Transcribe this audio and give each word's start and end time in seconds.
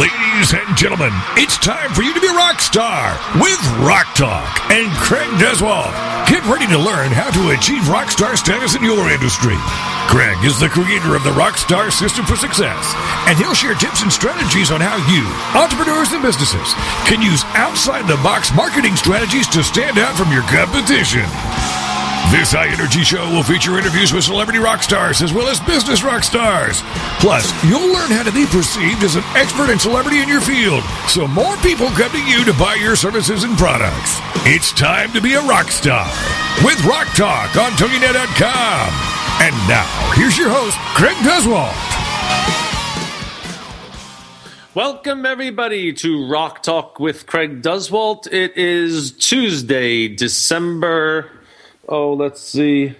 Ladies 0.00 0.54
and 0.54 0.72
gentlemen, 0.74 1.12
it's 1.36 1.58
time 1.58 1.92
for 1.92 2.00
you 2.00 2.14
to 2.14 2.20
be 2.20 2.26
a 2.26 2.32
rock 2.32 2.62
star 2.62 3.12
with 3.36 3.60
Rock 3.84 4.08
Talk 4.16 4.48
and 4.72 4.88
Craig 4.96 5.28
Duswalt. 5.36 5.92
Get 6.24 6.40
ready 6.48 6.64
to 6.72 6.80
learn 6.80 7.12
how 7.12 7.28
to 7.28 7.52
achieve 7.52 7.92
rock 7.92 8.08
star 8.08 8.34
status 8.34 8.74
in 8.74 8.82
your 8.82 9.10
industry. 9.10 9.56
Craig 10.08 10.40
is 10.48 10.58
the 10.58 10.72
creator 10.72 11.14
of 11.14 11.24
the 11.24 11.36
Rockstar 11.36 11.92
System 11.92 12.24
for 12.24 12.36
Success, 12.36 12.94
and 13.28 13.36
he'll 13.36 13.52
share 13.52 13.74
tips 13.74 14.00
and 14.00 14.10
strategies 14.10 14.72
on 14.72 14.80
how 14.80 14.96
you, 15.12 15.28
entrepreneurs 15.52 16.12
and 16.16 16.24
businesses, 16.24 16.72
can 17.04 17.20
use 17.20 17.44
outside 17.52 18.08
the 18.08 18.16
box 18.24 18.48
marketing 18.56 18.96
strategies 18.96 19.46
to 19.48 19.62
stand 19.62 19.98
out 19.98 20.16
from 20.16 20.32
your 20.32 20.42
competition. 20.48 21.28
This 22.30 22.52
high 22.52 22.68
energy 22.72 23.02
show 23.02 23.28
will 23.28 23.42
feature 23.42 23.76
interviews 23.76 24.12
with 24.12 24.24
celebrity 24.24 24.58
rock 24.58 24.82
stars 24.82 25.20
as 25.20 25.34
well 25.34 25.48
as 25.48 25.60
business 25.60 26.02
rock 26.02 26.24
stars. 26.24 26.80
Plus, 27.20 27.44
you'll 27.66 27.92
learn 27.92 28.08
how 28.08 28.22
to 28.22 28.32
be 28.32 28.46
perceived 28.46 29.04
as 29.04 29.16
an 29.16 29.24
expert 29.36 29.68
and 29.68 29.76
celebrity 29.76 30.22
in 30.22 30.28
your 30.28 30.40
field 30.40 30.80
so 31.08 31.26
more 31.28 31.56
people 31.60 31.92
come 31.92 32.08
to 32.12 32.24
you 32.24 32.44
to 32.44 32.54
buy 32.56 32.74
your 32.80 32.96
services 32.96 33.44
and 33.44 33.58
products. 33.58 34.16
It's 34.48 34.72
time 34.72 35.12
to 35.12 35.20
be 35.20 35.34
a 35.34 35.42
rock 35.44 35.68
star 35.68 36.08
with 36.64 36.80
Rock 36.88 37.08
Talk 37.12 37.52
on 37.56 37.72
TogiNet.com. 37.76 38.88
And 39.44 39.54
now, 39.68 39.88
here's 40.16 40.38
your 40.38 40.48
host, 40.48 40.78
Craig 40.96 41.16
Duswalt. 41.20 41.76
Welcome, 44.74 45.26
everybody, 45.26 45.92
to 46.00 46.30
Rock 46.30 46.62
Talk 46.62 46.98
with 46.98 47.26
Craig 47.26 47.60
Duswalt. 47.60 48.26
It 48.32 48.56
is 48.56 49.12
Tuesday, 49.12 50.08
December, 50.08 51.30
oh, 51.92 52.14
let's 52.14 52.40
see, 52.40 52.94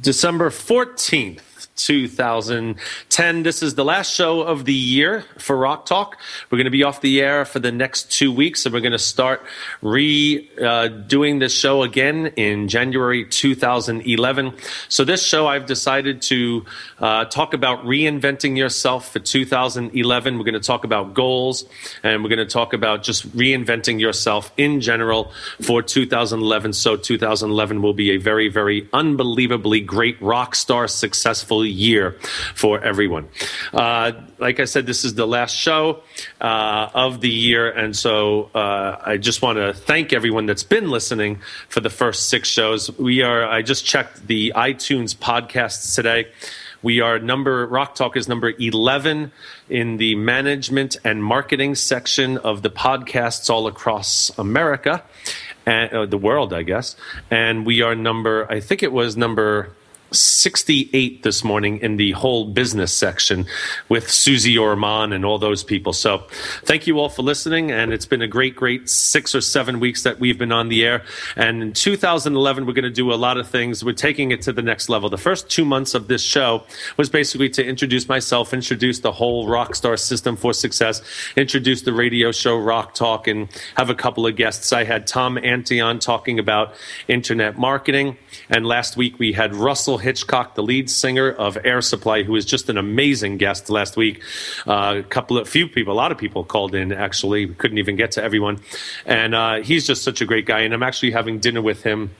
December 0.00 0.48
14th. 0.48 1.45
2010. 1.76 3.42
This 3.42 3.62
is 3.62 3.74
the 3.74 3.84
last 3.84 4.12
show 4.12 4.40
of 4.40 4.64
the 4.64 4.74
year 4.74 5.24
for 5.38 5.56
Rock 5.56 5.86
Talk. 5.86 6.18
We're 6.50 6.56
going 6.56 6.64
to 6.64 6.70
be 6.70 6.82
off 6.82 7.00
the 7.00 7.20
air 7.20 7.44
for 7.44 7.58
the 7.58 7.70
next 7.70 8.10
two 8.10 8.32
weeks, 8.32 8.64
and 8.64 8.74
we're 8.74 8.80
going 8.80 8.92
to 8.92 8.98
start 8.98 9.42
re 9.82 10.50
uh, 10.60 10.88
doing 10.88 11.38
this 11.38 11.54
show 11.54 11.82
again 11.82 12.28
in 12.36 12.68
January 12.68 13.24
2011. 13.26 14.54
So, 14.88 15.04
this 15.04 15.22
show 15.22 15.46
I've 15.46 15.66
decided 15.66 16.22
to 16.22 16.64
uh, 16.98 17.26
talk 17.26 17.54
about 17.54 17.84
reinventing 17.84 18.56
yourself 18.56 19.12
for 19.12 19.18
2011. 19.18 20.38
We're 20.38 20.44
going 20.44 20.54
to 20.54 20.60
talk 20.60 20.84
about 20.84 21.14
goals, 21.14 21.64
and 22.02 22.22
we're 22.22 22.30
going 22.30 22.46
to 22.46 22.52
talk 22.52 22.72
about 22.72 23.02
just 23.02 23.30
reinventing 23.36 24.00
yourself 24.00 24.52
in 24.56 24.80
general 24.80 25.32
for 25.60 25.82
2011. 25.82 26.72
So, 26.72 26.96
2011 26.96 27.82
will 27.82 27.94
be 27.94 28.12
a 28.12 28.16
very, 28.16 28.48
very 28.48 28.88
unbelievably 28.92 29.82
great 29.82 30.20
rock 30.22 30.54
star 30.54 30.88
successful 30.88 31.65
year 31.68 32.12
for 32.54 32.82
everyone. 32.82 33.28
Uh, 33.72 34.12
like 34.38 34.60
I 34.60 34.64
said, 34.64 34.86
this 34.86 35.04
is 35.04 35.14
the 35.14 35.26
last 35.26 35.54
show 35.54 36.02
uh, 36.40 36.90
of 36.94 37.20
the 37.20 37.30
year, 37.30 37.70
and 37.70 37.96
so 37.96 38.50
uh, 38.54 39.00
I 39.04 39.16
just 39.16 39.42
want 39.42 39.58
to 39.58 39.72
thank 39.72 40.12
everyone 40.12 40.46
that's 40.46 40.62
been 40.62 40.90
listening 40.90 41.40
for 41.68 41.80
the 41.80 41.90
first 41.90 42.28
six 42.28 42.48
shows. 42.48 42.96
We 42.98 43.22
are. 43.22 43.46
I 43.46 43.62
just 43.62 43.84
checked 43.84 44.26
the 44.26 44.52
iTunes 44.56 45.14
podcasts 45.14 45.94
today. 45.94 46.26
We 46.82 47.00
are 47.00 47.18
number 47.18 47.66
Rock 47.66 47.94
Talk 47.94 48.16
is 48.16 48.28
number 48.28 48.52
11 48.58 49.32
in 49.68 49.96
the 49.96 50.14
management 50.14 50.96
and 51.02 51.24
marketing 51.24 51.74
section 51.74 52.38
of 52.38 52.62
the 52.62 52.70
podcasts 52.70 53.50
all 53.50 53.66
across 53.66 54.30
America 54.38 55.02
and 55.64 55.92
uh, 55.92 56.06
the 56.06 56.18
world, 56.18 56.52
I 56.52 56.62
guess. 56.62 56.94
And 57.30 57.66
we 57.66 57.82
are 57.82 57.94
number 57.94 58.46
I 58.50 58.60
think 58.60 58.82
it 58.82 58.92
was 58.92 59.16
number 59.16 59.72
68 60.12 61.22
this 61.22 61.42
morning 61.42 61.78
in 61.78 61.96
the 61.96 62.12
whole 62.12 62.46
business 62.46 62.92
section 62.92 63.46
with 63.88 64.10
Susie 64.10 64.56
Orman 64.56 65.12
and 65.12 65.24
all 65.24 65.38
those 65.38 65.64
people. 65.64 65.92
So 65.92 66.24
thank 66.64 66.86
you 66.86 66.98
all 66.98 67.08
for 67.08 67.22
listening. 67.22 67.70
And 67.70 67.92
it's 67.92 68.06
been 68.06 68.22
a 68.22 68.28
great, 68.28 68.56
great 68.56 68.88
six 68.88 69.34
or 69.34 69.40
seven 69.40 69.80
weeks 69.80 70.02
that 70.04 70.20
we've 70.20 70.38
been 70.38 70.52
on 70.52 70.68
the 70.68 70.84
air. 70.84 71.04
And 71.36 71.62
in 71.62 71.72
2011, 71.72 72.66
we're 72.66 72.72
going 72.72 72.84
to 72.84 72.90
do 72.90 73.12
a 73.12 73.16
lot 73.16 73.36
of 73.36 73.48
things. 73.48 73.84
We're 73.84 73.92
taking 73.92 74.30
it 74.30 74.42
to 74.42 74.52
the 74.52 74.62
next 74.62 74.88
level. 74.88 75.08
The 75.08 75.18
first 75.18 75.50
two 75.50 75.64
months 75.64 75.94
of 75.94 76.08
this 76.08 76.22
show 76.22 76.64
was 76.96 77.08
basically 77.08 77.48
to 77.50 77.64
introduce 77.64 78.08
myself, 78.08 78.54
introduce 78.54 79.00
the 79.00 79.12
whole 79.12 79.46
Rockstar 79.46 79.98
system 79.98 80.36
for 80.36 80.52
success, 80.52 81.02
introduce 81.36 81.82
the 81.82 81.92
radio 81.92 82.32
show 82.32 82.56
Rock 82.56 82.94
Talk, 82.94 83.26
and 83.26 83.48
have 83.76 83.90
a 83.90 83.94
couple 83.94 84.26
of 84.26 84.36
guests. 84.36 84.72
I 84.72 84.84
had 84.84 85.06
Tom 85.06 85.36
Antion 85.36 85.98
talking 86.00 86.38
about 86.38 86.74
internet 87.08 87.58
marketing. 87.58 88.16
And 88.48 88.66
last 88.66 88.96
week 88.96 89.18
we 89.18 89.32
had 89.32 89.54
Russell 89.54 89.95
Hitchcock, 89.98 90.54
the 90.54 90.62
lead 90.62 90.90
singer 90.90 91.30
of 91.30 91.58
Air 91.64 91.80
Supply, 91.80 92.22
who 92.22 92.32
was 92.32 92.44
just 92.44 92.68
an 92.68 92.78
amazing 92.78 93.38
guest 93.38 93.70
last 93.70 93.96
week. 93.96 94.22
Uh, 94.66 94.96
a 94.98 95.02
couple 95.02 95.38
of 95.38 95.48
few 95.48 95.68
people, 95.68 95.92
a 95.92 95.94
lot 95.94 96.12
of 96.12 96.18
people 96.18 96.44
called 96.44 96.74
in. 96.74 96.92
Actually, 96.92 97.46
we 97.46 97.54
couldn't 97.54 97.78
even 97.78 97.96
get 97.96 98.12
to 98.12 98.22
everyone, 98.22 98.60
and 99.04 99.34
uh, 99.34 99.62
he's 99.62 99.86
just 99.86 100.02
such 100.02 100.20
a 100.20 100.24
great 100.26 100.46
guy. 100.46 100.60
And 100.60 100.74
I'm 100.74 100.82
actually 100.82 101.12
having 101.12 101.38
dinner 101.38 101.62
with 101.62 101.82
him 101.82 102.10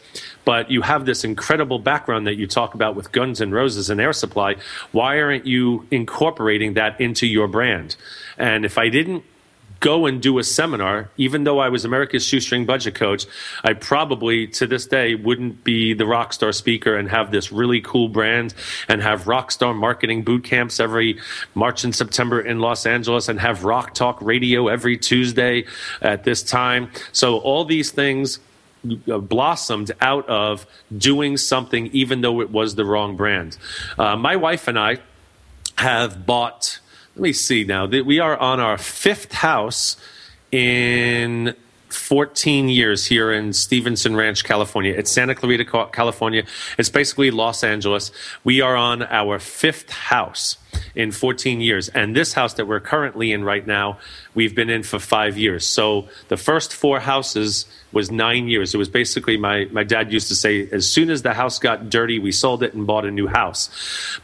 but 0.43 0.71
you 0.71 0.81
have 0.81 1.05
this 1.05 1.23
incredible 1.23 1.77
background 1.77 2.25
that 2.25 2.35
you 2.35 2.47
talk 2.47 2.73
about 2.73 2.95
with 2.95 3.11
Guns 3.11 3.41
and 3.41 3.53
Roses 3.53 3.89
and 3.91 4.01
Air 4.01 4.13
Supply. 4.13 4.55
Why 4.91 5.21
aren't 5.21 5.45
you 5.45 5.85
incorporating 5.91 6.73
that 6.73 6.99
into 6.99 7.27
your 7.27 7.47
brand? 7.47 7.95
And 8.37 8.65
if 8.65 8.79
I 8.79 8.89
didn't 8.89 9.23
go 9.81 10.05
and 10.05 10.21
do 10.21 10.39
a 10.39 10.43
seminar, 10.43 11.09
even 11.17 11.43
though 11.43 11.59
I 11.59 11.69
was 11.69 11.83
America's 11.83 12.25
shoestring 12.25 12.65
budget 12.65 12.95
coach, 12.95 13.25
I 13.63 13.73
probably 13.73 14.47
to 14.47 14.67
this 14.67 14.85
day 14.85 15.15
wouldn't 15.15 15.63
be 15.63 15.93
the 15.93 16.05
rock 16.05 16.31
star 16.33 16.53
speaker 16.53 16.95
and 16.95 17.09
have 17.09 17.31
this 17.31 17.51
really 17.51 17.81
cool 17.81 18.07
brand 18.07 18.53
and 18.87 19.01
have 19.01 19.27
rock 19.27 19.51
star 19.51 19.73
marketing 19.73 20.23
boot 20.23 20.43
camps 20.43 20.79
every 20.79 21.19
March 21.55 21.83
and 21.83 21.93
September 21.93 22.39
in 22.39 22.59
Los 22.59 22.85
Angeles 22.85 23.27
and 23.27 23.39
have 23.39 23.65
rock 23.65 23.93
talk 23.95 24.21
radio 24.21 24.67
every 24.67 24.97
Tuesday 24.97 25.65
at 26.01 26.23
this 26.23 26.43
time. 26.43 26.89
So 27.11 27.39
all 27.39 27.65
these 27.65 27.89
things 27.89 28.39
uh, 29.11 29.17
blossomed 29.17 29.91
out 29.99 30.29
of 30.29 30.67
doing 30.95 31.37
something 31.37 31.87
even 31.87 32.21
though 32.21 32.41
it 32.41 32.51
was 32.51 32.75
the 32.75 32.85
wrong 32.85 33.17
brand. 33.17 33.57
Uh, 33.97 34.15
my 34.15 34.35
wife 34.35 34.67
and 34.67 34.77
I 34.77 34.99
have 35.75 36.27
bought 36.27 36.79
let 37.15 37.21
me 37.21 37.33
see 37.33 37.63
now. 37.63 37.85
We 37.85 38.19
are 38.19 38.37
on 38.37 38.59
our 38.59 38.77
fifth 38.77 39.33
house 39.33 39.97
in 40.51 41.55
14 41.89 42.69
years 42.69 43.05
here 43.05 43.31
in 43.31 43.51
Stevenson 43.51 44.15
Ranch, 44.15 44.43
California. 44.43 44.93
It's 44.93 45.11
Santa 45.11 45.35
Clarita, 45.35 45.65
California. 45.91 46.43
It's 46.77 46.89
basically 46.89 47.31
Los 47.31 47.63
Angeles. 47.63 48.11
We 48.45 48.61
are 48.61 48.75
on 48.75 49.03
our 49.03 49.39
fifth 49.39 49.89
house. 49.89 50.57
in 50.95 51.11
14 51.11 51.61
years. 51.61 51.89
And 51.89 52.15
this 52.15 52.33
house 52.33 52.53
that 52.55 52.67
we're 52.67 52.79
currently 52.79 53.31
in 53.31 53.43
right 53.43 53.65
now, 53.65 53.97
we've 54.33 54.55
been 54.55 54.69
in 54.69 54.83
for 54.83 54.99
five 54.99 55.37
years. 55.37 55.65
So 55.65 56.07
the 56.27 56.37
first 56.37 56.73
four 56.73 56.99
houses 56.99 57.65
was 57.91 58.11
nine 58.11 58.47
years. 58.47 58.73
It 58.73 58.77
was 58.77 58.89
basically 58.89 59.37
my, 59.37 59.65
my 59.71 59.83
dad 59.83 60.11
used 60.11 60.27
to 60.29 60.35
say, 60.35 60.69
as 60.71 60.89
soon 60.89 61.09
as 61.09 61.21
the 61.21 61.33
house 61.33 61.59
got 61.59 61.89
dirty, 61.89 62.19
we 62.19 62.31
sold 62.31 62.63
it 62.63 62.73
and 62.73 62.87
bought 62.87 63.05
a 63.05 63.11
new 63.11 63.27
house. 63.27 63.69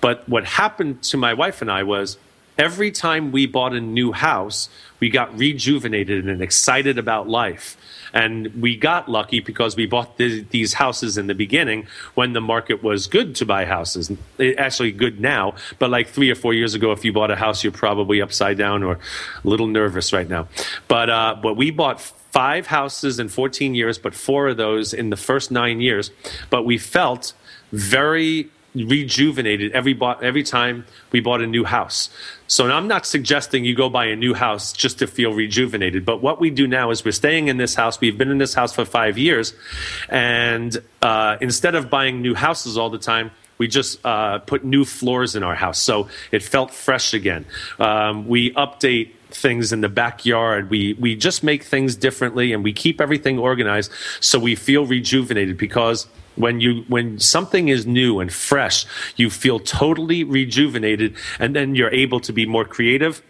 But 0.02 0.28
what 0.28 0.46
happened 0.46 1.04
to 1.04 1.18
my 1.18 1.34
wife 1.34 1.62
and 1.62 1.72
I 1.72 1.84
was 1.84 2.18
every 2.58 2.92
time 2.92 3.32
we 3.32 3.46
bought 3.46 3.74
a 3.74 3.82
new 3.82 4.12
house, 4.12 4.70
we 5.00 5.10
got 5.10 5.38
rejuvenated 5.38 6.28
and 6.28 6.42
excited 6.42 6.98
about 6.98 7.28
life. 7.28 7.78
And 8.14 8.62
we 8.62 8.78
got 8.78 9.10
lucky 9.10 9.42
because 9.42 9.76
we 9.76 9.86
bought 9.86 10.18
the, 10.18 10.42
these 10.50 10.74
houses 10.74 11.18
in 11.18 11.28
the 11.28 11.36
beginning 11.36 11.88
when 12.16 12.34
the 12.34 12.42
market 12.42 12.82
was 12.82 13.06
good 13.06 13.36
to 13.36 13.46
buy 13.46 13.66
houses. 13.66 14.12
It, 14.38 14.58
actually, 14.58 14.92
good 14.94 15.20
now, 15.20 15.56
but 15.78 15.90
like 15.90 16.08
three 16.08 16.32
or 16.32 16.36
four 16.36 16.54
years 16.54 16.74
ago, 16.74 16.92
if 16.94 17.04
you 17.04 17.14
bought 17.14 17.32
a 17.32 17.36
house, 17.36 17.64
you're 17.64 17.74
probably 17.74 18.22
upside 18.22 18.58
down 18.58 18.82
or 18.82 18.94
a 18.94 19.00
little 19.48 19.68
nervous 19.68 20.14
right 20.14 20.28
now. 20.28 20.48
But 20.88 21.10
uh, 21.10 21.36
but 21.42 21.58
we 21.58 21.70
bought 21.70 22.02
five 22.02 22.68
houses 22.68 23.20
in 23.20 23.28
14 23.30 23.76
years, 23.76 23.98
but 23.98 24.16
four 24.16 24.48
of 24.48 24.58
those 24.58 24.94
in 24.94 25.10
the 25.10 25.18
first 25.18 25.52
nine 25.52 25.82
years. 25.82 26.12
But 26.50 26.66
we 26.66 26.78
felt 26.78 27.34
very 27.72 28.50
rejuvenated 28.86 29.72
every 29.72 29.94
bought, 29.94 30.24
every 30.24 30.44
time 30.44 30.86
we 31.12 31.20
bought 31.20 31.42
a 31.42 31.48
new 31.48 31.64
house. 31.64 32.10
So 32.48 32.70
I'm 32.70 32.88
not 32.88 33.06
suggesting 33.06 33.66
you 33.66 33.76
go 33.76 33.90
buy 33.90 34.06
a 34.06 34.16
new 34.16 34.34
house 34.34 34.74
just 34.74 35.00
to 35.00 35.08
feel 35.08 35.34
rejuvenated. 35.34 36.06
But 36.06 36.22
what 36.22 36.40
we 36.40 36.50
do 36.50 36.68
now 36.68 36.92
is 36.92 37.04
we're 37.04 37.12
staying 37.12 37.48
in 37.48 37.58
this 37.58 37.76
house. 37.76 38.00
We've 38.00 38.18
been 38.18 38.32
in 38.32 38.38
this 38.38 38.54
house 38.54 38.74
for 38.74 38.86
five 38.86 39.18
years, 39.18 39.54
and 40.10 40.78
uh, 41.02 41.38
instead 41.42 41.76
of 41.76 41.90
buying 41.90 42.22
new 42.22 42.36
houses 42.36 42.78
all 42.78 42.90
the 42.90 43.00
time. 43.00 43.32
We 43.60 43.68
just 43.68 44.06
uh, 44.06 44.38
put 44.38 44.64
new 44.64 44.86
floors 44.86 45.36
in 45.36 45.42
our 45.42 45.56
house, 45.56 45.80
so 45.80 46.10
it 46.32 46.44
felt 46.44 46.70
fresh 46.70 47.16
again. 47.16 47.48
Um, 47.80 48.28
we 48.28 48.52
update 48.54 49.14
things 49.30 49.72
in 49.74 49.82
the 49.82 49.90
backyard. 49.90 50.70
We 50.70 50.94
we 50.94 51.16
just 51.16 51.44
make 51.44 51.64
things 51.64 51.96
differently, 51.96 52.54
and 52.54 52.64
we 52.64 52.74
keep 52.74 53.02
everything 53.02 53.40
organized 53.40 53.92
so 54.20 54.40
we 54.40 54.56
feel 54.56 54.86
rejuvenated 54.86 55.58
because 55.58 56.08
when 56.36 56.60
you 56.62 56.84
when 56.88 57.20
something 57.20 57.68
is 57.68 57.86
new 57.86 58.20
and 58.20 58.32
fresh 58.32 58.86
you 59.16 59.30
feel 59.30 59.60
totally 59.60 60.24
rejuvenated 60.24 61.16
and 61.40 61.56
then 61.56 61.76
you're 61.76 61.94
able 61.94 62.20
to 62.20 62.32
be 62.32 62.46
more 62.46 62.64
creative 62.64 63.22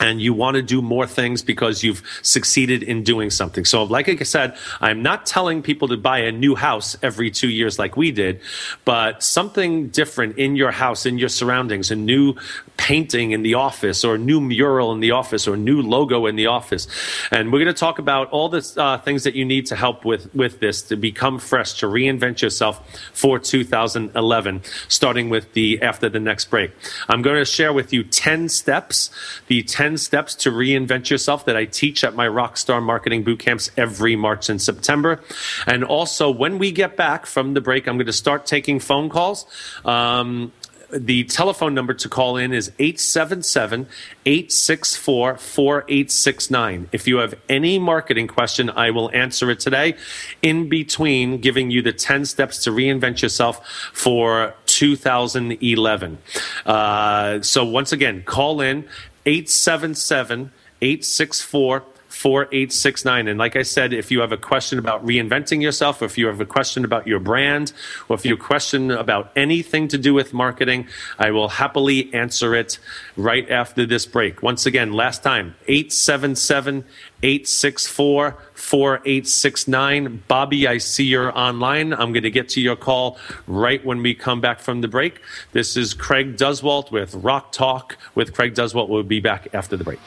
and 0.00 0.20
you 0.20 0.32
want 0.32 0.56
to 0.56 0.62
do 0.62 0.80
more 0.80 1.06
things 1.06 1.42
because 1.42 1.84
you've 1.84 2.02
succeeded 2.22 2.82
in 2.82 3.04
doing 3.04 3.30
something. 3.30 3.64
So, 3.64 3.84
like 3.84 4.08
I 4.08 4.16
said, 4.24 4.56
I'm 4.80 5.02
not 5.02 5.26
telling 5.26 5.62
people 5.62 5.88
to 5.88 5.96
buy 5.96 6.20
a 6.20 6.32
new 6.32 6.54
house 6.54 6.96
every 7.02 7.30
two 7.30 7.50
years 7.50 7.78
like 7.78 7.96
we 7.96 8.10
did, 8.10 8.40
but 8.84 9.22
something 9.22 9.88
different 9.88 10.38
in 10.38 10.56
your 10.56 10.70
house, 10.70 11.04
in 11.04 11.18
your 11.18 11.28
surroundings, 11.28 11.90
a 11.90 11.96
new 11.96 12.34
painting 12.78 13.32
in 13.32 13.42
the 13.42 13.54
office, 13.54 14.04
or 14.04 14.14
a 14.14 14.18
new 14.18 14.40
mural 14.40 14.90
in 14.92 15.00
the 15.00 15.10
office, 15.10 15.46
or 15.46 15.54
a 15.54 15.58
new 15.58 15.82
logo 15.82 16.24
in 16.24 16.34
the 16.36 16.46
office. 16.46 16.88
And 17.30 17.52
we're 17.52 17.58
going 17.58 17.74
to 17.74 17.78
talk 17.78 17.98
about 17.98 18.30
all 18.30 18.48
the 18.48 18.66
uh, 18.78 18.96
things 18.98 19.24
that 19.24 19.34
you 19.34 19.44
need 19.44 19.66
to 19.66 19.76
help 19.76 20.06
with, 20.06 20.34
with 20.34 20.60
this 20.60 20.80
to 20.82 20.96
become 20.96 21.38
fresh, 21.38 21.74
to 21.80 21.86
reinvent 21.86 22.40
yourself 22.40 22.80
for 23.12 23.38
2011, 23.38 24.62
starting 24.88 25.28
with 25.28 25.52
the 25.52 25.82
after 25.82 26.08
the 26.08 26.20
next 26.20 26.46
break. 26.46 26.72
I'm 27.06 27.20
going 27.20 27.36
to 27.36 27.44
share 27.44 27.72
with 27.74 27.92
you 27.92 28.02
10 28.02 28.48
steps, 28.48 29.10
the 29.48 29.62
10 29.62 29.89
10 29.90 29.98
steps 29.98 30.36
to 30.36 30.52
reinvent 30.52 31.10
yourself 31.10 31.46
that 31.46 31.56
I 31.56 31.64
teach 31.64 32.04
at 32.04 32.14
my 32.14 32.28
Rockstar 32.28 32.80
Marketing 32.80 33.24
Boot 33.24 33.40
Camps 33.40 33.72
every 33.76 34.14
March 34.14 34.48
and 34.48 34.62
September. 34.62 35.20
And 35.66 35.82
also, 35.82 36.30
when 36.30 36.58
we 36.58 36.70
get 36.70 36.96
back 36.96 37.26
from 37.26 37.54
the 37.54 37.60
break, 37.60 37.88
I'm 37.88 37.96
going 37.96 38.06
to 38.06 38.12
start 38.12 38.46
taking 38.46 38.78
phone 38.78 39.08
calls. 39.08 39.46
Um, 39.84 40.52
the 40.92 41.24
telephone 41.24 41.74
number 41.74 41.94
to 41.94 42.08
call 42.08 42.36
in 42.36 42.52
is 42.52 42.72
877 42.78 43.86
864 44.26 45.36
4869. 45.36 46.88
If 46.92 47.06
you 47.06 47.18
have 47.18 47.34
any 47.48 47.78
marketing 47.78 48.28
question, 48.28 48.70
I 48.70 48.90
will 48.90 49.10
answer 49.12 49.50
it 49.50 49.60
today 49.60 49.96
in 50.42 50.68
between 50.68 51.38
giving 51.38 51.70
you 51.70 51.82
the 51.82 51.92
10 51.92 52.24
steps 52.24 52.64
to 52.64 52.70
reinvent 52.70 53.22
yourself 53.22 53.66
for 53.92 54.54
2011. 54.66 56.18
Uh, 56.66 57.40
so, 57.42 57.64
once 57.64 57.92
again, 57.92 58.22
call 58.24 58.60
in 58.60 58.88
877 59.30 60.50
864 60.80 61.84
4869. 62.20 63.28
And 63.28 63.38
like 63.38 63.56
I 63.56 63.62
said, 63.62 63.94
if 63.94 64.10
you 64.10 64.20
have 64.20 64.30
a 64.30 64.36
question 64.36 64.78
about 64.78 65.04
reinventing 65.06 65.62
yourself, 65.62 66.02
or 66.02 66.04
if 66.04 66.18
you 66.18 66.26
have 66.26 66.38
a 66.38 66.44
question 66.44 66.84
about 66.84 67.06
your 67.06 67.18
brand, 67.18 67.72
or 68.10 68.16
if 68.16 68.26
you 68.26 68.32
have 68.32 68.40
a 68.40 68.44
question 68.44 68.90
about 68.90 69.32
anything 69.36 69.88
to 69.88 69.96
do 69.96 70.12
with 70.12 70.34
marketing, 70.34 70.86
I 71.18 71.30
will 71.30 71.48
happily 71.48 72.12
answer 72.12 72.54
it 72.54 72.78
right 73.16 73.50
after 73.50 73.86
this 73.86 74.04
break. 74.04 74.42
Once 74.42 74.66
again, 74.66 74.92
last 74.92 75.22
time, 75.22 75.56
877 75.66 76.84
864 77.22 78.36
4869. 78.52 80.22
Bobby, 80.28 80.68
I 80.68 80.76
see 80.76 81.04
you're 81.04 81.36
online. 81.36 81.94
I'm 81.94 82.12
going 82.12 82.22
to 82.24 82.30
get 82.30 82.50
to 82.50 82.60
your 82.60 82.76
call 82.76 83.16
right 83.46 83.82
when 83.82 84.02
we 84.02 84.14
come 84.14 84.42
back 84.42 84.60
from 84.60 84.82
the 84.82 84.88
break. 84.88 85.22
This 85.52 85.74
is 85.74 85.94
Craig 85.94 86.36
Duswalt 86.36 86.90
with 86.90 87.14
Rock 87.14 87.52
Talk 87.52 87.96
with 88.14 88.34
Craig 88.34 88.54
Duswalt. 88.54 88.90
We'll 88.90 89.04
be 89.04 89.20
back 89.20 89.48
after 89.54 89.78
the 89.78 89.84
break. 89.84 90.00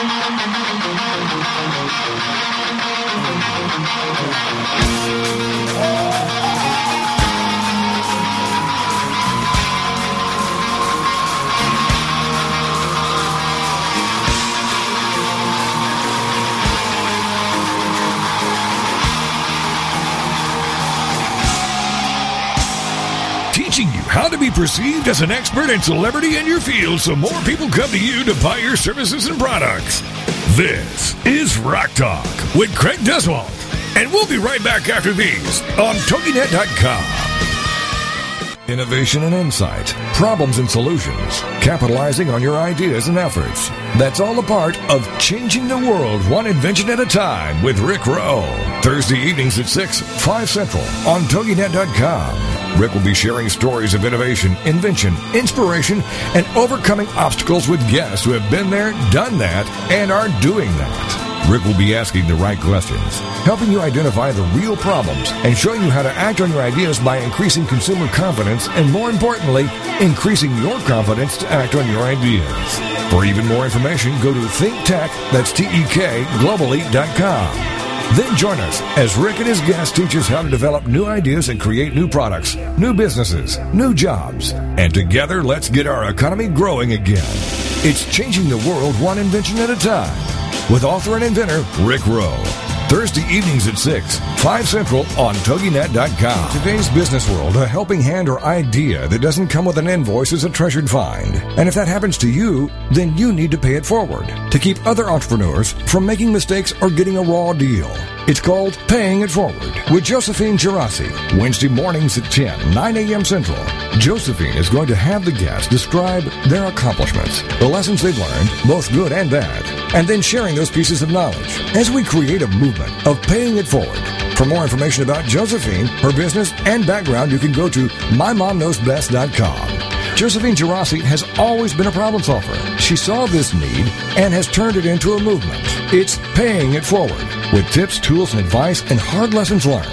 Teaching 0.00 0.30
perceived 24.60 25.08
as 25.08 25.22
an 25.22 25.30
expert 25.30 25.70
and 25.70 25.82
celebrity 25.82 26.36
in 26.36 26.46
your 26.46 26.60
field 26.60 27.00
so 27.00 27.16
more 27.16 27.40
people 27.46 27.66
come 27.70 27.88
to 27.88 27.98
you 27.98 28.22
to 28.22 28.34
buy 28.42 28.58
your 28.58 28.76
services 28.76 29.26
and 29.26 29.38
products. 29.38 30.02
This 30.54 31.16
is 31.24 31.56
Rock 31.56 31.90
Talk 31.92 32.26
with 32.54 32.76
Craig 32.76 32.98
Duswalt. 32.98 33.48
And 33.96 34.12
we'll 34.12 34.28
be 34.28 34.36
right 34.36 34.62
back 34.62 34.90
after 34.90 35.14
these 35.14 35.62
on 35.78 35.94
TogiNet.com. 35.94 37.40
Innovation 38.68 39.22
and 39.22 39.34
insight, 39.34 39.94
problems 40.12 40.58
and 40.58 40.70
solutions, 40.70 41.40
capitalizing 41.62 42.28
on 42.28 42.42
your 42.42 42.58
ideas 42.58 43.08
and 43.08 43.16
efforts. 43.16 43.70
That's 43.96 44.20
all 44.20 44.38
a 44.40 44.42
part 44.42 44.78
of 44.90 45.08
Changing 45.18 45.68
the 45.68 45.78
World 45.78 46.20
One 46.28 46.46
Invention 46.46 46.90
at 46.90 47.00
a 47.00 47.06
Time 47.06 47.62
with 47.62 47.78
Rick 47.78 48.06
Rowe. 48.06 48.42
Thursday 48.82 49.20
evenings 49.20 49.58
at 49.58 49.68
6, 49.68 50.00
5 50.22 50.50
Central 50.50 50.84
on 51.08 51.22
TogiNet.com. 51.22 52.49
Rick 52.80 52.94
will 52.94 53.04
be 53.04 53.12
sharing 53.12 53.50
stories 53.50 53.92
of 53.92 54.06
innovation, 54.06 54.56
invention, 54.64 55.14
inspiration, 55.34 56.00
and 56.34 56.46
overcoming 56.56 57.06
obstacles 57.08 57.68
with 57.68 57.78
guests 57.90 58.24
who 58.24 58.30
have 58.30 58.50
been 58.50 58.70
there, 58.70 58.92
done 59.10 59.36
that, 59.36 59.66
and 59.92 60.10
are 60.10 60.30
doing 60.40 60.70
that. 60.78 61.46
Rick 61.50 61.62
will 61.64 61.76
be 61.76 61.94
asking 61.94 62.26
the 62.26 62.34
right 62.34 62.58
questions, 62.58 63.18
helping 63.44 63.70
you 63.70 63.82
identify 63.82 64.32
the 64.32 64.42
real 64.58 64.78
problems, 64.78 65.30
and 65.44 65.54
showing 65.54 65.82
you 65.82 65.90
how 65.90 66.02
to 66.02 66.12
act 66.12 66.40
on 66.40 66.50
your 66.50 66.62
ideas 66.62 66.98
by 66.98 67.18
increasing 67.18 67.66
consumer 67.66 68.08
confidence 68.08 68.66
and, 68.70 68.90
more 68.90 69.10
importantly, 69.10 69.68
increasing 70.00 70.56
your 70.56 70.80
confidence 70.80 71.36
to 71.36 71.46
act 71.48 71.74
on 71.74 71.86
your 71.86 72.04
ideas. 72.04 72.78
For 73.10 73.26
even 73.26 73.46
more 73.46 73.66
information, 73.66 74.12
go 74.22 74.32
to 74.32 74.40
ThinkTek, 74.40 75.10
that's 75.32 75.52
T-E-K, 75.52 76.24
globally.com. 76.38 77.79
Then 78.14 78.36
join 78.36 78.58
us 78.58 78.80
as 78.96 79.16
Rick 79.16 79.38
and 79.38 79.46
his 79.46 79.60
guests 79.60 79.96
teach 79.96 80.16
us 80.16 80.26
how 80.26 80.42
to 80.42 80.48
develop 80.48 80.86
new 80.86 81.04
ideas 81.04 81.48
and 81.48 81.60
create 81.60 81.94
new 81.94 82.08
products, 82.08 82.56
new 82.76 82.92
businesses, 82.92 83.58
new 83.72 83.94
jobs. 83.94 84.52
And 84.52 84.92
together, 84.92 85.44
let's 85.44 85.68
get 85.68 85.86
our 85.86 86.10
economy 86.10 86.48
growing 86.48 86.92
again. 86.92 87.22
It's 87.82 88.04
changing 88.12 88.48
the 88.48 88.58
world 88.68 88.94
one 88.96 89.18
invention 89.18 89.58
at 89.58 89.70
a 89.70 89.76
time 89.76 90.16
with 90.72 90.84
author 90.84 91.14
and 91.14 91.24
inventor 91.24 91.64
Rick 91.82 92.04
Rowe. 92.06 92.59
Thursday 92.90 93.22
evenings 93.32 93.68
at 93.68 93.78
6, 93.78 94.18
5 94.42 94.68
Central 94.68 95.00
on 95.16 95.36
TogiNet.com. 95.46 96.50
Today's 96.58 96.88
business 96.88 97.30
world, 97.30 97.54
a 97.54 97.64
helping 97.64 98.00
hand 98.00 98.28
or 98.28 98.40
idea 98.40 99.06
that 99.06 99.20
doesn't 99.20 99.46
come 99.46 99.64
with 99.64 99.78
an 99.78 99.86
invoice 99.86 100.32
is 100.32 100.42
a 100.42 100.50
treasured 100.50 100.90
find. 100.90 101.36
And 101.56 101.68
if 101.68 101.76
that 101.76 101.86
happens 101.86 102.18
to 102.18 102.28
you, 102.28 102.68
then 102.90 103.16
you 103.16 103.32
need 103.32 103.52
to 103.52 103.58
pay 103.58 103.76
it 103.76 103.86
forward 103.86 104.26
to 104.50 104.58
keep 104.58 104.84
other 104.84 105.08
entrepreneurs 105.08 105.70
from 105.88 106.04
making 106.04 106.32
mistakes 106.32 106.72
or 106.82 106.90
getting 106.90 107.16
a 107.16 107.22
raw 107.22 107.52
deal. 107.52 107.88
It's 108.30 108.40
called 108.40 108.78
Paying 108.86 109.22
It 109.22 109.30
Forward 109.32 109.74
with 109.90 110.04
Josephine 110.04 110.56
Girassi. 110.56 111.10
Wednesday 111.36 111.66
mornings 111.66 112.16
at 112.16 112.30
10, 112.30 112.70
9 112.70 112.96
a.m. 112.98 113.24
Central. 113.24 113.58
Josephine 113.98 114.56
is 114.56 114.68
going 114.68 114.86
to 114.86 114.94
have 114.94 115.24
the 115.24 115.32
guests 115.32 115.66
describe 115.66 116.22
their 116.46 116.66
accomplishments, 116.66 117.42
the 117.58 117.66
lessons 117.66 118.02
they've 118.02 118.16
learned, 118.16 118.48
both 118.68 118.92
good 118.92 119.10
and 119.10 119.32
bad, 119.32 119.66
and 119.96 120.06
then 120.06 120.22
sharing 120.22 120.54
those 120.54 120.70
pieces 120.70 121.02
of 121.02 121.10
knowledge 121.10 121.60
as 121.74 121.90
we 121.90 122.04
create 122.04 122.42
a 122.42 122.46
movement 122.46 123.04
of 123.04 123.20
paying 123.22 123.56
it 123.56 123.66
forward 123.66 123.98
For 124.36 124.44
more 124.44 124.62
information 124.62 125.02
about 125.02 125.24
Josephine, 125.24 125.86
her 125.86 126.12
business, 126.12 126.52
and 126.66 126.86
background, 126.86 127.32
you 127.32 127.38
can 127.40 127.50
go 127.50 127.68
to 127.68 127.88
mymomknowsbest.com. 128.14 130.14
Josephine 130.14 130.54
Girassi 130.54 131.02
has 131.02 131.24
always 131.36 131.74
been 131.74 131.88
a 131.88 131.90
problem 131.90 132.22
solver. 132.22 132.54
She 132.78 132.94
saw 132.94 133.26
this 133.26 133.52
need 133.52 133.88
and 134.16 134.32
has 134.32 134.46
turned 134.46 134.76
it 134.76 134.86
into 134.86 135.14
a 135.14 135.20
movement. 135.20 135.64
It's 135.92 136.16
paying 136.36 136.74
it 136.74 136.84
forward 136.84 137.39
with 137.52 137.70
tips, 137.70 137.98
tools, 137.98 138.32
and 138.32 138.40
advice 138.40 138.82
and 138.90 138.98
hard 139.00 139.34
lessons 139.34 139.66
learned. 139.66 139.88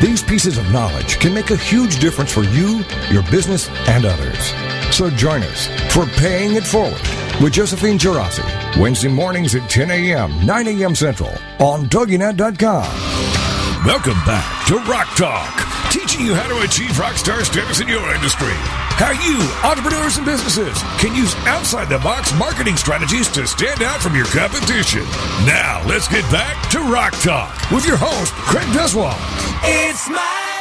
These 0.00 0.22
pieces 0.22 0.58
of 0.58 0.70
knowledge 0.72 1.18
can 1.18 1.34
make 1.34 1.50
a 1.50 1.56
huge 1.56 1.98
difference 1.98 2.32
for 2.32 2.42
you, 2.44 2.84
your 3.10 3.22
business, 3.30 3.68
and 3.88 4.04
others. 4.04 4.52
So 4.94 5.10
join 5.10 5.42
us 5.42 5.66
for 5.92 6.06
Paying 6.06 6.56
It 6.56 6.64
Forward 6.64 7.00
with 7.42 7.52
Josephine 7.52 7.98
Girassi, 7.98 8.44
Wednesday 8.80 9.08
mornings 9.08 9.54
at 9.54 9.68
10 9.70 9.90
a.m., 9.90 10.44
9 10.44 10.66
a.m. 10.68 10.94
Central 10.94 11.32
on 11.58 11.86
TogiNet.com. 11.86 13.22
Welcome 13.84 14.18
back 14.24 14.66
to 14.68 14.76
Rock 14.90 15.08
Talk, 15.16 15.90
teaching 15.92 16.24
you 16.24 16.34
how 16.34 16.48
to 16.48 16.64
achieve 16.64 16.98
rock 16.98 17.16
star 17.16 17.44
status 17.44 17.80
in 17.80 17.88
your 17.88 18.14
industry. 18.14 18.81
How 18.98 19.12
you, 19.12 19.38
entrepreneurs 19.68 20.16
and 20.16 20.26
businesses, 20.26 20.82
can 20.98 21.14
use 21.14 21.34
outside 21.46 21.88
the 21.88 21.98
box 21.98 22.32
marketing 22.38 22.76
strategies 22.76 23.28
to 23.30 23.46
stand 23.46 23.82
out 23.82 24.00
from 24.00 24.14
your 24.14 24.26
competition. 24.26 25.04
Now, 25.46 25.82
let's 25.86 26.08
get 26.08 26.22
back 26.30 26.70
to 26.70 26.80
Rock 26.80 27.12
Talk 27.20 27.70
with 27.70 27.86
your 27.86 27.96
host, 27.96 28.32
Craig 28.34 28.66
Duswalt. 28.68 29.18
It's 29.64 30.08
my 30.08 30.51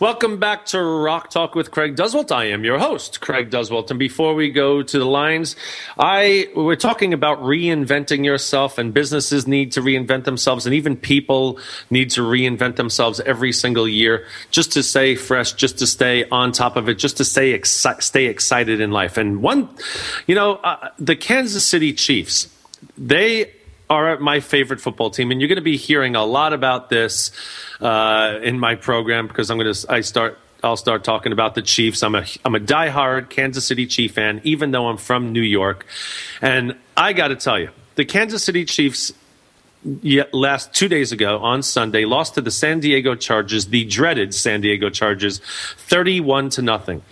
Welcome 0.00 0.38
back 0.38 0.66
to 0.66 0.80
Rock 0.80 1.28
Talk 1.28 1.56
with 1.56 1.72
Craig 1.72 1.96
Duswalt. 1.96 2.30
I 2.30 2.50
am 2.50 2.62
your 2.62 2.78
host, 2.78 3.20
Craig 3.20 3.50
Duswalt. 3.50 3.90
And 3.90 3.98
before 3.98 4.32
we 4.36 4.48
go 4.48 4.80
to 4.80 4.96
the 4.96 5.04
lines, 5.04 5.56
I 5.98 6.48
we're 6.54 6.76
talking 6.76 7.12
about 7.12 7.42
reinventing 7.42 8.24
yourself, 8.24 8.78
and 8.78 8.94
businesses 8.94 9.48
need 9.48 9.72
to 9.72 9.80
reinvent 9.80 10.22
themselves, 10.22 10.66
and 10.66 10.74
even 10.76 10.96
people 10.96 11.58
need 11.90 12.10
to 12.10 12.20
reinvent 12.20 12.76
themselves 12.76 13.18
every 13.18 13.50
single 13.50 13.88
year, 13.88 14.24
just 14.52 14.70
to 14.74 14.84
stay 14.84 15.16
fresh, 15.16 15.54
just 15.54 15.80
to 15.80 15.86
stay 15.88 16.28
on 16.28 16.52
top 16.52 16.76
of 16.76 16.88
it, 16.88 16.94
just 16.94 17.16
to 17.16 17.24
stay 17.24 17.58
exci- 17.58 18.00
stay 18.00 18.26
excited 18.26 18.80
in 18.80 18.92
life. 18.92 19.16
And 19.16 19.42
one, 19.42 19.68
you 20.28 20.36
know, 20.36 20.58
uh, 20.62 20.90
the 21.00 21.16
Kansas 21.16 21.66
City 21.66 21.92
Chiefs, 21.92 22.48
they 22.96 23.52
are 23.90 24.18
my 24.18 24.40
favorite 24.40 24.80
football 24.80 25.10
team, 25.10 25.30
and 25.30 25.40
you're 25.40 25.48
going 25.48 25.56
to 25.56 25.62
be 25.62 25.76
hearing 25.76 26.16
a 26.16 26.24
lot 26.24 26.52
about 26.52 26.88
this 26.90 27.30
uh, 27.80 28.38
in 28.42 28.58
my 28.58 28.74
program 28.74 29.26
because 29.26 29.50
I'm 29.50 29.58
going 29.58 29.72
to 29.72 29.92
I 29.92 30.00
start 30.00 30.38
I'll 30.62 30.76
start 30.76 31.04
talking 31.04 31.32
about 31.32 31.54
the 31.54 31.62
Chiefs. 31.62 32.02
I'm 32.02 32.14
a 32.14 32.24
I'm 32.44 32.54
a 32.54 32.60
diehard 32.60 33.30
Kansas 33.30 33.66
City 33.66 33.86
Chief 33.86 34.12
fan, 34.12 34.40
even 34.44 34.70
though 34.70 34.88
I'm 34.88 34.98
from 34.98 35.32
New 35.32 35.42
York, 35.42 35.86
and 36.42 36.76
I 36.96 37.12
got 37.12 37.28
to 37.28 37.36
tell 37.36 37.58
you, 37.58 37.70
the 37.94 38.04
Kansas 38.04 38.42
City 38.44 38.64
Chiefs. 38.64 39.12
last 40.32 40.74
two 40.74 40.88
days 40.88 41.12
ago 41.12 41.38
on 41.38 41.62
Sunday, 41.62 42.04
lost 42.04 42.34
to 42.34 42.40
the 42.40 42.50
San 42.50 42.80
Diego 42.80 43.14
Chargers, 43.14 43.66
the 43.66 43.84
dreaded 43.84 44.34
San 44.34 44.60
Diego 44.60 44.90
Chargers, 44.90 45.38
thirty-one 45.38 46.50
to 46.50 46.62
nothing 46.62 47.02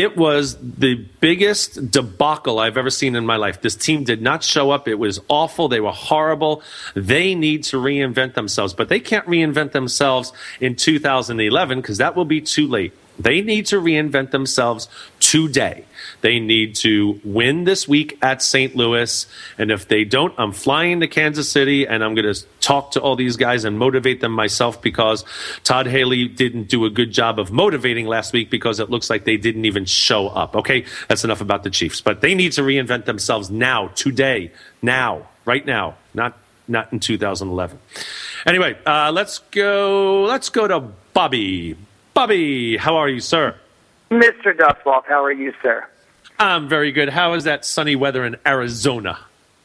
it 0.00 0.16
was 0.16 0.56
the 0.56 0.94
biggest 1.20 1.90
debacle 1.90 2.58
I've 2.58 2.78
ever 2.78 2.88
seen 2.88 3.14
in 3.14 3.26
my 3.26 3.36
life. 3.36 3.60
This 3.60 3.76
team 3.76 4.02
did 4.02 4.22
not 4.22 4.42
show 4.42 4.70
up. 4.70 4.88
It 4.88 4.94
was 4.94 5.20
awful. 5.28 5.68
They 5.68 5.80
were 5.80 5.92
horrible. 5.92 6.62
They 6.94 7.34
need 7.34 7.64
to 7.64 7.76
reinvent 7.76 8.32
themselves, 8.32 8.72
but 8.72 8.88
they 8.88 8.98
can't 8.98 9.26
reinvent 9.26 9.72
themselves 9.72 10.32
in 10.58 10.74
2011 10.74 11.82
because 11.82 11.98
that 11.98 12.16
will 12.16 12.24
be 12.24 12.40
too 12.40 12.66
late. 12.66 12.94
They 13.20 13.42
need 13.42 13.66
to 13.66 13.80
reinvent 13.80 14.30
themselves 14.30 14.88
today. 15.20 15.84
They 16.22 16.40
need 16.40 16.74
to 16.76 17.20
win 17.22 17.64
this 17.64 17.86
week 17.86 18.18
at 18.22 18.42
St. 18.42 18.74
Louis. 18.74 19.26
And 19.58 19.70
if 19.70 19.88
they 19.88 20.04
don't, 20.04 20.34
I'm 20.38 20.52
flying 20.52 21.00
to 21.00 21.08
Kansas 21.08 21.50
City 21.50 21.86
and 21.86 22.02
I'm 22.02 22.14
going 22.14 22.32
to 22.32 22.42
talk 22.60 22.92
to 22.92 23.00
all 23.00 23.16
these 23.16 23.36
guys 23.36 23.64
and 23.64 23.78
motivate 23.78 24.20
them 24.20 24.32
myself 24.32 24.80
because 24.80 25.24
Todd 25.64 25.86
Haley 25.86 26.28
didn't 26.28 26.64
do 26.64 26.86
a 26.86 26.90
good 26.90 27.12
job 27.12 27.38
of 27.38 27.52
motivating 27.52 28.06
last 28.06 28.32
week 28.32 28.50
because 28.50 28.80
it 28.80 28.88
looks 28.88 29.10
like 29.10 29.24
they 29.24 29.36
didn't 29.36 29.66
even 29.66 29.84
show 29.84 30.28
up. 30.28 30.56
Okay, 30.56 30.86
that's 31.08 31.24
enough 31.24 31.40
about 31.40 31.62
the 31.62 31.70
Chiefs. 31.70 32.00
But 32.00 32.22
they 32.22 32.34
need 32.34 32.52
to 32.52 32.62
reinvent 32.62 33.04
themselves 33.04 33.50
now, 33.50 33.88
today, 33.88 34.52
now, 34.80 35.28
right 35.44 35.64
now, 35.64 35.96
not 36.14 36.38
not 36.68 36.92
in 36.92 37.00
2011. 37.00 37.78
Anyway, 38.46 38.78
uh, 38.86 39.10
let's 39.12 39.40
go. 39.50 40.22
Let's 40.22 40.48
go 40.48 40.68
to 40.68 40.80
Bobby. 41.12 41.76
Bobby, 42.20 42.76
how 42.76 42.96
are 42.96 43.08
you, 43.08 43.18
sir? 43.18 43.56
Mr. 44.10 44.54
Duswalt, 44.54 45.06
how 45.08 45.24
are 45.24 45.32
you, 45.32 45.54
sir? 45.62 45.86
I'm 46.38 46.68
very 46.68 46.92
good. 46.92 47.08
How 47.08 47.32
is 47.32 47.44
that 47.44 47.64
sunny 47.64 47.96
weather 47.96 48.26
in 48.26 48.36
Arizona? 48.46 49.18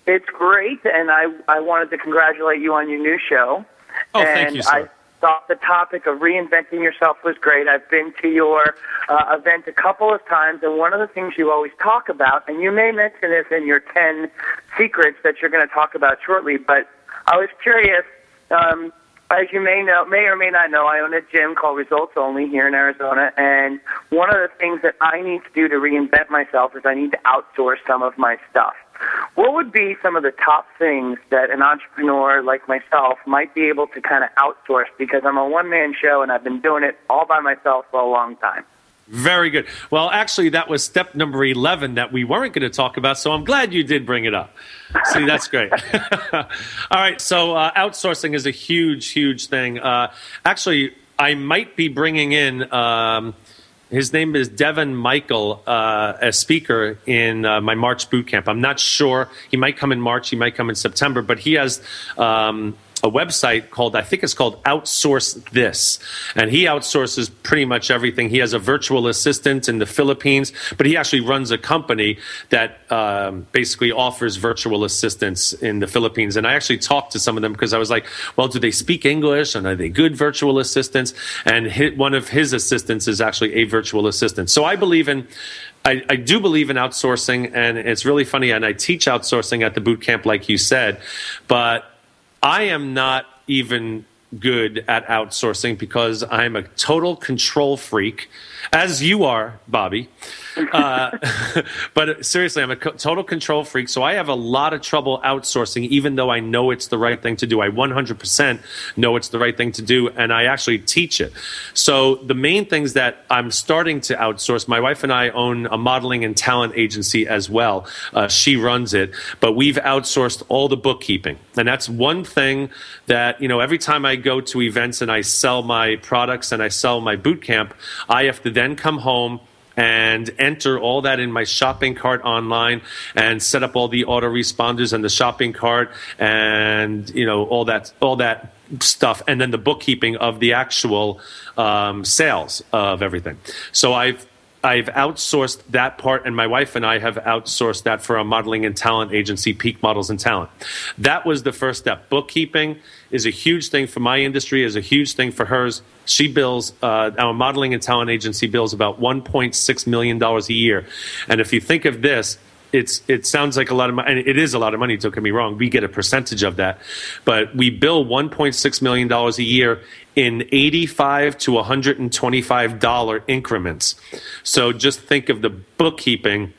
It's 0.08 0.28
great, 0.28 0.80
and 0.86 1.12
I, 1.12 1.26
I 1.50 1.60
wanted 1.60 1.90
to 1.90 1.98
congratulate 1.98 2.62
you 2.62 2.74
on 2.74 2.90
your 2.90 3.02
new 3.02 3.20
show. 3.20 3.66
Oh, 4.14 4.22
and 4.22 4.28
thank 4.30 4.56
you, 4.56 4.62
sir. 4.62 4.72
I 4.72 4.90
thought 5.20 5.50
the 5.50 5.56
topic 5.56 6.06
of 6.06 6.20
reinventing 6.20 6.82
yourself 6.82 7.18
was 7.26 7.36
great. 7.38 7.68
I've 7.68 7.90
been 7.90 8.14
to 8.22 8.30
your 8.30 8.76
uh, 9.10 9.36
event 9.38 9.66
a 9.68 9.74
couple 9.74 10.14
of 10.14 10.26
times, 10.26 10.62
and 10.64 10.78
one 10.78 10.94
of 10.94 11.02
the 11.02 11.14
things 11.14 11.34
you 11.38 11.52
always 11.52 11.74
talk 11.84 12.08
about, 12.08 12.48
and 12.48 12.62
you 12.62 12.72
may 12.72 12.94
mention 12.94 13.32
this 13.32 13.48
in 13.52 13.68
your 13.68 13.82
10 13.82 14.32
secrets 14.78 15.18
that 15.26 15.42
you're 15.42 15.52
going 15.52 15.68
to 15.68 15.74
talk 15.74 15.94
about 15.94 16.20
shortly, 16.26 16.56
but 16.56 16.90
I 17.28 17.36
was 17.36 17.50
curious. 17.62 18.06
Um, 18.50 18.94
as 19.32 19.48
you 19.52 19.60
may 19.60 19.82
know, 19.84 20.06
may 20.06 20.26
or 20.26 20.36
may 20.36 20.50
not 20.50 20.70
know, 20.72 20.86
I 20.86 21.00
own 21.00 21.14
a 21.14 21.22
gym 21.22 21.56
called 21.56 21.78
Results 21.78 22.14
Only 22.16 22.48
here 22.48 22.68
in 22.68 22.74
Arizona, 22.74 23.32
and 23.38 23.80
one 24.10 24.30
of 24.30 24.36
the 24.36 24.50
things 24.60 24.82
that 24.84 24.96
I 25.02 25.22
need 25.22 25.42
to 25.44 25.50
do 25.54 25.68
to 25.68 25.76
reinvent 25.76 26.30
myself 26.30 26.76
is 26.76 26.84
I 26.86 26.94
need 26.94 27.12
to 27.12 27.20
outsource 27.26 27.78
some 27.88 28.04
of 28.04 28.18
my 28.18 28.38
stuff. 28.50 28.74
What 29.36 29.54
would 29.54 29.72
be 29.72 29.98
some 30.02 30.16
of 30.16 30.24
the 30.24 30.32
top 30.32 30.68
things 30.80 31.18
that 31.30 31.50
an 31.50 31.62
entrepreneur 31.62 32.42
like 32.42 32.68
myself 32.68 33.18
might 33.26 33.54
be 33.54 33.68
able 33.68 33.88
to 33.88 34.02
kind 34.02 34.24
of 34.24 34.30
outsource? 34.38 34.86
Because 34.98 35.24
I'm 35.26 35.38
a 35.38 35.48
one 35.48 35.70
man 35.70 35.94
show 36.00 36.22
and 36.22 36.32
I've 36.32 36.44
been 36.44 36.62
doing 36.62 36.84
it 36.84 36.98
all 37.10 37.26
by 37.26 37.42
myself 37.42 37.86
for 37.92 38.00
a 38.00 38.08
long 38.08 38.38
time. 38.38 38.64
Very 39.08 39.52
good. 39.52 39.68
Well, 39.92 40.10
actually, 40.10 40.50
that 40.50 40.68
was 40.68 40.84
step 40.84 41.14
number 41.14 41.46
11 41.46 41.96
that 41.96 42.12
we 42.12 42.24
weren't 42.24 42.54
going 42.54 42.70
to 42.70 42.76
talk 42.76 42.98
about, 42.98 43.20
so 43.20 43.32
I'm 43.32 43.44
glad 43.44 43.72
you 43.72 43.84
did 43.84 44.04
bring 44.04 44.26
it 44.26 44.34
up. 44.34 44.56
See, 45.06 45.26
that's 45.26 45.48
great. 45.48 45.72
All 46.34 46.48
right, 46.92 47.22
so 47.22 47.56
uh, 47.56 47.72
outsourcing 47.74 48.34
is 48.34 48.48
a 48.48 48.52
huge, 48.52 49.12
huge 49.12 49.48
thing. 49.48 49.78
Uh, 49.78 50.12
actually, 50.44 50.96
I 51.20 51.36
might 51.36 51.76
be 51.76 51.88
bringing 51.88 52.32
in. 52.32 52.74
Um, 52.74 53.36
his 53.92 54.12
name 54.12 54.36
is 54.36 54.50
Devin 54.50 54.96
Michael, 54.96 55.62
uh, 55.68 56.14
a 56.20 56.34
speaker 56.34 56.98
in 57.06 57.46
uh, 57.46 57.62
my 57.62 57.76
March 57.76 58.10
boot 58.10 58.26
camp. 58.26 58.48
I'm 58.48 58.60
not 58.60 58.80
sure. 58.80 59.30
He 59.52 59.58
might 59.58 59.78
come 59.78 59.92
in 59.92 60.02
March. 60.02 60.32
He 60.32 60.36
might 60.36 60.56
come 60.56 60.70
in 60.70 60.76
September. 60.76 61.22
But 61.22 61.38
he 61.38 61.54
has 61.54 61.82
um, 62.18 62.76
a 63.06 63.12
website 63.12 63.70
called 63.70 63.96
I 63.96 64.02
think 64.02 64.24
it's 64.24 64.34
called 64.34 64.62
Outsource 64.64 65.50
This, 65.52 66.00
and 66.36 66.50
he 66.50 66.66
outsources 66.66 67.32
pretty 67.44 67.64
much 67.64 67.92
everything. 67.92 68.30
He 68.30 68.40
has 68.40 68.54
a 68.54 68.60
virtual 68.60 69.08
assistant 69.08 69.70
in 69.70 69.78
the 69.78 69.86
Philippines, 69.86 70.52
but 70.76 70.88
he 70.88 70.98
actually 70.98 71.22
runs 71.22 71.52
a 71.52 71.58
company 71.58 72.18
that 72.50 72.80
um, 72.92 73.46
basically 73.52 73.92
offers 73.92 74.38
virtual 74.38 74.84
assistants 74.84 75.54
in 75.54 75.80
the 75.80 75.88
Philippines. 75.88 76.36
And 76.36 76.48
I 76.48 76.54
actually 76.54 76.80
talked 76.80 77.12
to 77.12 77.20
some 77.20 77.38
of 77.38 77.44
them 77.44 77.54
because 77.54 77.74
I 77.74 77.78
was 77.78 77.92
like, 77.92 78.08
well, 78.36 78.48
do 78.48 78.60
they 78.60 78.72
speak 78.72 79.06
English 79.06 79.54
and 79.54 79.68
are 79.68 79.76
they 79.76 79.90
good 79.90 80.16
virtual 80.16 80.58
assistants? 80.58 81.14
And 81.46 81.72
one 81.98 82.16
of 82.16 82.30
his 82.30 82.54
assistants 82.54 83.08
is 83.08 83.22
actually 83.22 83.54
a 83.54 83.66
virtual 83.66 84.08
assistant. 84.08 84.50
So 84.50 84.66
I 84.66 84.76
believe 84.76 85.08
in 85.08 85.28
I, 85.86 86.04
I, 86.10 86.16
do 86.16 86.40
believe 86.40 86.72
in 86.72 86.78
outsourcing, 86.78 87.52
and 87.54 87.78
it's 87.78 88.06
really 88.06 88.24
funny. 88.24 88.50
And 88.50 88.66
I 88.66 88.74
teach 88.74 89.06
outsourcing 89.06 89.64
at 89.64 89.76
the 89.76 89.82
boot 89.82 90.02
camp, 90.02 90.26
like 90.26 90.50
you 90.50 90.58
said, 90.58 91.00
but 91.48 91.95
I 92.46 92.66
am 92.66 92.94
not 92.94 93.26
even 93.48 94.06
good 94.40 94.86
at 94.88 95.08
outsourcing 95.08 95.80
because 95.80 96.24
I'm 96.30 96.56
a 96.56 96.62
total 96.62 97.16
control 97.16 97.76
freak, 97.76 98.30
as 98.72 99.02
you 99.02 99.24
are, 99.26 99.60
Bobby. 99.68 100.10
Uh, 100.72 101.12
but 101.94 102.26
seriously, 102.26 102.64
I'm 102.64 102.72
a 102.72 102.78
total 102.78 103.26
control 103.26 103.66
freak, 103.66 103.90
so 103.90 104.04
I 104.04 104.14
have 104.14 104.30
a 104.30 104.36
lot 104.36 104.74
of 104.74 104.82
trouble 104.82 105.20
outsourcing, 105.24 105.88
even 105.90 106.16
though 106.16 106.30
I 106.30 106.40
know 106.40 106.72
it's 106.72 106.88
the 106.88 106.98
right 106.98 107.22
thing 107.22 107.36
to 107.38 107.48
do. 107.48 107.62
I 107.62 107.68
100% 107.68 108.60
know 108.96 109.18
it's 109.18 109.30
the 109.30 109.40
right 109.40 109.56
thing 109.56 109.74
to 109.74 109.82
do, 109.82 110.10
and 110.10 110.32
I 110.32 110.46
actually 110.46 110.80
teach 110.80 111.20
it. 111.20 111.34
So 111.74 112.16
the 112.16 112.34
main 112.34 112.66
things 112.66 112.94
that 112.94 113.26
I'm 113.30 113.52
starting 113.52 114.00
to 114.02 114.16
outsource, 114.16 114.68
my 114.68 114.80
wife 114.80 115.04
and 115.04 115.12
I 115.12 115.30
own 115.30 115.66
a 115.68 115.78
modeling 115.78 116.24
and 116.24 116.38
talent 116.38 116.74
agency 116.78 117.28
as 117.28 117.50
well. 117.50 117.86
Uh, 118.14 118.30
she 118.30 118.56
runs 118.56 118.94
it, 118.94 119.14
but 119.42 119.58
we've 119.58 119.76
outsourced 119.76 120.44
all 120.48 120.70
the 120.70 120.78
bookkeeping, 120.78 121.38
and 121.58 121.68
that's 121.68 121.90
one 121.90 122.24
thing 122.24 122.70
that 123.08 123.42
you 123.42 123.50
know. 123.50 123.60
Every 123.60 123.78
time 123.78 124.06
I 124.06 124.16
go 124.16 124.42
to 124.42 124.62
events 124.62 125.02
and 125.02 125.12
I 125.12 125.22
sell 125.22 125.64
my 125.64 125.96
products 125.98 126.52
and 126.52 126.62
I 126.62 126.68
sell 126.68 127.02
my 127.02 127.16
boot 127.16 127.42
camp, 127.42 127.74
I 128.08 128.24
have 128.26 128.42
to 128.44 128.52
then 128.56 128.76
come 128.76 128.98
home 128.98 129.40
and 129.78 130.34
enter 130.40 130.80
all 130.80 131.02
that 131.02 131.20
in 131.20 131.32
my 131.32 131.44
shopping 131.44 131.96
cart 131.96 132.22
online 132.24 132.82
and 133.16 133.44
set 133.44 133.62
up 133.62 133.76
all 133.76 133.88
the 133.88 134.06
autoresponders 134.06 134.94
and 134.94 135.04
the 135.04 135.10
shopping 135.10 135.54
cart 135.54 135.92
and 136.18 137.10
you 137.10 137.26
know 137.26 137.46
all 137.46 137.66
that 137.66 137.92
all 138.00 138.16
that 138.16 138.54
stuff 138.80 139.22
and 139.28 139.40
then 139.40 139.52
the 139.52 139.58
bookkeeping 139.58 140.16
of 140.16 140.40
the 140.40 140.54
actual 140.54 141.20
um, 141.58 142.06
sales 142.06 142.64
of 142.72 143.02
everything. 143.02 143.38
So 143.72 143.94
i've 143.94 144.26
I've 144.66 144.88
outsourced 144.88 145.62
that 145.70 146.00
part, 146.00 146.26
and 146.26 146.36
my 146.36 146.48
wife 146.48 146.76
and 146.76 146.84
I 146.84 146.98
have 146.98 147.18
outsourced 147.18 147.84
that 147.84 148.02
for 148.02 148.18
our 148.18 148.24
modeling 148.24 148.66
and 148.66 148.76
talent 148.76 149.14
agency, 149.14 149.54
Peak 149.54 149.84
Models 149.84 150.10
and 150.10 150.20
Talent. 150.20 150.50
That 150.98 151.24
was 151.24 151.44
the 151.44 151.52
first 151.52 151.82
step. 151.82 152.10
Bookkeeping 152.10 152.80
is 153.12 153.28
a 153.28 153.30
huge 153.30 153.70
thing 153.70 153.86
for 153.86 154.00
my 154.00 154.18
industry, 154.22 154.64
is 154.64 154.76
a 154.76 154.82
huge 154.82 155.14
thing 155.14 155.32
for 155.32 155.46
hers. 155.46 155.84
She 156.06 156.28
bills, 156.28 156.74
uh, 156.82 157.12
our 157.16 157.32
modeling 157.32 157.76
and 157.76 157.82
talent 157.82 158.10
agency 158.10 158.48
bills 158.48 158.74
about 158.74 159.00
$1.6 159.00 159.88
million 159.88 160.22
a 160.24 160.40
year. 160.52 160.88
And 161.28 161.40
if 161.40 161.54
you 161.54 161.62
think 161.62 161.86
of 161.86 162.02
this, 162.02 162.40
it's 162.74 163.04
it 163.08 163.26
sounds 163.26 163.56
like 163.56 163.70
a 163.70 163.76
lot 163.76 163.90
of 163.90 163.96
money, 163.96 164.12
and 164.12 164.20
it 164.20 164.38
is 164.38 164.54
a 164.54 164.60
lot 164.60 164.74
of 164.74 164.80
money. 164.80 164.98
Don't 164.98 165.14
get 165.14 165.24
me 165.24 165.32
wrong; 165.32 165.58
we 165.58 165.70
get 165.70 165.86
a 165.86 165.88
percentage 165.88 166.44
of 166.44 166.58
that, 166.58 166.80
but 167.24 167.56
we 167.56 167.70
bill 167.70 168.04
1.6 168.04 168.82
million 168.82 169.08
dollars 169.08 169.40
a 169.40 169.44
year 169.44 169.82
in 170.16 170.44
85 170.52 171.38
to 171.40 171.52
125 171.54 172.80
dollar 172.80 173.24
increments. 173.28 173.96
So 174.44 174.72
just 174.72 175.02
think 175.02 175.30
of 175.30 175.42
the 175.42 175.50
bookkeeping 175.50 176.54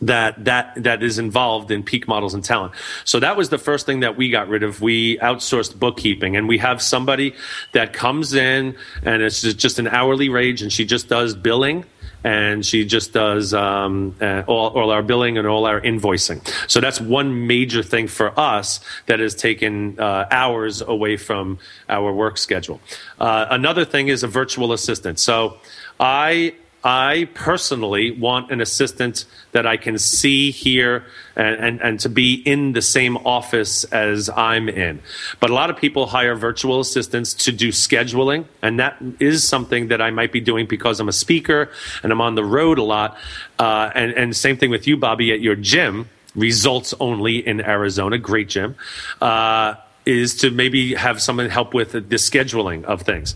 that 0.00 0.44
that 0.44 0.82
that 0.82 1.02
is 1.02 1.18
involved 1.18 1.70
in 1.70 1.82
peak 1.82 2.08
models 2.08 2.34
and 2.34 2.44
talent. 2.44 2.72
So 3.04 3.20
that 3.20 3.36
was 3.36 3.48
the 3.48 3.58
first 3.58 3.86
thing 3.86 4.00
that 4.00 4.16
we 4.16 4.30
got 4.30 4.48
rid 4.48 4.62
of. 4.62 4.80
We 4.80 5.18
outsourced 5.18 5.78
bookkeeping, 5.78 6.36
and 6.36 6.48
we 6.48 6.58
have 6.58 6.82
somebody 6.82 7.34
that 7.72 7.92
comes 7.92 8.34
in, 8.34 8.76
and 9.02 9.22
it's 9.22 9.40
just 9.40 9.78
an 9.78 9.88
hourly 9.88 10.28
wage, 10.28 10.62
and 10.62 10.72
she 10.72 10.84
just 10.84 11.08
does 11.08 11.34
billing 11.34 11.84
and 12.24 12.64
she 12.64 12.84
just 12.84 13.12
does 13.12 13.52
um, 13.52 14.16
uh, 14.20 14.42
all, 14.46 14.70
all, 14.70 14.90
our 14.90 15.02
billing 15.02 15.36
and 15.36 15.46
all 15.46 15.66
our 15.66 15.80
invoicing. 15.80 16.40
So 16.68 16.80
that's 16.80 17.00
one 17.00 17.46
major 17.46 17.82
thing 17.82 18.08
for 18.08 18.38
us 18.40 18.80
that 19.06 19.20
has 19.20 19.34
taken 19.34 20.00
uh, 20.00 20.26
hours 20.30 20.80
away 20.80 21.18
from 21.18 21.58
our 21.88 22.12
work 22.12 22.38
schedule. 22.38 22.80
Uh, 23.20 23.46
another 23.50 23.84
thing 23.84 24.08
is 24.08 24.22
a 24.22 24.28
virtual 24.28 24.72
assistant. 24.72 25.18
So 25.18 25.58
I 26.00 26.54
I 26.84 27.28
personally 27.32 28.10
want 28.10 28.50
an 28.50 28.60
assistant 28.60 29.24
that 29.52 29.66
I 29.66 29.78
can 29.78 29.98
see, 29.98 30.50
hear, 30.50 31.06
and, 31.34 31.56
and, 31.56 31.80
and, 31.80 32.00
to 32.00 32.10
be 32.10 32.34
in 32.34 32.72
the 32.72 32.82
same 32.82 33.16
office 33.16 33.84
as 33.84 34.28
I'm 34.28 34.68
in. 34.68 35.00
But 35.40 35.48
a 35.48 35.54
lot 35.54 35.70
of 35.70 35.78
people 35.78 36.06
hire 36.06 36.34
virtual 36.34 36.80
assistants 36.80 37.32
to 37.34 37.52
do 37.52 37.68
scheduling, 37.68 38.44
and 38.60 38.78
that 38.80 38.98
is 39.18 39.48
something 39.48 39.88
that 39.88 40.02
I 40.02 40.10
might 40.10 40.30
be 40.30 40.40
doing 40.40 40.66
because 40.66 41.00
I'm 41.00 41.08
a 41.08 41.12
speaker 41.12 41.70
and 42.02 42.12
I'm 42.12 42.20
on 42.20 42.34
the 42.34 42.44
road 42.44 42.78
a 42.78 42.82
lot. 42.82 43.16
Uh, 43.58 43.90
and, 43.94 44.12
and 44.12 44.36
same 44.36 44.58
thing 44.58 44.70
with 44.70 44.86
you, 44.86 44.98
Bobby, 44.98 45.32
at 45.32 45.40
your 45.40 45.56
gym, 45.56 46.10
results 46.34 46.92
only 47.00 47.46
in 47.46 47.62
Arizona, 47.62 48.18
great 48.18 48.50
gym. 48.50 48.76
Uh, 49.22 49.74
is 50.04 50.36
to 50.36 50.50
maybe 50.50 50.94
have 50.94 51.22
someone 51.22 51.48
help 51.48 51.72
with 51.72 51.92
the 51.92 52.00
scheduling 52.02 52.84
of 52.84 53.00
things. 53.00 53.34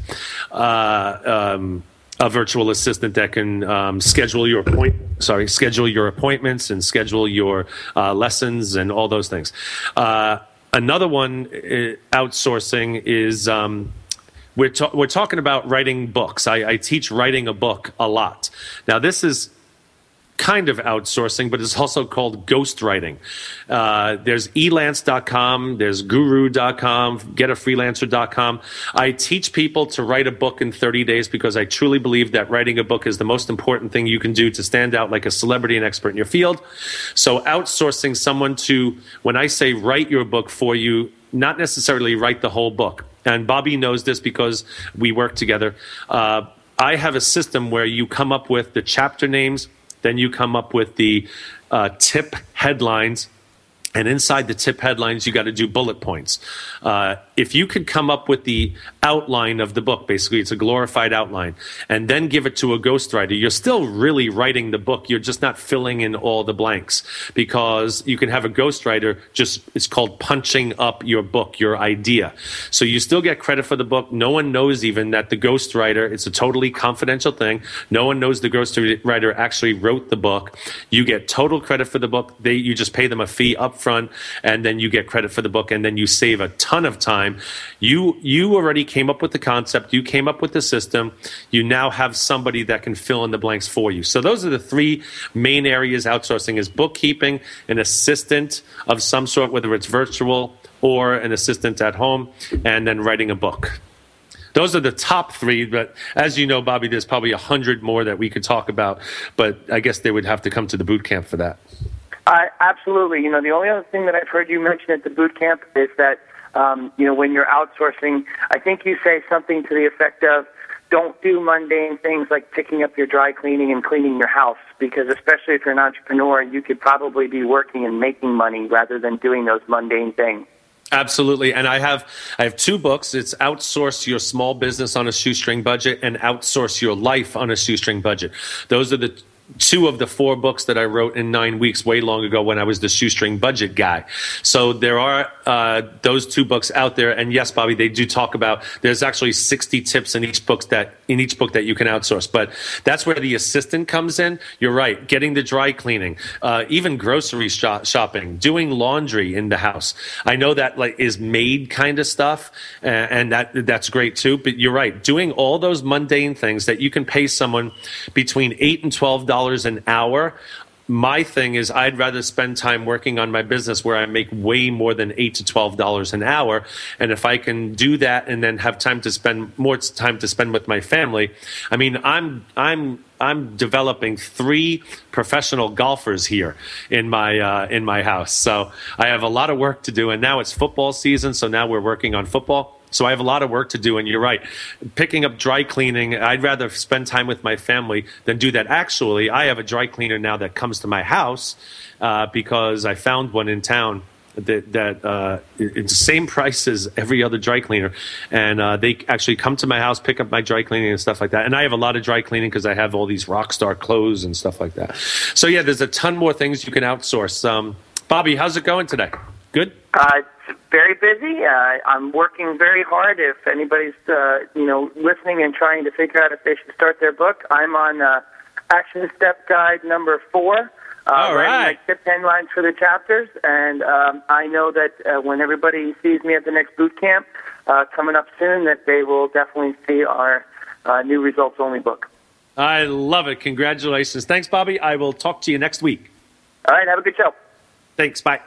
Uh, 0.52 1.54
um, 1.54 1.82
a 2.20 2.28
virtual 2.28 2.70
assistant 2.70 3.14
that 3.14 3.32
can 3.32 3.62
um, 3.64 4.00
schedule 4.00 4.46
your 4.46 4.62
point 4.62 4.96
sorry 5.18 5.48
schedule 5.48 5.88
your 5.88 6.06
appointments 6.06 6.70
and 6.70 6.84
schedule 6.84 7.28
your 7.28 7.66
uh, 7.96 8.14
lessons 8.14 8.76
and 8.76 8.90
all 8.90 9.08
those 9.08 9.28
things. 9.28 9.52
Uh, 9.96 10.38
another 10.72 11.08
one 11.08 11.46
uh, 11.46 11.96
outsourcing 12.12 13.02
is 13.04 13.48
um, 13.48 13.92
we're, 14.56 14.72
we're 14.92 15.06
talking 15.06 15.38
about 15.38 15.68
writing 15.68 16.08
books. 16.08 16.46
I, 16.46 16.70
I 16.70 16.76
teach 16.76 17.10
writing 17.10 17.46
a 17.48 17.52
book 17.52 17.92
a 17.98 18.08
lot. 18.08 18.50
Now 18.86 18.98
this 18.98 19.22
is 19.22 19.50
kind 20.38 20.68
of 20.68 20.78
outsourcing, 20.78 21.50
but 21.50 21.60
it's 21.60 21.76
also 21.78 22.06
called 22.06 22.46
ghostwriting. 22.46 23.18
Uh, 23.68 24.16
there's 24.16 24.48
elance.com, 24.48 25.76
there's 25.78 26.00
guru.com, 26.02 27.18
getafreelancer.com. 27.20 28.60
I 28.94 29.12
teach 29.12 29.52
people 29.52 29.86
to 29.86 30.02
write 30.02 30.26
a 30.26 30.32
book 30.32 30.62
in 30.62 30.72
30 30.72 31.04
days 31.04 31.28
because 31.28 31.56
I 31.56 31.64
truly 31.64 31.98
believe 31.98 32.32
that 32.32 32.48
writing 32.48 32.78
a 32.78 32.84
book 32.84 33.06
is 33.06 33.18
the 33.18 33.24
most 33.24 33.50
important 33.50 33.92
thing 33.92 34.06
you 34.06 34.20
can 34.20 34.32
do 34.32 34.50
to 34.50 34.62
stand 34.62 34.94
out 34.94 35.10
like 35.10 35.26
a 35.26 35.30
celebrity 35.30 35.76
and 35.76 35.84
expert 35.84 36.10
in 36.10 36.16
your 36.16 36.24
field. 36.24 36.62
So 37.14 37.40
outsourcing 37.40 38.16
someone 38.16 38.56
to, 38.56 38.96
when 39.22 39.36
I 39.36 39.48
say 39.48 39.74
write 39.74 40.08
your 40.10 40.24
book 40.24 40.48
for 40.48 40.74
you, 40.74 41.12
not 41.32 41.58
necessarily 41.58 42.14
write 42.14 42.40
the 42.40 42.48
whole 42.48 42.70
book. 42.70 43.04
And 43.24 43.46
Bobby 43.46 43.76
knows 43.76 44.04
this 44.04 44.20
because 44.20 44.64
we 44.96 45.12
work 45.12 45.34
together. 45.34 45.74
Uh, 46.08 46.46
I 46.78 46.94
have 46.94 47.16
a 47.16 47.20
system 47.20 47.70
where 47.70 47.84
you 47.84 48.06
come 48.06 48.32
up 48.32 48.48
with 48.48 48.72
the 48.72 48.82
chapter 48.82 49.26
names, 49.26 49.68
then 50.02 50.18
you 50.18 50.30
come 50.30 50.56
up 50.56 50.74
with 50.74 50.96
the 50.96 51.26
uh, 51.70 51.90
tip 51.98 52.36
headlines 52.54 53.28
and 53.94 54.06
inside 54.06 54.48
the 54.48 54.54
tip 54.54 54.80
headlines, 54.80 55.26
you 55.26 55.32
got 55.32 55.44
to 55.44 55.52
do 55.52 55.66
bullet 55.66 56.00
points. 56.00 56.38
Uh, 56.82 57.16
if 57.38 57.54
you 57.54 57.66
could 57.68 57.86
come 57.86 58.10
up 58.10 58.28
with 58.28 58.42
the 58.42 58.72
outline 59.02 59.60
of 59.60 59.74
the 59.74 59.80
book, 59.80 60.08
basically, 60.08 60.40
it's 60.40 60.50
a 60.50 60.56
glorified 60.56 61.12
outline, 61.12 61.54
and 61.88 62.08
then 62.08 62.26
give 62.26 62.46
it 62.46 62.56
to 62.56 62.74
a 62.74 62.78
ghostwriter, 62.78 63.38
you're 63.38 63.48
still 63.48 63.86
really 63.86 64.28
writing 64.28 64.72
the 64.72 64.78
book. 64.78 65.08
You're 65.08 65.20
just 65.20 65.40
not 65.40 65.56
filling 65.56 66.00
in 66.00 66.16
all 66.16 66.42
the 66.42 66.52
blanks 66.52 67.04
because 67.34 68.04
you 68.06 68.18
can 68.18 68.28
have 68.28 68.44
a 68.44 68.48
ghostwriter 68.48 69.18
just, 69.32 69.62
it's 69.74 69.86
called 69.86 70.18
punching 70.18 70.74
up 70.80 71.04
your 71.04 71.22
book, 71.22 71.60
your 71.60 71.78
idea. 71.78 72.34
So 72.72 72.84
you 72.84 72.98
still 72.98 73.22
get 73.22 73.38
credit 73.38 73.64
for 73.64 73.76
the 73.76 73.84
book. 73.84 74.10
No 74.10 74.30
one 74.30 74.50
knows 74.50 74.84
even 74.84 75.12
that 75.12 75.30
the 75.30 75.36
ghostwriter, 75.36 76.10
it's 76.10 76.26
a 76.26 76.30
totally 76.32 76.72
confidential 76.72 77.30
thing. 77.30 77.62
No 77.88 78.04
one 78.04 78.18
knows 78.18 78.40
the 78.40 78.50
ghostwriter 78.50 79.34
actually 79.36 79.74
wrote 79.74 80.10
the 80.10 80.16
book. 80.16 80.58
You 80.90 81.04
get 81.04 81.28
total 81.28 81.60
credit 81.60 81.86
for 81.86 82.00
the 82.00 82.08
book. 82.08 82.34
They, 82.40 82.54
you 82.54 82.74
just 82.74 82.92
pay 82.92 83.06
them 83.06 83.20
a 83.20 83.28
fee 83.28 83.54
up 83.54 83.76
front, 83.76 84.10
and 84.42 84.64
then 84.64 84.80
you 84.80 84.90
get 84.90 85.06
credit 85.06 85.30
for 85.30 85.42
the 85.42 85.48
book, 85.48 85.70
and 85.70 85.84
then 85.84 85.96
you 85.96 86.08
save 86.08 86.40
a 86.40 86.48
ton 86.48 86.84
of 86.84 86.98
time. 86.98 87.27
You 87.80 88.16
you 88.20 88.54
already 88.54 88.84
came 88.84 89.10
up 89.10 89.22
with 89.22 89.32
the 89.32 89.38
concept, 89.38 89.92
you 89.92 90.02
came 90.02 90.28
up 90.28 90.40
with 90.40 90.52
the 90.52 90.62
system. 90.62 91.12
You 91.50 91.62
now 91.62 91.90
have 91.90 92.16
somebody 92.16 92.62
that 92.64 92.82
can 92.82 92.94
fill 92.94 93.24
in 93.24 93.30
the 93.30 93.38
blanks 93.38 93.68
for 93.68 93.90
you. 93.90 94.02
So 94.02 94.20
those 94.20 94.44
are 94.44 94.50
the 94.50 94.58
three 94.58 95.02
main 95.34 95.66
areas 95.66 96.04
outsourcing 96.04 96.58
is 96.58 96.68
bookkeeping, 96.68 97.40
an 97.68 97.78
assistant 97.78 98.62
of 98.86 99.02
some 99.02 99.26
sort, 99.26 99.52
whether 99.52 99.74
it's 99.74 99.86
virtual 99.86 100.56
or 100.80 101.14
an 101.14 101.32
assistant 101.32 101.80
at 101.80 101.94
home, 101.94 102.28
and 102.64 102.86
then 102.86 103.00
writing 103.00 103.30
a 103.30 103.34
book. 103.34 103.80
Those 104.54 104.74
are 104.74 104.80
the 104.80 104.92
top 104.92 105.32
three, 105.32 105.64
but 105.64 105.94
as 106.16 106.38
you 106.38 106.46
know, 106.46 106.62
Bobby, 106.62 106.88
there's 106.88 107.04
probably 107.04 107.32
a 107.32 107.38
hundred 107.38 107.82
more 107.82 108.04
that 108.04 108.18
we 108.18 108.30
could 108.30 108.42
talk 108.42 108.68
about, 108.68 109.00
but 109.36 109.58
I 109.70 109.80
guess 109.80 110.00
they 110.00 110.10
would 110.10 110.24
have 110.24 110.42
to 110.42 110.50
come 110.50 110.66
to 110.68 110.76
the 110.76 110.84
boot 110.84 111.04
camp 111.04 111.26
for 111.26 111.36
that. 111.36 111.58
I, 112.26 112.48
absolutely. 112.60 113.22
You 113.22 113.30
know, 113.30 113.40
the 113.40 113.50
only 113.50 113.68
other 113.68 113.86
thing 113.90 114.06
that 114.06 114.14
I've 114.14 114.28
heard 114.28 114.48
you 114.50 114.60
mention 114.60 114.90
at 114.90 115.04
the 115.04 115.10
boot 115.10 115.38
camp 115.38 115.62
is 115.76 115.88
that, 115.96 116.20
um, 116.58 116.92
you 116.96 117.06
know, 117.06 117.14
when 117.14 117.32
you're 117.32 117.46
outsourcing, 117.46 118.24
I 118.50 118.58
think 118.58 118.84
you 118.84 118.98
say 119.04 119.22
something 119.28 119.62
to 119.62 119.68
the 119.68 119.86
effect 119.86 120.24
of, 120.24 120.46
don't 120.90 121.20
do 121.22 121.40
mundane 121.40 121.98
things 121.98 122.28
like 122.30 122.50
picking 122.50 122.82
up 122.82 122.96
your 122.96 123.06
dry 123.06 123.30
cleaning 123.30 123.70
and 123.70 123.84
cleaning 123.84 124.18
your 124.18 124.28
house 124.28 124.56
because 124.78 125.08
especially 125.08 125.54
if 125.54 125.64
you're 125.64 125.72
an 125.72 125.78
entrepreneur, 125.78 126.42
you 126.42 126.62
could 126.62 126.80
probably 126.80 127.26
be 127.26 127.44
working 127.44 127.84
and 127.84 128.00
making 128.00 128.34
money 128.34 128.66
rather 128.66 128.98
than 128.98 129.16
doing 129.16 129.44
those 129.44 129.60
mundane 129.68 130.12
things. 130.12 130.46
Absolutely, 130.90 131.52
and 131.52 131.68
I 131.68 131.78
have 131.80 132.08
I 132.38 132.44
have 132.44 132.56
two 132.56 132.78
books. 132.78 133.14
It's 133.14 133.34
outsource 133.34 134.06
your 134.06 134.18
small 134.18 134.54
business 134.54 134.96
on 134.96 135.06
a 135.06 135.12
shoestring 135.12 135.62
budget 135.62 135.98
and 136.02 136.16
outsource 136.20 136.80
your 136.80 136.96
life 136.96 137.36
on 137.36 137.50
a 137.50 137.56
shoestring 137.56 138.00
budget. 138.00 138.32
Those 138.68 138.90
are 138.90 138.96
the 138.96 139.22
two 139.56 139.88
of 139.88 139.98
the 139.98 140.06
four 140.06 140.36
books 140.36 140.66
that 140.66 140.76
I 140.76 140.84
wrote 140.84 141.16
in 141.16 141.30
nine 141.30 141.58
weeks 141.58 141.84
way 141.84 142.00
long 142.00 142.24
ago 142.24 142.42
when 142.42 142.58
I 142.58 142.64
was 142.64 142.80
the 142.80 142.88
shoestring 142.88 143.38
budget 143.38 143.74
guy. 143.74 144.04
So 144.42 144.72
there 144.74 144.98
are 144.98 145.32
uh, 145.46 145.82
those 146.02 146.26
two 146.26 146.44
books 146.44 146.70
out 146.72 146.96
there, 146.96 147.10
and 147.10 147.32
yes, 147.32 147.50
Bobby, 147.50 147.74
they 147.74 147.88
do 147.88 148.04
talk 148.04 148.34
about. 148.34 148.62
There's 148.82 149.02
actually 149.02 149.32
60 149.32 149.80
tips 149.82 150.14
in 150.14 150.24
each 150.24 150.44
book 150.44 150.68
that 150.68 150.94
in 151.08 151.20
each 151.20 151.38
book 151.38 151.52
that 151.52 151.64
you 151.64 151.74
can 151.74 151.86
outsource, 151.86 152.30
but 152.30 152.50
that's 152.84 153.06
where 153.06 153.18
the 153.18 153.34
assistant 153.34 153.88
comes 153.88 154.18
in. 154.18 154.38
You're 154.60 154.74
right, 154.74 155.06
getting 155.08 155.32
the 155.32 155.42
dry 155.42 155.72
cleaning, 155.72 156.18
uh, 156.42 156.64
even 156.68 156.98
grocery 156.98 157.48
shop- 157.48 157.86
shopping, 157.86 158.36
doing 158.36 158.70
laundry 158.70 159.34
in 159.34 159.48
the 159.48 159.56
house. 159.56 159.94
I 160.26 160.36
know 160.36 160.52
that 160.54 160.78
like 160.78 160.96
is 160.98 161.18
made 161.18 161.70
kind 161.70 161.98
of 161.98 162.06
stuff, 162.06 162.52
and 162.82 163.32
that 163.32 163.52
that's 163.66 163.88
great 163.88 164.16
too. 164.16 164.36
But 164.36 164.58
you're 164.58 164.72
right, 164.72 165.02
doing 165.02 165.32
all 165.32 165.58
those 165.58 165.82
mundane 165.82 166.34
things 166.34 166.66
that 166.66 166.80
you 166.80 166.90
can 166.90 167.06
pay 167.06 167.26
someone 167.26 167.72
between 168.12 168.54
eight 168.58 168.82
and 168.82 168.92
twelve 168.92 169.24
dollars 169.24 169.37
dollars 169.38 169.64
an 169.66 169.82
hour. 169.86 170.34
My 170.90 171.22
thing 171.22 171.54
is, 171.54 171.70
I'd 171.70 171.98
rather 171.98 172.22
spend 172.22 172.56
time 172.56 172.86
working 172.86 173.18
on 173.18 173.30
my 173.30 173.42
business 173.42 173.84
where 173.84 173.98
I 174.02 174.06
make 174.06 174.28
way 174.32 174.70
more 174.70 174.94
than 174.94 175.12
eight 175.18 175.34
to 175.34 175.44
twelve 175.44 175.76
dollars 175.76 176.14
an 176.14 176.22
hour, 176.22 176.64
and 176.98 177.12
if 177.12 177.26
I 177.26 177.36
can 177.38 177.74
do 177.74 177.98
that 177.98 178.26
and 178.30 178.42
then 178.42 178.58
have 178.58 178.78
time 178.78 179.00
to 179.02 179.10
spend 179.10 179.52
more 179.58 179.76
time 179.76 180.18
to 180.18 180.26
spend 180.26 180.52
with 180.52 180.66
my 180.66 180.80
family, 180.80 181.30
I 181.70 181.76
mean, 181.76 181.98
I'm 182.04 182.46
I'm 182.56 183.04
I'm 183.20 183.56
developing 183.56 184.16
three 184.16 184.82
professional 185.12 185.68
golfers 185.68 186.26
here 186.26 186.56
in 186.90 187.10
my 187.10 187.38
uh, 187.38 187.76
in 187.76 187.84
my 187.84 188.02
house. 188.02 188.32
So 188.32 188.72
I 188.98 189.08
have 189.08 189.22
a 189.22 189.28
lot 189.28 189.50
of 189.50 189.58
work 189.58 189.82
to 189.82 189.92
do, 189.92 190.10
and 190.10 190.22
now 190.22 190.40
it's 190.40 190.52
football 190.52 190.92
season. 190.92 191.34
So 191.34 191.48
now 191.48 191.66
we're 191.66 191.84
working 191.92 192.14
on 192.14 192.24
football. 192.26 192.77
So 192.90 193.06
I 193.06 193.10
have 193.10 193.20
a 193.20 193.24
lot 193.24 193.42
of 193.42 193.50
work 193.50 193.70
to 193.70 193.78
do, 193.78 193.98
and 193.98 194.08
you're 194.08 194.20
right. 194.20 194.42
Picking 194.94 195.24
up 195.24 195.38
dry 195.38 195.64
cleaning, 195.64 196.16
I'd 196.16 196.42
rather 196.42 196.68
spend 196.70 197.06
time 197.06 197.26
with 197.26 197.44
my 197.44 197.56
family 197.56 198.06
than 198.24 198.38
do 198.38 198.50
that. 198.52 198.66
Actually, 198.66 199.30
I 199.30 199.46
have 199.46 199.58
a 199.58 199.62
dry 199.62 199.86
cleaner 199.86 200.18
now 200.18 200.36
that 200.36 200.54
comes 200.54 200.80
to 200.80 200.86
my 200.86 201.02
house 201.02 201.56
uh, 202.00 202.26
because 202.26 202.84
I 202.84 202.94
found 202.94 203.32
one 203.32 203.48
in 203.48 203.62
town 203.62 204.02
that 204.36 204.72
that 204.72 205.04
uh, 205.04 205.38
it's 205.58 205.92
the 205.92 206.04
same 206.04 206.26
price 206.36 206.68
as 206.68 206.88
every 206.96 207.22
other 207.22 207.38
dry 207.38 207.60
cleaner, 207.60 207.92
and 208.30 208.60
uh, 208.60 208.76
they 208.76 208.98
actually 209.08 209.36
come 209.36 209.56
to 209.56 209.66
my 209.66 209.80
house, 209.80 210.00
pick 210.00 210.20
up 210.20 210.30
my 210.30 210.40
dry 210.40 210.62
cleaning 210.62 210.90
and 210.90 211.00
stuff 211.00 211.20
like 211.20 211.32
that. 211.32 211.46
And 211.46 211.54
I 211.54 211.62
have 211.62 211.72
a 211.72 211.76
lot 211.76 211.96
of 211.96 212.02
dry 212.02 212.22
cleaning 212.22 212.50
because 212.50 212.66
I 212.66 212.74
have 212.74 212.94
all 212.94 213.06
these 213.06 213.28
rock 213.28 213.52
star 213.52 213.74
clothes 213.74 214.24
and 214.24 214.36
stuff 214.36 214.60
like 214.60 214.74
that. 214.74 214.96
So 215.34 215.46
yeah, 215.46 215.62
there's 215.62 215.80
a 215.80 215.86
ton 215.86 216.16
more 216.16 216.32
things 216.32 216.66
you 216.66 216.72
can 216.72 216.84
outsource. 216.84 217.44
Um, 217.48 217.76
Bobby, 218.08 218.36
how's 218.36 218.56
it 218.56 218.64
going 218.64 218.86
today? 218.86 219.10
Good. 219.52 219.72
It's 219.94 220.37
very 220.70 220.94
busy. 220.94 221.44
Uh, 221.44 221.78
I'm 221.86 222.12
working 222.12 222.56
very 222.58 222.82
hard. 222.82 223.18
If 223.20 223.46
anybody's 223.46 223.94
uh, 224.08 224.40
you 224.54 224.66
know 224.66 224.90
listening 224.96 225.42
and 225.42 225.54
trying 225.54 225.84
to 225.84 225.90
figure 225.90 226.22
out 226.22 226.32
if 226.32 226.42
they 226.44 226.56
should 226.56 226.74
start 226.74 226.98
their 227.00 227.12
book, 227.12 227.44
I'm 227.50 227.74
on 227.74 228.02
uh, 228.02 228.20
Action 228.70 229.10
Step 229.16 229.48
Guide 229.48 229.84
number 229.84 230.20
four. 230.32 230.70
Uh, 231.06 231.12
All 231.12 231.34
right. 231.34 231.46
writing 231.46 231.78
my 231.88 231.94
tip 231.94 232.24
lines 232.24 232.48
for 232.52 232.62
the 232.62 232.72
chapters, 232.72 233.28
and 233.42 233.82
um, 233.82 234.22
I 234.28 234.46
know 234.46 234.70
that 234.72 234.92
uh, 235.06 235.20
when 235.22 235.40
everybody 235.40 235.94
sees 236.02 236.22
me 236.22 236.34
at 236.34 236.44
the 236.44 236.50
next 236.50 236.76
boot 236.76 237.00
camp 237.00 237.26
uh, 237.66 237.86
coming 237.96 238.14
up 238.14 238.26
soon, 238.38 238.66
that 238.66 238.84
they 238.84 239.04
will 239.04 239.28
definitely 239.28 239.74
see 239.86 240.04
our 240.04 240.44
uh, 240.84 241.00
new 241.02 241.22
results 241.22 241.56
only 241.58 241.80
book. 241.80 242.10
I 242.58 242.84
love 242.84 243.28
it. 243.28 243.40
Congratulations. 243.40 244.26
Thanks, 244.26 244.48
Bobby. 244.48 244.78
I 244.80 244.96
will 244.96 245.12
talk 245.12 245.42
to 245.42 245.52
you 245.52 245.58
next 245.58 245.80
week. 245.80 246.10
All 246.68 246.76
right, 246.76 246.88
have 246.88 246.98
a 246.98 247.02
good 247.02 247.16
show. 247.16 247.32
Thanks. 247.96 248.20
Bye. 248.20 248.40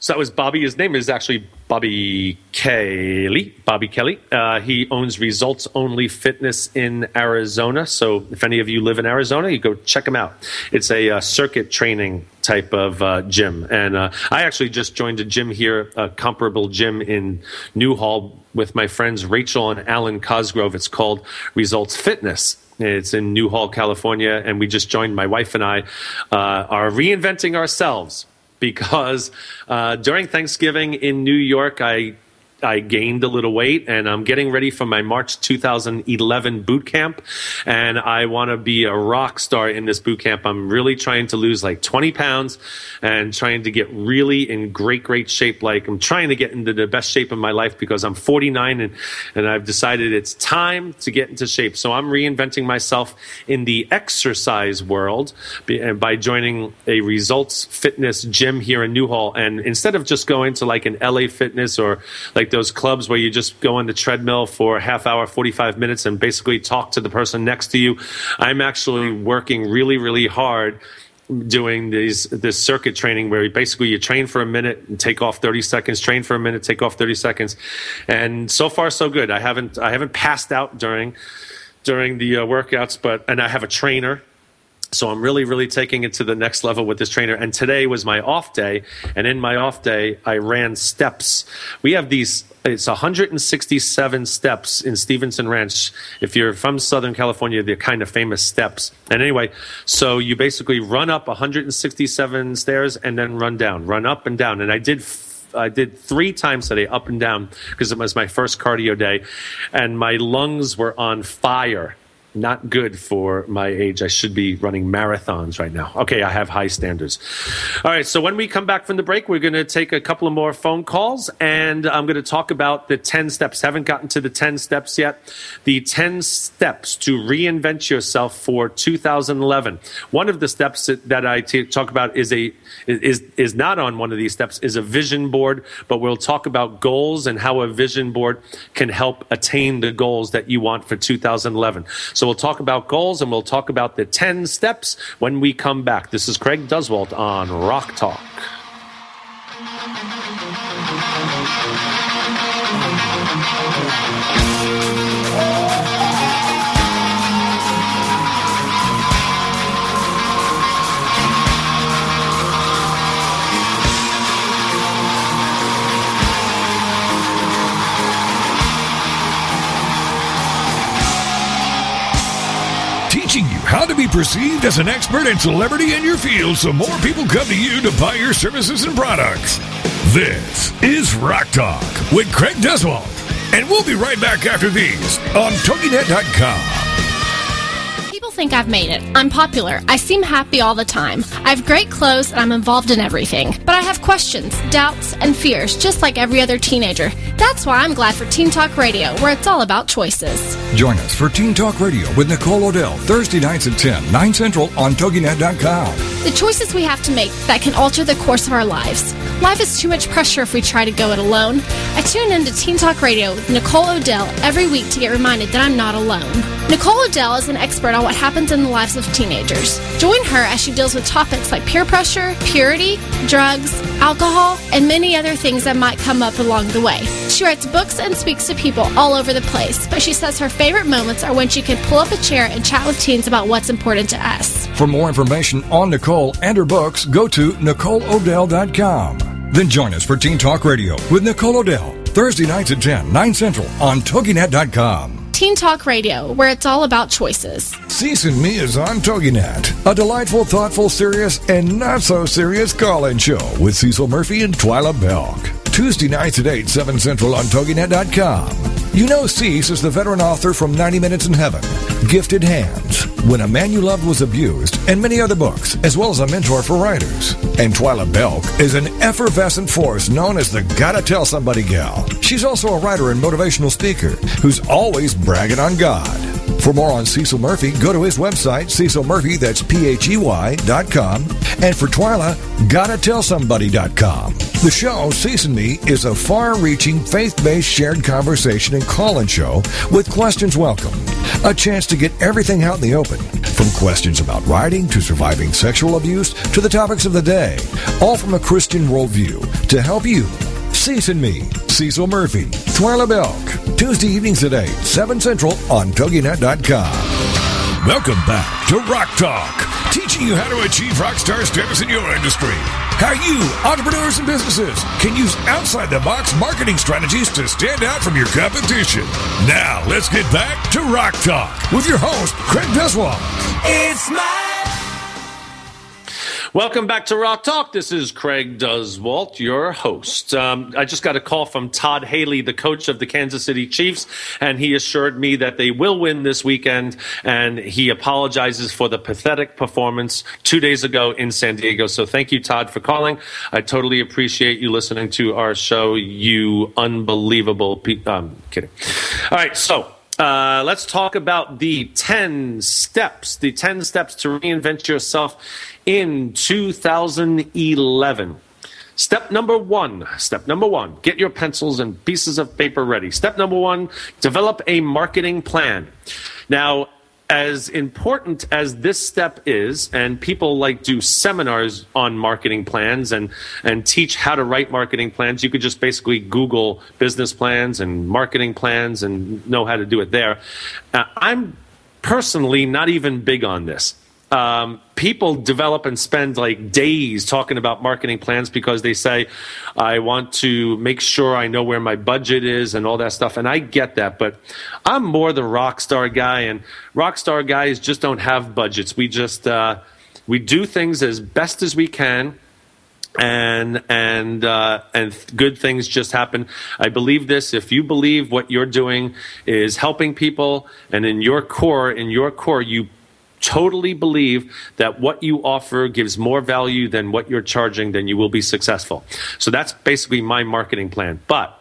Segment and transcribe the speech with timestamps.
[0.00, 0.60] So that was Bobby.
[0.60, 3.52] His name is actually Bobby Kelly.
[3.64, 4.20] Bobby Kelly.
[4.30, 7.84] Uh, he owns Results Only Fitness in Arizona.
[7.84, 10.34] So if any of you live in Arizona, you go check him out.
[10.70, 13.66] It's a uh, circuit training type of uh, gym.
[13.72, 17.42] And uh, I actually just joined a gym here, a comparable gym in
[17.74, 20.76] Newhall with my friends Rachel and Alwyn Cosgrove.
[20.76, 22.56] It's called Results Fitness.
[22.78, 25.16] It's in Newhall, California, and we just joined.
[25.16, 25.80] My wife and I
[26.30, 26.36] uh,
[26.70, 28.26] are reinventing ourselves
[28.60, 29.30] because
[29.68, 32.14] uh, during Thanksgiving in New York, I
[32.62, 37.22] I gained a little weight and I'm getting ready for my March 2011 boot camp.
[37.64, 40.44] And I want to be a rock star in this boot camp.
[40.44, 42.58] I'm really trying to lose like 20 pounds
[43.00, 45.62] and trying to get really in great, great shape.
[45.62, 48.80] Like I'm trying to get into the best shape of my life because I'm 49
[48.80, 48.94] and,
[49.36, 51.76] and I've decided it's time to get into shape.
[51.76, 53.14] So I'm reinventing myself
[53.46, 55.32] in the exercise world
[55.66, 59.32] by joining a results fitness gym here in Newhall.
[59.34, 62.00] And instead of just going to like an LA fitness or
[62.34, 65.78] like those clubs where you just go on the treadmill for a half hour, 45
[65.78, 67.98] minutes and basically talk to the person next to you,
[68.38, 70.80] I'm actually working really, really hard
[71.46, 75.38] doing these this circuit training where basically you train for a minute and take off
[75.38, 77.56] 30 seconds train for a minute take off 30 seconds.
[78.06, 79.30] And so far so good.
[79.30, 81.14] I haven't i haven't passed out during
[81.84, 84.22] during the uh, workouts but and i have a trainer
[84.90, 87.34] so I'm really, really taking it to the next level with this trainer.
[87.34, 88.82] And today was my off day.
[89.14, 91.44] And in my off day, I ran steps.
[91.82, 95.92] We have these, it's 167 steps in Stevenson Ranch.
[96.22, 98.90] If you're from Southern California, they're kind of famous steps.
[99.10, 99.50] And anyway,
[99.84, 104.62] so you basically run up 167 stairs and then run down, run up and down.
[104.62, 105.04] And I did
[105.54, 109.24] I did three times today, up and down, because it was my first cardio day,
[109.72, 111.96] and my lungs were on fire
[112.40, 114.02] not good for my age.
[114.02, 115.92] I should be running marathons right now.
[115.96, 117.18] Okay, I have high standards.
[117.84, 120.00] All right, so when we come back from the break, we're going to take a
[120.00, 123.60] couple of more phone calls and I'm going to talk about the 10 steps.
[123.60, 125.20] Haven't gotten to the 10 steps yet.
[125.64, 129.78] The 10 steps to reinvent yourself for 2011.
[130.10, 132.52] One of the steps that I t- talk about is a
[132.86, 136.46] is is not on one of these steps is a vision board, but we'll talk
[136.46, 138.42] about goals and how a vision board
[138.74, 141.84] can help attain the goals that you want for 2011.
[142.14, 145.82] So we'll talk about goals and we'll talk about the 10 steps when we come
[145.82, 146.10] back.
[146.10, 148.20] This is Craig Duswalt on Rock Talk.
[173.68, 177.26] How to be perceived as an expert and celebrity in your field so more people
[177.26, 179.58] come to you to buy your services and products.
[180.14, 183.04] This is Rock Talk with Craig Duswalt.
[183.52, 186.87] And we'll be right back after these on TogiNet.com
[188.38, 189.02] think I've made it.
[189.16, 189.80] I'm popular.
[189.88, 191.24] I seem happy all the time.
[191.44, 193.52] I have great clothes and I'm involved in everything.
[193.66, 197.10] But I have questions, doubts, and fears, just like every other teenager.
[197.36, 200.56] That's why I'm glad for Teen Talk Radio, where it's all about choices.
[200.76, 204.66] Join us for Teen Talk Radio with Nicole Odell, Thursday nights at 10, 9 Central
[204.78, 205.98] on TogiNet.com.
[206.22, 209.14] The choices we have to make that can alter the course of our lives.
[209.42, 211.60] Life is too much pressure if we try to go it alone.
[211.96, 215.48] I tune in to Teen Talk Radio with Nicole Odell every week to get reminded
[215.48, 216.30] that I'm not alone.
[216.68, 219.80] Nicole Odell is an expert on what happens in the lives of teenagers.
[219.98, 225.16] Join her as she deals with topics like peer pressure, purity, drugs, alcohol, and many
[225.16, 226.98] other things that might come up along the way.
[227.28, 230.48] She writes books and speaks to people all over the place, but she says her
[230.48, 233.48] favorite moments are when she can pull up a chair and chat with teens about
[233.48, 234.66] what's important to us.
[234.78, 239.50] For more information on Nicole and her books, go to NicoleOdell.com.
[239.52, 243.34] Then join us for Teen Talk Radio with Nicole Odell, Thursday nights at 10, 9
[243.34, 245.18] Central on TogiNet.com.
[245.32, 247.72] Teen Talk Radio, where it's all about choices.
[247.98, 253.40] Season Me is on TogiNet, a delightful, thoughtful, serious, and not so serious call-in show
[253.60, 255.50] with Cecil Murphey and Twila Belk.
[255.72, 258.50] Tuesday nights at 8, 7 Central on TogiNet.com.
[258.94, 261.60] You know Cec is the veteran author from 90 Minutes in Heaven,
[262.08, 266.10] Gifted Hands, When a Man You Loved Was Abused, and many other books, as well
[266.10, 267.32] as a mentor for writers.
[267.58, 272.08] And Twila Belk is an effervescent force known as the Gotta Tell Somebody gal.
[272.20, 276.37] She's also a writer and motivational speaker who's always bragging on God.
[276.68, 281.22] For more on Cecil Murphey, go to his website, Cecil Murphey, that's P-H-E-Y dot com.
[281.62, 282.36] And for Twyla,
[282.68, 284.34] gotta tell somebody.com.
[284.34, 290.58] The show, Season Me, is a far-reaching, faith-based shared conversation and call-in show with questions
[290.58, 290.92] welcome.
[291.42, 295.54] A chance to get everything out in the open, from questions about writing to surviving
[295.54, 297.56] sexual abuse to the topics of the day,
[298.02, 300.26] all from a Christian worldview to help you
[300.78, 302.44] Season Me, Cecil Murphey,
[302.78, 307.86] Twila Belk, Tuesday evenings at 8, 7 Central on TogiNet.com.
[307.86, 312.14] Welcome back to Rock Talk, teaching you how to achieve rock star status in your
[312.14, 312.54] industry.
[312.96, 318.00] How you, entrepreneurs and businesses, can use outside the box marketing strategies to stand out
[318.00, 319.04] from your competition.
[319.46, 323.18] Now, let's get back to Rock Talk with your host, Craig Duswalt.
[323.64, 324.47] It's my
[326.54, 327.72] Welcome back to Rock Talk.
[327.72, 330.32] This is Craig Duswalt, your host.
[330.32, 333.66] Um, I just got a call from Todd Haley, the coach of the Kansas City
[333.66, 334.06] Chiefs,
[334.40, 336.96] and he assured me that they will win this weekend.
[337.22, 341.86] And he apologizes for the pathetic performance two days ago in San Diego.
[341.86, 343.18] So thank you, Todd, for calling.
[343.52, 345.96] I totally appreciate you listening to our show.
[345.96, 347.76] You unbelievable.
[347.76, 348.70] Pe- um, kidding.
[349.30, 349.92] All right, so.
[350.18, 355.40] Uh, let's talk about the 10 steps, the 10 steps to reinvent yourself
[355.86, 358.36] in 2011.
[358.96, 363.12] Step number one, step number one, get your pencils and pieces of paper ready.
[363.12, 363.88] Step number one,
[364.20, 365.86] develop a marketing plan.
[366.48, 366.88] Now,
[367.30, 373.30] as important as this step is, and people like do seminars on marketing plans and,
[373.62, 378.08] and teach how to write marketing plans, you could just basically Google business plans and
[378.08, 380.38] marketing plans and know how to do it there.
[380.94, 381.56] Uh, I'm
[382.00, 383.94] personally not even big on this
[384.30, 389.26] um, people develop and spend like days talking about marketing plans because they say,
[389.76, 393.36] I want to make sure I know where my budget is and all that stuff.
[393.36, 394.38] And I get that, but
[394.84, 396.62] I'm more the rock star guy, and
[396.94, 398.96] rock star guys just don't have budgets.
[398.96, 399.80] We just, uh,
[400.26, 402.38] we do things as best as we can
[403.18, 406.46] and and uh, and good things just happen.
[406.78, 407.52] I believe this.
[407.52, 409.14] If you believe what you're doing
[409.44, 412.88] is helping people, and in your core, in your core, you
[413.40, 418.16] totally believe that what you offer gives more value than what you're charging, then you
[418.16, 419.04] will be successful.
[419.38, 421.20] So that's basically my marketing plan.
[421.26, 421.58] But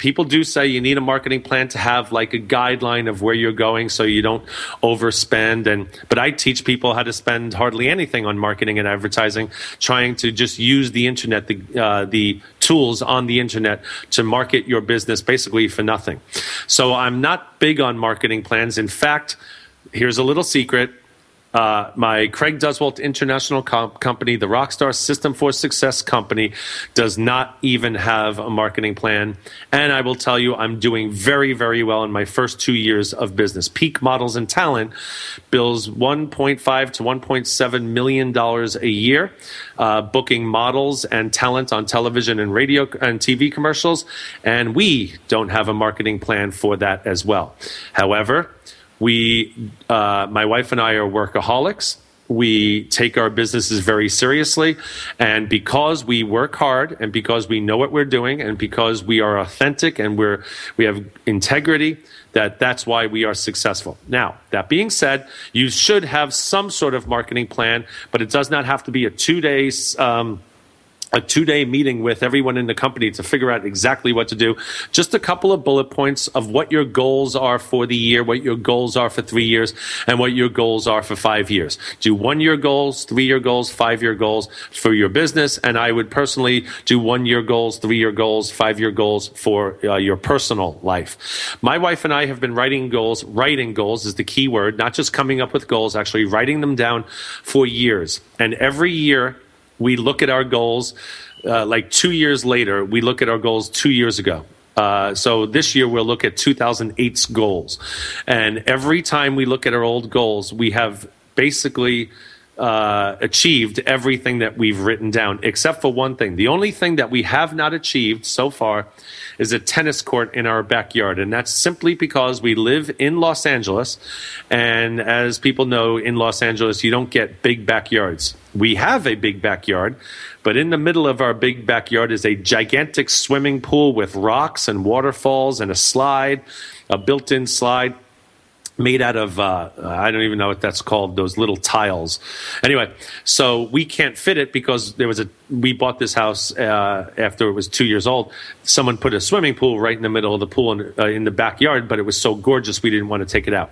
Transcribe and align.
people 0.00 0.24
do 0.24 0.42
say 0.42 0.66
you 0.66 0.80
need 0.80 0.96
a 0.96 1.00
marketing 1.00 1.42
plan 1.42 1.68
to 1.68 1.76
have 1.76 2.10
like 2.10 2.32
a 2.32 2.38
guideline 2.38 3.08
of 3.08 3.20
where 3.20 3.34
you're 3.34 3.52
going 3.52 3.90
so 3.90 4.02
you 4.02 4.22
don't 4.22 4.44
overspend 4.82 5.66
and 5.66 5.86
but 6.08 6.18
i 6.18 6.30
teach 6.30 6.64
people 6.64 6.94
how 6.94 7.02
to 7.02 7.12
spend 7.12 7.52
hardly 7.52 7.86
anything 7.86 8.24
on 8.24 8.38
marketing 8.38 8.78
and 8.78 8.88
advertising 8.88 9.50
trying 9.78 10.16
to 10.16 10.32
just 10.32 10.58
use 10.58 10.92
the 10.92 11.06
internet 11.06 11.46
the, 11.48 11.60
uh, 11.78 12.04
the 12.06 12.40
tools 12.60 13.02
on 13.02 13.26
the 13.26 13.38
internet 13.38 13.82
to 14.10 14.22
market 14.24 14.66
your 14.66 14.80
business 14.80 15.20
basically 15.20 15.68
for 15.68 15.82
nothing 15.82 16.18
so 16.66 16.94
i'm 16.94 17.20
not 17.20 17.60
big 17.60 17.78
on 17.78 17.98
marketing 17.98 18.42
plans 18.42 18.78
in 18.78 18.88
fact 18.88 19.36
here's 19.92 20.16
a 20.16 20.22
little 20.22 20.42
secret 20.42 20.90
uh, 21.52 21.90
my 21.96 22.28
Craig 22.28 22.58
Duswalt 22.58 23.02
International 23.02 23.62
company, 23.62 24.36
the 24.36 24.46
Rockstar 24.46 24.94
System 24.94 25.34
for 25.34 25.50
Success 25.52 26.00
company, 26.00 26.52
does 26.94 27.18
not 27.18 27.58
even 27.62 27.96
have 27.96 28.38
a 28.38 28.48
marketing 28.48 28.94
plan. 28.94 29.36
And 29.72 29.92
I 29.92 30.00
will 30.02 30.14
tell 30.14 30.38
you, 30.38 30.54
I'm 30.54 30.78
doing 30.78 31.10
very, 31.10 31.52
very 31.52 31.82
well 31.82 32.04
in 32.04 32.12
my 32.12 32.24
first 32.24 32.60
two 32.60 32.74
years 32.74 33.12
of 33.12 33.34
business. 33.34 33.68
Peak 33.68 34.00
Models 34.00 34.36
and 34.36 34.48
Talent 34.48 34.92
bills 35.50 35.88
1.5 35.88 36.90
to 36.92 37.02
1.7 37.02 37.82
million 37.84 38.32
dollars 38.32 38.76
a 38.76 38.88
year, 38.88 39.32
uh, 39.78 40.02
booking 40.02 40.46
models 40.46 41.04
and 41.04 41.32
talent 41.32 41.72
on 41.72 41.84
television 41.84 42.38
and 42.38 42.54
radio 42.54 42.82
and 43.00 43.18
TV 43.18 43.52
commercials. 43.52 44.04
And 44.44 44.74
we 44.74 45.14
don't 45.28 45.48
have 45.48 45.68
a 45.68 45.74
marketing 45.74 46.20
plan 46.20 46.52
for 46.52 46.76
that 46.76 47.06
as 47.06 47.24
well. 47.24 47.56
However, 47.92 48.50
we, 49.00 49.54
uh, 49.88 50.28
my 50.30 50.44
wife 50.44 50.70
and 50.72 50.80
I 50.80 50.92
are 50.92 51.08
workaholics. 51.08 51.96
We 52.28 52.84
take 52.84 53.18
our 53.18 53.28
businesses 53.28 53.80
very 53.80 54.08
seriously. 54.08 54.76
And 55.18 55.48
because 55.48 56.04
we 56.04 56.22
work 56.22 56.54
hard 56.54 56.96
and 57.00 57.12
because 57.12 57.48
we 57.48 57.58
know 57.58 57.76
what 57.76 57.90
we're 57.90 58.04
doing 58.04 58.40
and 58.40 58.56
because 58.56 59.02
we 59.02 59.20
are 59.20 59.36
authentic 59.36 59.98
and 59.98 60.16
we're, 60.16 60.44
we 60.76 60.84
have 60.84 61.04
integrity, 61.26 61.96
that 62.32 62.60
that's 62.60 62.86
why 62.86 63.08
we 63.08 63.24
are 63.24 63.34
successful. 63.34 63.98
Now, 64.06 64.36
that 64.50 64.68
being 64.68 64.90
said, 64.90 65.26
you 65.52 65.70
should 65.70 66.04
have 66.04 66.32
some 66.32 66.70
sort 66.70 66.94
of 66.94 67.08
marketing 67.08 67.48
plan, 67.48 67.84
but 68.12 68.22
it 68.22 68.30
does 68.30 68.48
not 68.48 68.64
have 68.64 68.84
to 68.84 68.92
be 68.92 69.06
a 69.06 69.10
two 69.10 69.40
days, 69.40 69.98
um, 69.98 70.40
a 71.12 71.20
two 71.20 71.44
day 71.44 71.64
meeting 71.64 72.02
with 72.02 72.22
everyone 72.22 72.56
in 72.56 72.66
the 72.66 72.74
company 72.74 73.10
to 73.10 73.22
figure 73.22 73.50
out 73.50 73.64
exactly 73.64 74.12
what 74.12 74.28
to 74.28 74.34
do. 74.34 74.56
Just 74.92 75.14
a 75.14 75.18
couple 75.18 75.52
of 75.52 75.64
bullet 75.64 75.90
points 75.90 76.28
of 76.28 76.48
what 76.48 76.70
your 76.70 76.84
goals 76.84 77.34
are 77.34 77.58
for 77.58 77.86
the 77.86 77.96
year, 77.96 78.22
what 78.22 78.42
your 78.42 78.56
goals 78.56 78.96
are 78.96 79.10
for 79.10 79.22
three 79.22 79.44
years, 79.44 79.74
and 80.06 80.18
what 80.18 80.32
your 80.32 80.48
goals 80.48 80.86
are 80.86 81.02
for 81.02 81.16
five 81.16 81.50
years. 81.50 81.78
Do 82.00 82.14
one 82.14 82.40
year 82.40 82.56
goals, 82.56 83.04
three 83.04 83.24
year 83.24 83.40
goals, 83.40 83.70
five 83.70 84.02
year 84.02 84.14
goals 84.14 84.48
for 84.70 84.94
your 84.94 85.08
business. 85.08 85.58
And 85.58 85.78
I 85.78 85.90
would 85.92 86.10
personally 86.10 86.66
do 86.84 86.98
one 86.98 87.26
year 87.26 87.42
goals, 87.42 87.78
three 87.78 87.98
year 87.98 88.12
goals, 88.12 88.50
five 88.50 88.78
year 88.78 88.90
goals 88.90 89.28
for 89.28 89.78
uh, 89.84 89.96
your 89.96 90.16
personal 90.16 90.78
life. 90.82 91.58
My 91.60 91.78
wife 91.78 92.04
and 92.04 92.14
I 92.14 92.26
have 92.26 92.40
been 92.40 92.54
writing 92.54 92.88
goals. 92.88 93.24
Writing 93.24 93.74
goals 93.74 94.06
is 94.06 94.14
the 94.14 94.24
key 94.24 94.48
word, 94.48 94.78
not 94.78 94.94
just 94.94 95.12
coming 95.12 95.40
up 95.40 95.52
with 95.52 95.66
goals, 95.66 95.96
actually 95.96 96.24
writing 96.24 96.60
them 96.60 96.76
down 96.76 97.04
for 97.42 97.66
years. 97.66 98.20
And 98.38 98.54
every 98.54 98.92
year, 98.92 99.36
we 99.80 99.96
look 99.96 100.22
at 100.22 100.30
our 100.30 100.44
goals 100.44 100.94
uh, 101.44 101.64
like 101.66 101.90
two 101.90 102.12
years 102.12 102.44
later, 102.44 102.84
we 102.84 103.00
look 103.00 103.22
at 103.22 103.28
our 103.28 103.38
goals 103.38 103.68
two 103.70 103.90
years 103.90 104.18
ago. 104.18 104.44
Uh, 104.76 105.14
so 105.14 105.46
this 105.46 105.74
year 105.74 105.88
we'll 105.88 106.04
look 106.04 106.24
at 106.24 106.36
2008's 106.36 107.26
goals. 107.26 107.78
And 108.26 108.58
every 108.66 109.02
time 109.02 109.36
we 109.36 109.44
look 109.44 109.66
at 109.66 109.74
our 109.74 109.82
old 109.82 110.10
goals, 110.10 110.52
we 110.52 110.70
have 110.70 111.08
basically 111.34 112.10
uh, 112.56 113.16
achieved 113.20 113.78
everything 113.80 114.40
that 114.40 114.56
we've 114.58 114.80
written 114.80 115.10
down, 115.10 115.40
except 115.42 115.80
for 115.80 115.92
one 115.92 116.14
thing. 116.16 116.36
The 116.36 116.48
only 116.48 116.70
thing 116.70 116.96
that 116.96 117.10
we 117.10 117.22
have 117.22 117.54
not 117.54 117.72
achieved 117.72 118.26
so 118.26 118.50
far 118.50 118.86
is 119.38 119.52
a 119.52 119.58
tennis 119.58 120.02
court 120.02 120.34
in 120.34 120.46
our 120.46 120.62
backyard. 120.62 121.18
And 121.18 121.32
that's 121.32 121.52
simply 121.52 121.94
because 121.94 122.42
we 122.42 122.54
live 122.54 122.90
in 122.98 123.18
Los 123.18 123.46
Angeles. 123.46 123.98
And 124.50 125.00
as 125.00 125.38
people 125.38 125.64
know, 125.64 125.96
in 125.96 126.16
Los 126.16 126.42
Angeles, 126.42 126.84
you 126.84 126.90
don't 126.90 127.10
get 127.10 127.42
big 127.42 127.64
backyards. 127.64 128.34
We 128.54 128.74
have 128.74 129.06
a 129.06 129.14
big 129.14 129.40
backyard, 129.40 129.96
but 130.42 130.56
in 130.56 130.70
the 130.70 130.78
middle 130.78 131.06
of 131.06 131.20
our 131.20 131.34
big 131.34 131.66
backyard 131.66 132.10
is 132.10 132.24
a 132.24 132.34
gigantic 132.34 133.08
swimming 133.08 133.60
pool 133.60 133.92
with 133.94 134.16
rocks 134.16 134.66
and 134.66 134.84
waterfalls 134.84 135.60
and 135.60 135.70
a 135.70 135.76
slide, 135.76 136.42
a 136.88 136.98
built 136.98 137.30
in 137.30 137.46
slide 137.46 137.94
made 138.80 139.02
out 139.02 139.16
of 139.16 139.38
uh, 139.38 139.70
I 139.82 140.10
don't 140.10 140.22
even 140.22 140.38
know 140.38 140.48
what 140.48 140.60
that's 140.60 140.82
called 140.82 141.14
those 141.14 141.36
little 141.36 141.56
tiles. 141.56 142.18
Anyway, 142.64 142.92
so 143.24 143.64
we 143.64 143.84
can't 143.84 144.18
fit 144.18 144.38
it 144.38 144.52
because 144.52 144.94
there 144.94 145.06
was 145.06 145.20
a 145.20 145.28
we 145.50 145.72
bought 145.72 145.98
this 145.98 146.14
house 146.14 146.56
uh, 146.56 147.12
after 147.18 147.48
it 147.48 147.52
was 147.52 147.68
two 147.68 147.84
years 147.84 148.06
old. 148.06 148.32
Someone 148.62 148.96
put 148.96 149.14
a 149.14 149.20
swimming 149.20 149.54
pool 149.54 149.80
right 149.80 149.96
in 149.96 150.02
the 150.02 150.08
middle 150.08 150.32
of 150.32 150.40
the 150.40 150.46
pool 150.46 150.72
in, 150.72 150.94
uh, 150.98 151.06
in 151.06 151.24
the 151.24 151.30
backyard, 151.30 151.88
but 151.88 151.98
it 151.98 152.02
was 152.02 152.20
so 152.20 152.34
gorgeous 152.34 152.82
we 152.82 152.90
didn't 152.90 153.08
want 153.08 153.20
to 153.20 153.26
take 153.26 153.48
it 153.48 153.54
out. 153.54 153.70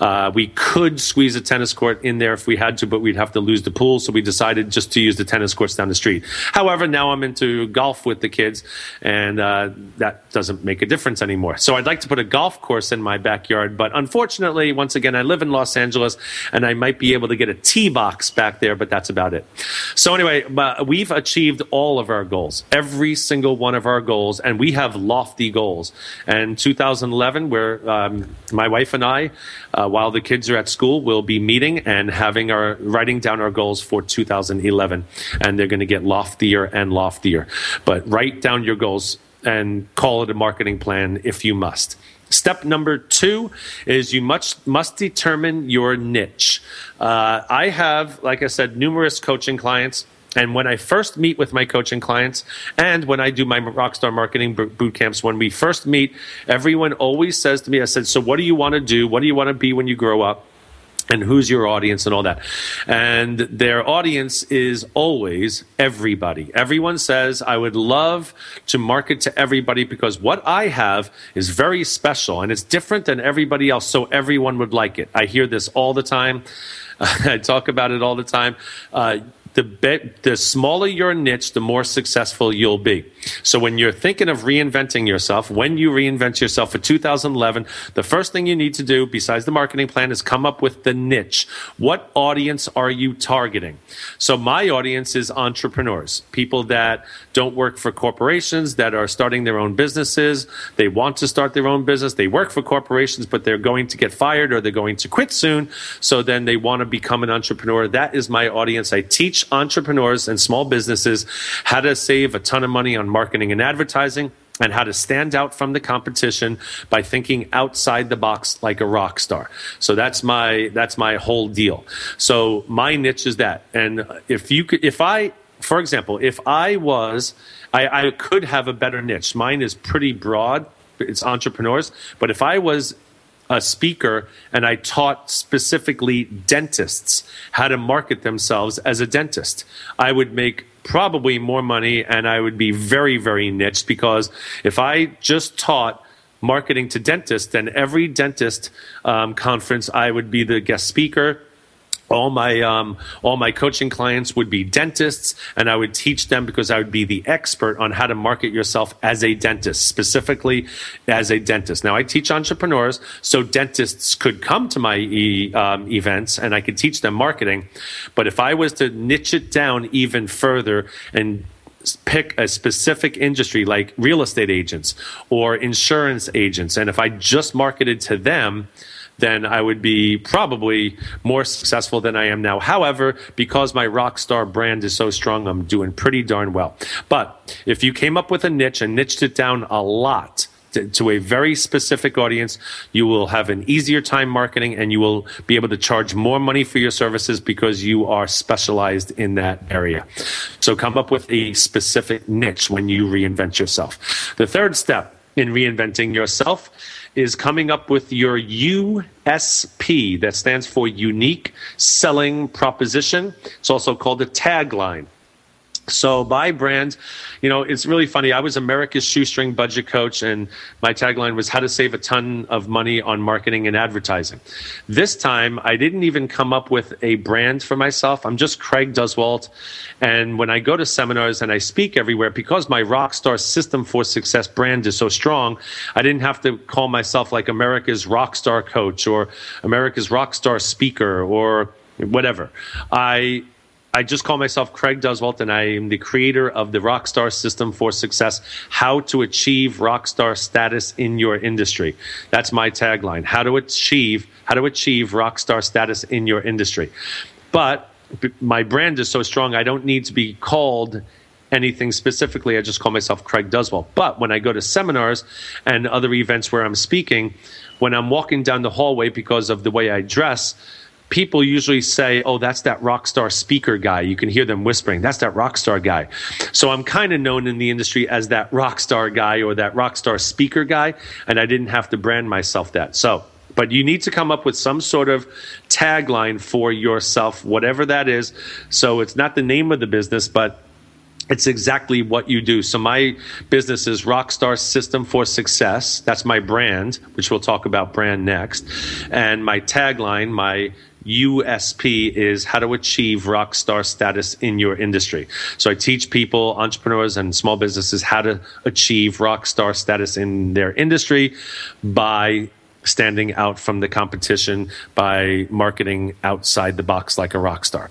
Uh, 0.00 0.30
we 0.34 0.48
could 0.48 1.00
squeeze 1.00 1.34
a 1.34 1.40
tennis 1.40 1.72
court 1.72 2.04
in 2.04 2.18
there 2.18 2.34
if 2.34 2.46
we 2.46 2.56
had 2.56 2.76
to, 2.78 2.86
but 2.86 3.00
we'd 3.00 3.16
have 3.16 3.32
to 3.32 3.40
lose 3.40 3.62
the 3.62 3.70
pool, 3.70 4.00
so 4.00 4.12
we 4.12 4.20
decided 4.20 4.70
just 4.70 4.92
to 4.92 5.00
use 5.00 5.16
the 5.16 5.24
tennis 5.24 5.54
courts 5.54 5.74
down 5.74 5.88
the 5.88 5.94
street. 5.94 6.24
However, 6.52 6.86
now 6.86 7.10
I'm 7.10 7.22
into 7.22 7.68
golf 7.68 8.04
with 8.04 8.20
the 8.20 8.28
kids, 8.28 8.62
and 9.00 9.40
uh, 9.40 9.70
that 9.96 10.30
doesn't 10.30 10.62
make 10.64 10.82
a 10.82 10.86
difference 10.86 11.22
anymore. 11.22 11.56
So 11.56 11.76
I'd 11.76 11.86
like 11.86 12.00
to 12.00 12.08
put 12.08 12.18
a 12.18 12.24
golf 12.24 12.60
course 12.60 12.92
in 12.92 13.02
my 13.02 13.16
backyard, 13.16 13.76
but 13.76 13.92
unfortunately, 13.94 14.43
once 14.52 14.94
again, 14.94 15.14
I 15.14 15.22
live 15.22 15.42
in 15.42 15.50
Los 15.50 15.76
Angeles, 15.76 16.16
and 16.52 16.66
I 16.66 16.74
might 16.74 16.98
be 16.98 17.14
able 17.14 17.28
to 17.28 17.36
get 17.36 17.48
a 17.48 17.54
tee 17.54 17.88
box 17.88 18.30
back 18.30 18.60
there, 18.60 18.76
but 18.76 18.90
that's 18.90 19.10
about 19.10 19.34
it. 19.34 19.46
So 19.94 20.14
anyway, 20.14 20.44
we've 20.84 21.10
achieved 21.10 21.62
all 21.70 21.98
of 21.98 22.10
our 22.10 22.24
goals, 22.24 22.64
every 22.72 23.14
single 23.14 23.56
one 23.56 23.74
of 23.74 23.86
our 23.86 24.00
goals, 24.00 24.40
and 24.40 24.58
we 24.58 24.72
have 24.72 24.96
lofty 24.96 25.50
goals. 25.50 25.92
And 26.26 26.58
2011, 26.58 27.50
where 27.50 27.88
um, 27.88 28.34
my 28.52 28.68
wife 28.68 28.94
and 28.94 29.04
I, 29.04 29.30
uh, 29.72 29.88
while 29.88 30.10
the 30.10 30.20
kids 30.20 30.50
are 30.50 30.56
at 30.56 30.68
school, 30.68 31.02
will 31.02 31.22
be 31.22 31.38
meeting 31.38 31.80
and 31.80 32.10
having 32.10 32.50
our 32.50 32.74
writing 32.80 33.20
down 33.20 33.40
our 33.40 33.50
goals 33.50 33.80
for 33.80 34.02
2011, 34.02 35.04
and 35.40 35.58
they're 35.58 35.66
going 35.66 35.80
to 35.80 35.86
get 35.86 36.04
loftier 36.04 36.64
and 36.64 36.92
loftier. 36.92 37.46
But 37.84 38.08
write 38.08 38.40
down 38.40 38.64
your 38.64 38.76
goals 38.76 39.18
and 39.44 39.92
call 39.94 40.22
it 40.22 40.30
a 40.30 40.34
marketing 40.34 40.78
plan 40.78 41.20
if 41.24 41.44
you 41.44 41.54
must. 41.54 41.96
Step 42.30 42.64
number 42.64 42.98
two 42.98 43.50
is 43.86 44.12
you 44.12 44.22
must 44.22 44.66
must 44.66 44.96
determine 44.96 45.70
your 45.70 45.96
niche. 45.96 46.62
Uh, 46.98 47.42
I 47.48 47.68
have, 47.68 48.22
like 48.22 48.42
I 48.42 48.48
said, 48.48 48.76
numerous 48.76 49.20
coaching 49.20 49.56
clients. 49.56 50.06
And 50.36 50.52
when 50.52 50.66
I 50.66 50.76
first 50.76 51.16
meet 51.16 51.38
with 51.38 51.52
my 51.52 51.64
coaching 51.64 52.00
clients 52.00 52.44
and 52.76 53.04
when 53.04 53.20
I 53.20 53.30
do 53.30 53.44
my 53.44 53.60
rockstar 53.60 54.12
marketing 54.12 54.54
boot 54.54 54.94
camps, 54.94 55.22
when 55.22 55.38
we 55.38 55.48
first 55.48 55.86
meet, 55.86 56.12
everyone 56.48 56.92
always 56.94 57.38
says 57.38 57.60
to 57.62 57.70
me, 57.70 57.80
I 57.80 57.84
said, 57.84 58.08
So, 58.08 58.20
what 58.20 58.36
do 58.36 58.42
you 58.42 58.56
want 58.56 58.72
to 58.72 58.80
do? 58.80 59.06
What 59.06 59.20
do 59.20 59.26
you 59.26 59.34
want 59.34 59.48
to 59.48 59.54
be 59.54 59.72
when 59.72 59.86
you 59.86 59.94
grow 59.94 60.22
up? 60.22 60.44
And 61.10 61.22
who's 61.22 61.50
your 61.50 61.66
audience 61.66 62.06
and 62.06 62.14
all 62.14 62.22
that. 62.22 62.40
And 62.86 63.40
their 63.40 63.86
audience 63.88 64.42
is 64.44 64.86
always 64.94 65.64
everybody. 65.78 66.50
Everyone 66.54 66.98
says, 66.98 67.42
I 67.42 67.56
would 67.56 67.76
love 67.76 68.34
to 68.66 68.78
market 68.78 69.20
to 69.22 69.38
everybody 69.38 69.84
because 69.84 70.20
what 70.20 70.46
I 70.46 70.68
have 70.68 71.12
is 71.34 71.50
very 71.50 71.84
special 71.84 72.40
and 72.42 72.50
it's 72.50 72.62
different 72.62 73.04
than 73.04 73.20
everybody 73.20 73.70
else, 73.70 73.86
so 73.86 74.04
everyone 74.06 74.58
would 74.58 74.72
like 74.72 74.98
it. 74.98 75.08
I 75.14 75.26
hear 75.26 75.46
this 75.46 75.68
all 75.68 75.94
the 75.94 76.02
time. 76.02 76.44
I 77.00 77.38
talk 77.38 77.68
about 77.68 77.90
it 77.90 78.02
all 78.02 78.14
the 78.14 78.24
time. 78.24 78.56
Uh, 78.92 79.18
the 79.54 79.62
be- 79.62 80.12
the 80.22 80.36
smaller 80.36 80.86
your 80.86 81.14
niche, 81.14 81.52
the 81.52 81.60
more 81.60 81.84
successful 81.84 82.52
you'll 82.52 82.78
be. 82.78 83.04
So 83.42 83.58
when 83.58 83.78
you're 83.78 83.92
thinking 83.92 84.28
of 84.28 84.40
reinventing 84.40 85.06
yourself, 85.06 85.50
when 85.50 85.78
you 85.78 85.90
reinvent 85.90 86.40
yourself 86.40 86.72
for 86.72 86.78
2011, 86.78 87.66
the 87.94 88.02
first 88.02 88.32
thing 88.32 88.46
you 88.46 88.56
need 88.56 88.74
to 88.74 88.82
do, 88.82 89.06
besides 89.06 89.44
the 89.44 89.50
marketing 89.50 89.88
plan, 89.88 90.10
is 90.10 90.22
come 90.22 90.44
up 90.44 90.60
with 90.60 90.84
the 90.84 90.92
niche. 90.92 91.46
What 91.78 92.10
audience 92.14 92.68
are 92.76 92.90
you 92.90 93.14
targeting? 93.14 93.78
So 94.18 94.36
my 94.36 94.68
audience 94.68 95.14
is 95.14 95.30
entrepreneurs, 95.30 96.22
people 96.32 96.64
that 96.64 97.04
don't 97.32 97.54
work 97.54 97.78
for 97.78 97.92
corporations, 97.92 98.76
that 98.76 98.94
are 98.94 99.08
starting 99.08 99.44
their 99.44 99.58
own 99.58 99.74
businesses. 99.74 100.46
They 100.76 100.88
want 100.88 101.16
to 101.18 101.28
start 101.28 101.54
their 101.54 101.68
own 101.68 101.84
business. 101.84 102.14
They 102.14 102.28
work 102.28 102.50
for 102.50 102.62
corporations, 102.62 103.26
but 103.26 103.44
they're 103.44 103.58
going 103.58 103.86
to 103.88 103.96
get 103.96 104.12
fired 104.12 104.52
or 104.52 104.60
they're 104.60 104.72
going 104.72 104.96
to 104.96 105.08
quit 105.08 105.30
soon. 105.30 105.70
So 106.00 106.22
then 106.22 106.44
they 106.44 106.56
want 106.56 106.80
to 106.80 106.86
become 106.86 107.22
an 107.22 107.30
entrepreneur. 107.30 107.88
That 107.88 108.14
is 108.14 108.28
my 108.28 108.48
audience. 108.48 108.92
I 108.92 109.02
teach 109.02 109.43
entrepreneurs 109.52 110.28
and 110.28 110.40
small 110.40 110.64
businesses 110.64 111.26
how 111.64 111.80
to 111.80 111.94
save 111.96 112.34
a 112.34 112.38
ton 112.38 112.64
of 112.64 112.70
money 112.70 112.96
on 112.96 113.08
marketing 113.08 113.52
and 113.52 113.60
advertising 113.60 114.32
and 114.60 114.72
how 114.72 114.84
to 114.84 114.92
stand 114.92 115.34
out 115.34 115.54
from 115.54 115.72
the 115.72 115.80
competition 115.80 116.58
by 116.88 117.02
thinking 117.02 117.48
outside 117.52 118.08
the 118.08 118.16
box 118.16 118.62
like 118.62 118.80
a 118.80 118.86
rock 118.86 119.18
star. 119.18 119.50
So 119.80 119.94
that's 119.94 120.22
my 120.22 120.70
that's 120.72 120.96
my 120.96 121.16
whole 121.16 121.48
deal. 121.48 121.84
So 122.18 122.64
my 122.68 122.96
niche 122.96 123.26
is 123.26 123.36
that. 123.36 123.62
And 123.74 124.06
if 124.28 124.50
you 124.50 124.64
could 124.64 124.84
if 124.84 125.00
I 125.00 125.32
for 125.60 125.80
example, 125.80 126.18
if 126.22 126.38
I 126.46 126.76
was 126.76 127.34
I, 127.72 128.06
I 128.06 128.10
could 128.12 128.44
have 128.44 128.68
a 128.68 128.72
better 128.72 129.02
niche. 129.02 129.34
Mine 129.34 129.60
is 129.60 129.74
pretty 129.74 130.12
broad. 130.12 130.66
It's 131.00 131.24
entrepreneurs. 131.24 131.90
But 132.20 132.30
if 132.30 132.40
I 132.40 132.58
was 132.58 132.94
a 133.50 133.60
speaker 133.60 134.28
and 134.52 134.64
I 134.64 134.76
taught 134.76 135.30
specifically 135.30 136.24
dentists 136.24 137.28
how 137.52 137.68
to 137.68 137.76
market 137.76 138.22
themselves 138.22 138.78
as 138.78 139.00
a 139.00 139.06
dentist. 139.06 139.64
I 139.98 140.12
would 140.12 140.32
make 140.32 140.66
probably 140.82 141.38
more 141.38 141.62
money 141.62 142.04
and 142.04 142.28
I 142.28 142.40
would 142.40 142.58
be 142.58 142.70
very, 142.70 143.16
very 143.16 143.50
niche 143.50 143.86
because 143.86 144.30
if 144.62 144.78
I 144.78 145.06
just 145.20 145.58
taught 145.58 146.02
marketing 146.40 146.88
to 146.90 146.98
dentists, 146.98 147.52
then 147.52 147.70
every 147.74 148.06
dentist 148.06 148.70
um, 149.04 149.34
conference 149.34 149.88
I 149.92 150.10
would 150.10 150.30
be 150.30 150.44
the 150.44 150.60
guest 150.60 150.86
speaker 150.86 151.40
all 152.14 152.30
my 152.30 152.60
um, 152.62 152.96
all 153.22 153.36
my 153.36 153.50
coaching 153.50 153.90
clients 153.90 154.36
would 154.36 154.48
be 154.48 154.62
dentists 154.64 155.34
and 155.56 155.68
i 155.68 155.76
would 155.76 155.92
teach 155.92 156.28
them 156.28 156.46
because 156.46 156.70
i 156.70 156.78
would 156.78 156.90
be 156.90 157.04
the 157.04 157.22
expert 157.26 157.76
on 157.78 157.90
how 157.90 158.06
to 158.06 158.14
market 158.14 158.52
yourself 158.52 158.94
as 159.02 159.24
a 159.24 159.34
dentist 159.34 159.86
specifically 159.86 160.66
as 161.08 161.30
a 161.30 161.38
dentist. 161.38 161.84
Now 161.84 161.96
i 161.96 162.02
teach 162.02 162.30
entrepreneurs 162.30 163.00
so 163.20 163.42
dentists 163.42 164.14
could 164.14 164.40
come 164.40 164.68
to 164.70 164.78
my 164.78 164.96
e- 164.96 165.52
um, 165.54 165.90
events 165.90 166.38
and 166.38 166.54
i 166.54 166.60
could 166.60 166.78
teach 166.78 167.00
them 167.00 167.14
marketing. 167.14 167.68
But 168.14 168.26
if 168.26 168.38
i 168.40 168.54
was 168.54 168.72
to 168.74 168.88
niche 168.90 169.34
it 169.34 169.50
down 169.50 169.88
even 169.92 170.26
further 170.28 170.86
and 171.12 171.44
pick 172.04 172.34
a 172.38 172.48
specific 172.48 173.16
industry 173.16 173.64
like 173.64 173.92
real 173.98 174.22
estate 174.22 174.50
agents 174.50 174.94
or 175.28 175.54
insurance 175.54 176.30
agents 176.34 176.78
and 176.78 176.88
if 176.88 176.98
i 176.98 177.10
just 177.10 177.54
marketed 177.54 178.00
to 178.00 178.16
them 178.16 178.68
then 179.18 179.46
I 179.46 179.60
would 179.60 179.80
be 179.80 180.18
probably 180.18 180.96
more 181.22 181.44
successful 181.44 182.00
than 182.00 182.16
I 182.16 182.26
am 182.26 182.42
now. 182.42 182.60
However, 182.60 183.16
because 183.36 183.74
my 183.74 183.86
Rockstar 183.86 184.50
brand 184.50 184.84
is 184.84 184.96
so 184.96 185.10
strong, 185.10 185.46
I'm 185.46 185.64
doing 185.64 185.92
pretty 185.92 186.22
darn 186.22 186.52
well. 186.52 186.76
But 187.08 187.56
if 187.66 187.84
you 187.84 187.92
came 187.92 188.16
up 188.16 188.30
with 188.30 188.44
a 188.44 188.50
niche 188.50 188.82
and 188.82 188.94
niched 188.94 189.22
it 189.22 189.34
down 189.34 189.64
a 189.64 189.82
lot, 189.82 190.48
to, 190.74 191.10
a 191.10 191.18
very 191.18 191.54
specific 191.54 192.18
audience. 192.18 192.58
You 192.92 193.06
will 193.06 193.28
have 193.28 193.50
an 193.50 193.64
easier 193.68 194.00
time 194.00 194.28
marketing 194.28 194.74
and 194.74 194.90
you 194.90 195.00
will 195.00 195.26
be 195.46 195.56
able 195.56 195.68
to 195.68 195.76
charge 195.76 196.14
more 196.14 196.40
money 196.40 196.64
for 196.64 196.78
your 196.78 196.90
services 196.90 197.40
because 197.40 197.84
you 197.84 198.06
are 198.06 198.26
specialized 198.26 199.12
in 199.12 199.36
that 199.36 199.62
area. 199.70 200.06
So 200.60 200.74
come 200.74 200.98
up 200.98 201.10
with 201.10 201.30
a 201.30 201.54
specific 201.54 202.28
niche 202.28 202.70
when 202.70 202.88
you 202.88 203.06
reinvent 203.06 203.58
yourself. 203.58 204.34
The 204.36 204.46
third 204.46 204.76
step 204.76 205.14
in 205.36 205.48
reinventing 205.48 206.14
yourself 206.14 206.70
is 207.14 207.36
coming 207.36 207.70
up 207.70 207.90
with 207.90 208.12
your 208.12 208.38
USP, 208.38 210.20
that 210.20 210.34
stands 210.34 210.66
for 210.66 210.88
Unique 210.88 211.52
Selling 211.76 212.48
Proposition. 212.48 213.34
It's 213.60 213.70
also 213.70 213.94
called 213.94 214.20
a 214.22 214.26
tagline. 214.26 215.06
So 215.86 216.24
by 216.24 216.50
brand, 216.50 216.96
you 217.42 217.48
know, 217.50 217.62
it's 217.62 217.84
really 217.84 218.06
funny. 218.06 218.32
I 218.32 218.40
was 218.40 218.56
America's 218.56 219.04
shoestring 219.04 219.52
budget 219.52 219.86
coach, 219.86 220.22
and 220.22 220.48
my 220.82 220.94
tagline 220.94 221.34
was 221.34 221.48
how 221.48 221.60
to 221.60 221.68
save 221.68 221.92
a 221.92 221.98
ton 221.98 222.46
of 222.48 222.68
money 222.68 223.02
on 223.02 223.20
marketing 223.20 223.66
and 223.66 223.76
advertising. 223.76 224.40
This 224.88 225.14
time, 225.14 225.60
I 225.62 225.76
didn't 225.76 226.02
even 226.02 226.26
come 226.26 226.54
up 226.54 226.70
with 226.70 226.94
a 227.02 227.16
brand 227.16 227.62
for 227.62 227.76
myself. 227.76 228.24
I'm 228.24 228.38
just 228.38 228.60
Craig 228.60 228.94
Duswalt. 228.94 229.50
And 230.00 230.38
when 230.38 230.48
I 230.48 230.58
go 230.58 230.76
to 230.76 230.86
seminars 230.86 231.42
and 231.42 231.52
I 231.52 231.58
speak 231.58 231.98
everywhere, 231.98 232.30
because 232.30 232.70
my 232.70 232.82
Rockstar 232.82 233.38
System 233.38 233.84
for 233.84 234.04
Success 234.04 234.48
brand 234.48 234.86
is 234.86 234.96
so 234.96 235.10
strong, 235.10 235.58
I 235.94 236.02
didn't 236.02 236.22
have 236.22 236.40
to 236.42 236.56
call 236.56 236.88
myself 236.88 237.30
like 237.30 237.48
America's 237.48 238.06
Rockstar 238.06 238.64
Coach 238.64 239.06
or 239.06 239.28
America's 239.62 240.08
Rockstar 240.08 240.60
Speaker 240.60 241.22
or 241.22 241.68
whatever. 241.98 242.50
I 242.90 243.44
I 243.96 244.02
just 244.02 244.24
call 244.24 244.38
myself 244.38 244.72
Craig 244.72 245.00
Duswalt, 245.00 245.40
and 245.40 245.52
I 245.52 245.68
am 245.76 245.88
the 245.88 245.98
creator 245.98 246.50
of 246.50 246.72
the 246.72 246.80
Rockstar 246.80 247.32
System 247.32 247.70
for 247.70 247.92
Success 247.92 248.40
How 248.68 248.98
to 249.00 249.22
Achieve 249.22 249.76
Rockstar 249.76 250.36
Status 250.36 250.94
in 250.98 251.20
Your 251.20 251.36
Industry. 251.36 251.96
That's 252.30 252.50
my 252.50 252.70
tagline. 252.70 253.22
How 253.24 253.44
to 253.44 253.56
achieve, 253.56 254.26
how 254.46 254.56
to 254.56 254.64
achieve 254.64 255.10
rockstar 255.10 255.62
status 255.62 256.02
in 256.02 256.26
your 256.26 256.40
industry. 256.40 256.90
But 257.52 257.88
my 258.40 258.64
brand 258.64 258.98
is 258.98 259.08
so 259.08 259.22
strong, 259.22 259.54
I 259.54 259.62
don't 259.62 259.84
need 259.84 260.06
to 260.06 260.12
be 260.12 260.34
called 260.34 261.00
anything 261.52 261.92
specifically. 261.92 262.58
I 262.58 262.62
just 262.62 262.80
call 262.80 262.90
myself 262.90 263.22
Craig 263.22 263.48
Duswalt. 263.48 263.86
But 263.94 264.18
when 264.18 264.32
I 264.32 264.40
go 264.40 264.52
to 264.52 264.60
seminars 264.60 265.22
and 265.66 265.86
other 265.86 266.12
events 266.12 266.50
where 266.50 266.64
I'm 266.64 266.74
speaking, 266.74 267.32
when 267.78 267.94
I'm 267.94 268.10
walking 268.10 268.42
down 268.42 268.62
the 268.62 268.70
hallway 268.70 269.08
because 269.08 269.50
of 269.50 269.62
the 269.62 269.70
way 269.70 269.90
I 269.90 270.00
dress, 270.00 270.56
people 271.10 271.44
usually 271.44 271.80
say, 271.80 272.22
"Oh, 272.24 272.38
that's 272.38 272.62
that 272.62 272.82
rock 272.82 273.06
star 273.06 273.30
speaker 273.30 273.78
guy." 273.78 274.00
You 274.02 274.16
can 274.16 274.28
hear 274.28 274.44
them 274.44 274.64
whispering, 274.64 275.00
"That's 275.00 275.18
that 275.18 275.34
rock 275.34 275.56
star 275.56 275.80
guy." 275.80 276.08
So 276.52 276.70
I'm 276.70 276.84
kind 276.84 277.12
of 277.12 277.20
known 277.20 277.46
in 277.46 277.58
the 277.58 277.70
industry 277.70 278.08
as 278.08 278.28
that 278.28 278.52
rock 278.52 278.80
star 278.80 279.10
guy 279.10 279.42
or 279.42 279.54
that 279.54 279.74
rock 279.74 279.96
star 279.96 280.18
speaker 280.18 280.64
guy, 280.64 280.94
and 281.26 281.38
I 281.38 281.46
didn't 281.46 281.68
have 281.68 281.90
to 281.90 281.96
brand 281.96 282.28
myself 282.28 282.72
that. 282.72 282.96
So 282.96 283.24
but 283.54 283.70
you 283.70 283.84
need 283.84 284.02
to 284.02 284.10
come 284.10 284.30
up 284.30 284.44
with 284.44 284.56
some 284.56 284.80
sort 284.80 285.08
of 285.08 285.26
tagline 285.68 286.40
for 286.40 286.72
yourself, 286.72 287.44
whatever 287.44 287.86
that 287.86 288.08
is. 288.08 288.32
So 288.70 289.00
it's 289.00 289.16
not 289.16 289.34
the 289.34 289.42
name 289.42 289.72
of 289.72 289.80
the 289.80 289.86
business, 289.86 290.28
but 290.28 290.60
it's 291.30 291.46
exactly 291.46 292.02
what 292.02 292.28
you 292.28 292.40
do. 292.42 292.62
So 292.62 292.78
my 292.78 293.16
business 293.48 293.86
is 293.86 294.02
Rockstar 294.02 294.58
System 294.58 295.04
for 295.04 295.24
Success. 295.24 296.00
That's 296.00 296.24
my 296.24 296.40
brand, 296.40 296.96
which 297.14 297.30
we'll 297.30 297.40
talk 297.40 297.64
about 297.64 297.94
brand 297.94 298.24
next. 298.24 298.66
And 299.10 299.44
my 299.44 299.60
tagline, 299.60 300.30
my 300.30 300.72
USP 301.06 302.12
is 302.12 302.44
how 302.44 302.58
to 302.58 302.72
achieve 302.74 303.26
rock 303.26 303.54
star 303.54 303.84
status 303.84 304.34
in 304.34 304.58
your 304.58 304.76
industry. 304.76 305.28
So 305.58 305.70
I 305.70 305.74
teach 305.74 306.10
people, 306.10 306.54
entrepreneurs 306.56 307.16
and 307.16 307.34
small 307.34 307.56
businesses 307.56 308.02
how 308.02 308.22
to 308.22 308.40
achieve 308.64 309.20
rock 309.20 309.46
star 309.46 309.74
status 309.74 310.16
in 310.16 310.54
their 310.54 310.72
industry 310.72 311.34
by 311.82 312.48
standing 312.84 313.34
out 313.34 313.58
from 313.58 313.80
the 313.80 313.88
competition 313.88 314.70
by 314.94 315.46
marketing 315.50 316.14
outside 316.22 316.76
the 316.76 316.82
box 316.82 317.18
like 317.18 317.34
a 317.34 317.38
rock 317.38 317.64
star. 317.64 317.90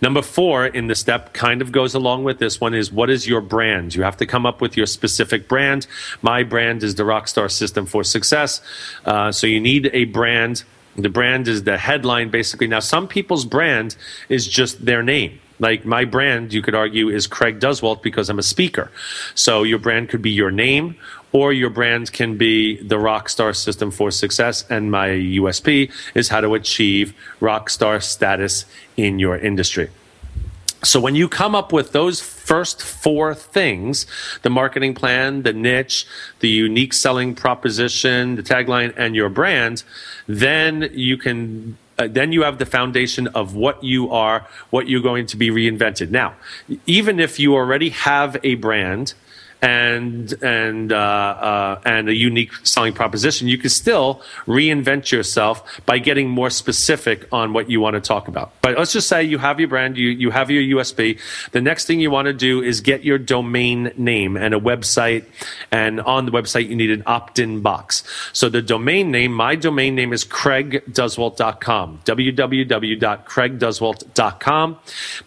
Number 0.00 0.22
four 0.22 0.66
in 0.66 0.88
the 0.88 0.94
step 0.94 1.32
kind 1.32 1.62
of 1.62 1.72
goes 1.72 1.94
along 1.94 2.24
with 2.24 2.38
this 2.38 2.60
one 2.60 2.74
is 2.74 2.92
what 2.92 3.08
is 3.08 3.26
your 3.26 3.40
brand? 3.40 3.94
You 3.94 4.02
have 4.02 4.16
to 4.18 4.26
come 4.26 4.44
up 4.44 4.60
with 4.60 4.76
your 4.76 4.86
specific 4.86 5.48
brand. 5.48 5.86
My 6.20 6.42
brand 6.42 6.82
is 6.82 6.96
the 6.96 7.04
Rockstar 7.04 7.50
System 7.50 7.86
for 7.86 8.04
Success. 8.04 8.60
Uh, 9.04 9.32
so 9.32 9.46
you 9.46 9.60
need 9.60 9.90
a 9.92 10.04
brand. 10.04 10.64
The 10.96 11.08
brand 11.08 11.48
is 11.48 11.64
the 11.64 11.78
headline 11.78 12.30
basically. 12.30 12.66
Now, 12.66 12.80
some 12.80 13.08
people's 13.08 13.44
brand 13.44 13.96
is 14.28 14.46
just 14.46 14.84
their 14.84 15.02
name. 15.02 15.40
Like 15.58 15.84
my 15.84 16.04
brand, 16.04 16.52
you 16.52 16.60
could 16.60 16.74
argue, 16.74 17.08
is 17.08 17.26
Craig 17.26 17.60
Duswalt 17.60 18.02
because 18.02 18.28
I'm 18.28 18.38
a 18.38 18.42
speaker. 18.42 18.90
So 19.34 19.62
your 19.62 19.78
brand 19.78 20.08
could 20.08 20.20
be 20.20 20.30
your 20.30 20.50
name 20.50 20.96
or 21.30 21.52
your 21.52 21.70
brand 21.70 22.12
can 22.12 22.36
be 22.36 22.82
the 22.82 22.96
Rockstar 22.96 23.54
System 23.54 23.90
for 23.90 24.10
Success. 24.10 24.64
And 24.68 24.90
my 24.90 25.08
USP 25.08 25.90
is 26.14 26.28
how 26.28 26.40
to 26.40 26.54
achieve 26.54 27.14
rockstar 27.40 28.02
status 28.02 28.64
in 28.96 29.18
your 29.18 29.36
industry. 29.36 29.88
So 30.84 30.98
when 30.98 31.14
you 31.14 31.28
come 31.28 31.54
up 31.54 31.72
with 31.72 31.92
those 31.92 32.20
first 32.20 32.82
four 32.82 33.34
things, 33.34 34.06
the 34.42 34.50
marketing 34.50 34.94
plan, 34.94 35.42
the 35.42 35.52
niche, 35.52 36.06
the 36.40 36.48
unique 36.48 36.92
selling 36.92 37.36
proposition, 37.36 38.34
the 38.34 38.42
tagline, 38.42 38.92
and 38.96 39.14
your 39.14 39.28
brand, 39.28 39.84
then 40.26 40.90
you 40.92 41.16
can 41.16 41.78
uh, 41.98 42.08
then 42.08 42.32
you 42.32 42.42
have 42.42 42.58
the 42.58 42.66
foundation 42.66 43.28
of 43.28 43.54
what 43.54 43.84
you 43.84 44.10
are, 44.10 44.46
what 44.70 44.88
you're 44.88 45.02
going 45.02 45.26
to 45.26 45.36
be 45.36 45.50
reinvented. 45.50 46.10
Now, 46.10 46.34
even 46.86 47.20
if 47.20 47.38
you 47.38 47.54
already 47.54 47.90
have 47.90 48.36
a 48.42 48.54
brand, 48.56 49.14
and 49.62 50.34
and 50.42 50.92
uh, 50.92 50.96
uh, 50.96 51.80
and 51.84 52.08
a 52.08 52.14
unique 52.14 52.52
selling 52.64 52.92
proposition, 52.92 53.46
you 53.46 53.56
can 53.56 53.70
still 53.70 54.20
reinvent 54.46 55.12
yourself 55.12 55.80
by 55.86 55.98
getting 55.98 56.28
more 56.28 56.50
specific 56.50 57.28
on 57.32 57.52
what 57.52 57.70
you 57.70 57.80
want 57.80 57.94
to 57.94 58.00
talk 58.00 58.26
about. 58.26 58.50
But 58.60 58.76
let's 58.76 58.92
just 58.92 59.08
say 59.08 59.22
you 59.22 59.38
have 59.38 59.60
your 59.60 59.68
brand, 59.68 59.96
you 59.96 60.08
you 60.08 60.30
have 60.30 60.50
your 60.50 60.78
USP. 60.78 61.20
The 61.52 61.60
next 61.60 61.86
thing 61.86 62.00
you 62.00 62.10
want 62.10 62.26
to 62.26 62.32
do 62.32 62.60
is 62.60 62.80
get 62.80 63.04
your 63.04 63.18
domain 63.18 63.92
name 63.96 64.36
and 64.36 64.52
a 64.52 64.58
website, 64.58 65.26
and 65.70 66.00
on 66.00 66.26
the 66.26 66.32
website 66.32 66.68
you 66.68 66.74
need 66.74 66.90
an 66.90 67.04
opt-in 67.06 67.60
box. 67.60 68.02
So 68.32 68.48
the 68.48 68.62
domain 68.62 69.12
name, 69.12 69.32
my 69.32 69.54
domain 69.54 69.94
name 69.94 70.12
is 70.12 70.24
craigduswalt.com, 70.24 72.00
www.craigduswalt.com. 72.04 74.78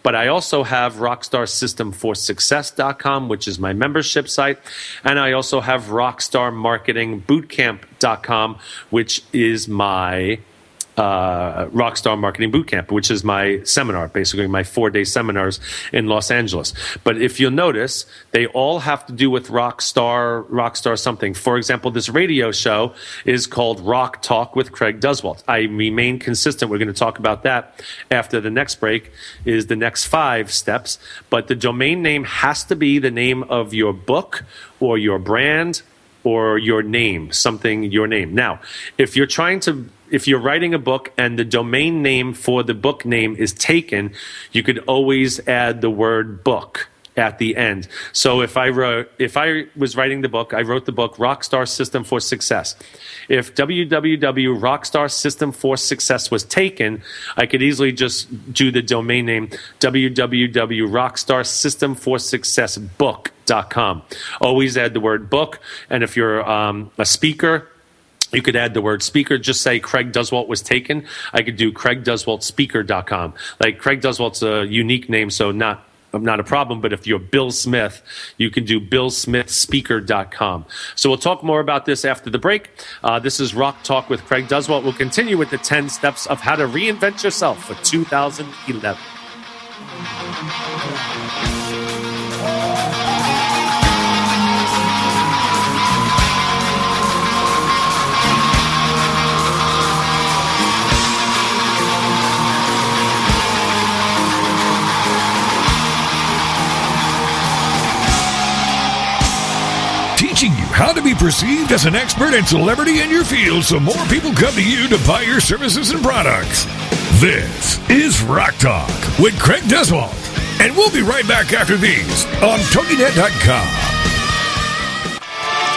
But 0.02 0.14
I 0.14 0.28
also 0.28 0.62
have 0.62 0.96
rockstarsystemforsuccess.com, 0.96 3.28
which 3.30 3.48
is 3.48 3.58
my 3.58 3.72
membership 3.72 4.25
website. 4.26 4.58
And 5.04 5.18
I 5.18 5.32
also 5.32 5.60
have 5.60 5.84
rockstarmarketingbootcamp.com, 5.84 8.58
which 8.90 9.22
is 9.32 9.68
my 9.68 10.40
uh, 10.96 11.66
Rockstar 11.66 12.18
Marketing 12.18 12.50
Bootcamp, 12.50 12.90
which 12.90 13.10
is 13.10 13.22
my 13.22 13.62
seminar, 13.64 14.08
basically 14.08 14.46
my 14.46 14.62
four 14.62 14.90
day 14.90 15.04
seminars 15.04 15.60
in 15.92 16.06
Los 16.06 16.30
Angeles. 16.30 16.72
But 17.04 17.20
if 17.20 17.38
you'll 17.38 17.50
notice, 17.50 18.06
they 18.30 18.46
all 18.46 18.80
have 18.80 19.06
to 19.06 19.12
do 19.12 19.30
with 19.30 19.48
Rockstar, 19.48 20.44
Rockstar 20.48 20.98
something. 20.98 21.34
For 21.34 21.56
example, 21.56 21.90
this 21.90 22.08
radio 22.08 22.50
show 22.52 22.94
is 23.24 23.46
called 23.46 23.80
Rock 23.80 24.22
Talk 24.22 24.56
with 24.56 24.72
Craig 24.72 25.00
Duswalt. 25.00 25.42
I 25.46 25.62
remain 25.62 26.18
consistent. 26.18 26.70
We're 26.70 26.78
going 26.78 26.88
to 26.88 26.94
talk 26.94 27.18
about 27.18 27.42
that 27.42 27.82
after 28.10 28.40
the 28.40 28.50
next 28.50 28.76
break, 28.76 29.10
is 29.44 29.66
the 29.66 29.76
next 29.76 30.06
five 30.06 30.50
steps. 30.50 30.98
But 31.30 31.48
the 31.48 31.54
domain 31.54 32.02
name 32.02 32.24
has 32.24 32.64
to 32.64 32.76
be 32.76 32.98
the 32.98 33.10
name 33.10 33.42
of 33.44 33.74
your 33.74 33.92
book 33.92 34.44
or 34.80 34.98
your 34.98 35.18
brand 35.18 35.82
or 36.24 36.58
your 36.58 36.82
name, 36.82 37.30
something 37.30 37.84
your 37.84 38.08
name. 38.08 38.34
Now, 38.34 38.60
if 38.98 39.16
you're 39.16 39.26
trying 39.26 39.60
to 39.60 39.88
if 40.10 40.28
you're 40.28 40.40
writing 40.40 40.74
a 40.74 40.78
book 40.78 41.12
and 41.16 41.38
the 41.38 41.44
domain 41.44 42.02
name 42.02 42.34
for 42.34 42.62
the 42.62 42.74
book 42.74 43.04
name 43.04 43.36
is 43.36 43.52
taken, 43.52 44.12
you 44.52 44.62
could 44.62 44.78
always 44.86 45.46
add 45.48 45.80
the 45.80 45.90
word 45.90 46.44
book 46.44 46.88
at 47.16 47.38
the 47.38 47.56
end. 47.56 47.88
So 48.12 48.42
if 48.42 48.56
I 48.56 48.68
wrote, 48.68 49.10
if 49.18 49.36
I 49.36 49.64
was 49.76 49.96
writing 49.96 50.20
the 50.20 50.28
book, 50.28 50.52
I 50.52 50.62
wrote 50.62 50.84
the 50.84 50.92
book 50.92 51.16
Rockstar 51.16 51.66
System 51.66 52.04
for 52.04 52.20
Success. 52.20 52.76
If 53.28 53.54
www 53.54 54.60
Rockstar 54.60 55.10
System 55.10 55.52
for 55.52 55.76
Success 55.76 56.30
was 56.30 56.44
taken, 56.44 57.02
I 57.36 57.46
could 57.46 57.62
easily 57.62 57.92
just 57.92 58.52
do 58.52 58.70
the 58.70 58.82
domain 58.82 59.26
name 59.26 59.48
www 59.80 60.90
Rockstar 60.90 61.46
System 61.46 61.94
for 61.94 62.18
Success 62.18 62.76
book.com. 62.76 64.02
Always 64.40 64.76
add 64.76 64.94
the 64.94 65.00
word 65.00 65.30
book. 65.30 65.60
And 65.88 66.04
if 66.04 66.16
you're 66.16 66.48
um, 66.48 66.90
a 66.98 67.06
speaker, 67.06 67.68
you 68.32 68.42
could 68.42 68.56
add 68.56 68.74
the 68.74 68.80
word 68.80 69.02
speaker, 69.02 69.38
just 69.38 69.62
say 69.62 69.78
Craig 69.78 70.12
Duswalt 70.12 70.48
was 70.48 70.62
taken. 70.62 71.06
I 71.32 71.42
could 71.42 71.56
do 71.56 71.72
CraigDuswaltSpeaker.com. 71.72 73.34
Like 73.60 73.78
Craig 73.78 74.00
Duswalt's 74.00 74.42
a 74.42 74.66
unique 74.66 75.08
name, 75.08 75.30
so 75.30 75.50
not 75.50 75.84
not 76.12 76.40
a 76.40 76.44
problem. 76.44 76.80
But 76.80 76.92
if 76.92 77.06
you're 77.06 77.18
Bill 77.18 77.50
Smith, 77.50 78.02
you 78.38 78.50
can 78.50 78.64
do 78.64 78.80
BillSmithSpeaker.com. 78.80 80.64
So 80.94 81.10
we'll 81.10 81.18
talk 81.18 81.42
more 81.42 81.60
about 81.60 81.84
this 81.84 82.04
after 82.04 82.30
the 82.30 82.38
break. 82.38 82.70
Uh, 83.02 83.18
this 83.18 83.38
is 83.40 83.54
Rock 83.54 83.82
Talk 83.82 84.08
with 84.08 84.22
Craig 84.24 84.46
Duswalt. 84.46 84.82
We'll 84.82 84.92
continue 84.92 85.36
with 85.36 85.50
the 85.50 85.58
10 85.58 85.88
steps 85.88 86.26
of 86.26 86.40
how 86.40 86.56
to 86.56 86.66
reinvent 86.66 87.22
yourself 87.22 87.64
for 87.64 87.74
2011. 87.84 88.98
How 110.76 110.92
to 110.92 111.00
be 111.00 111.14
perceived 111.14 111.72
as 111.72 111.86
an 111.86 111.94
expert 111.94 112.34
and 112.34 112.46
celebrity 112.46 113.00
in 113.00 113.08
your 113.08 113.24
field 113.24 113.64
so 113.64 113.80
more 113.80 114.04
people 114.10 114.30
come 114.30 114.52
to 114.52 114.62
you 114.62 114.86
to 114.86 114.98
buy 115.06 115.22
your 115.22 115.40
services 115.40 115.90
and 115.90 116.02
products. 116.02 116.66
This 117.18 117.80
is 117.88 118.22
Rock 118.22 118.54
Talk 118.56 118.90
with 119.18 119.40
Craig 119.40 119.62
Duswalt. 119.62 120.12
And 120.60 120.76
we'll 120.76 120.92
be 120.92 121.00
right 121.00 121.26
back 121.26 121.54
after 121.54 121.78
these 121.78 122.26
on 122.42 122.58
TogiNet.com. 122.58 124.05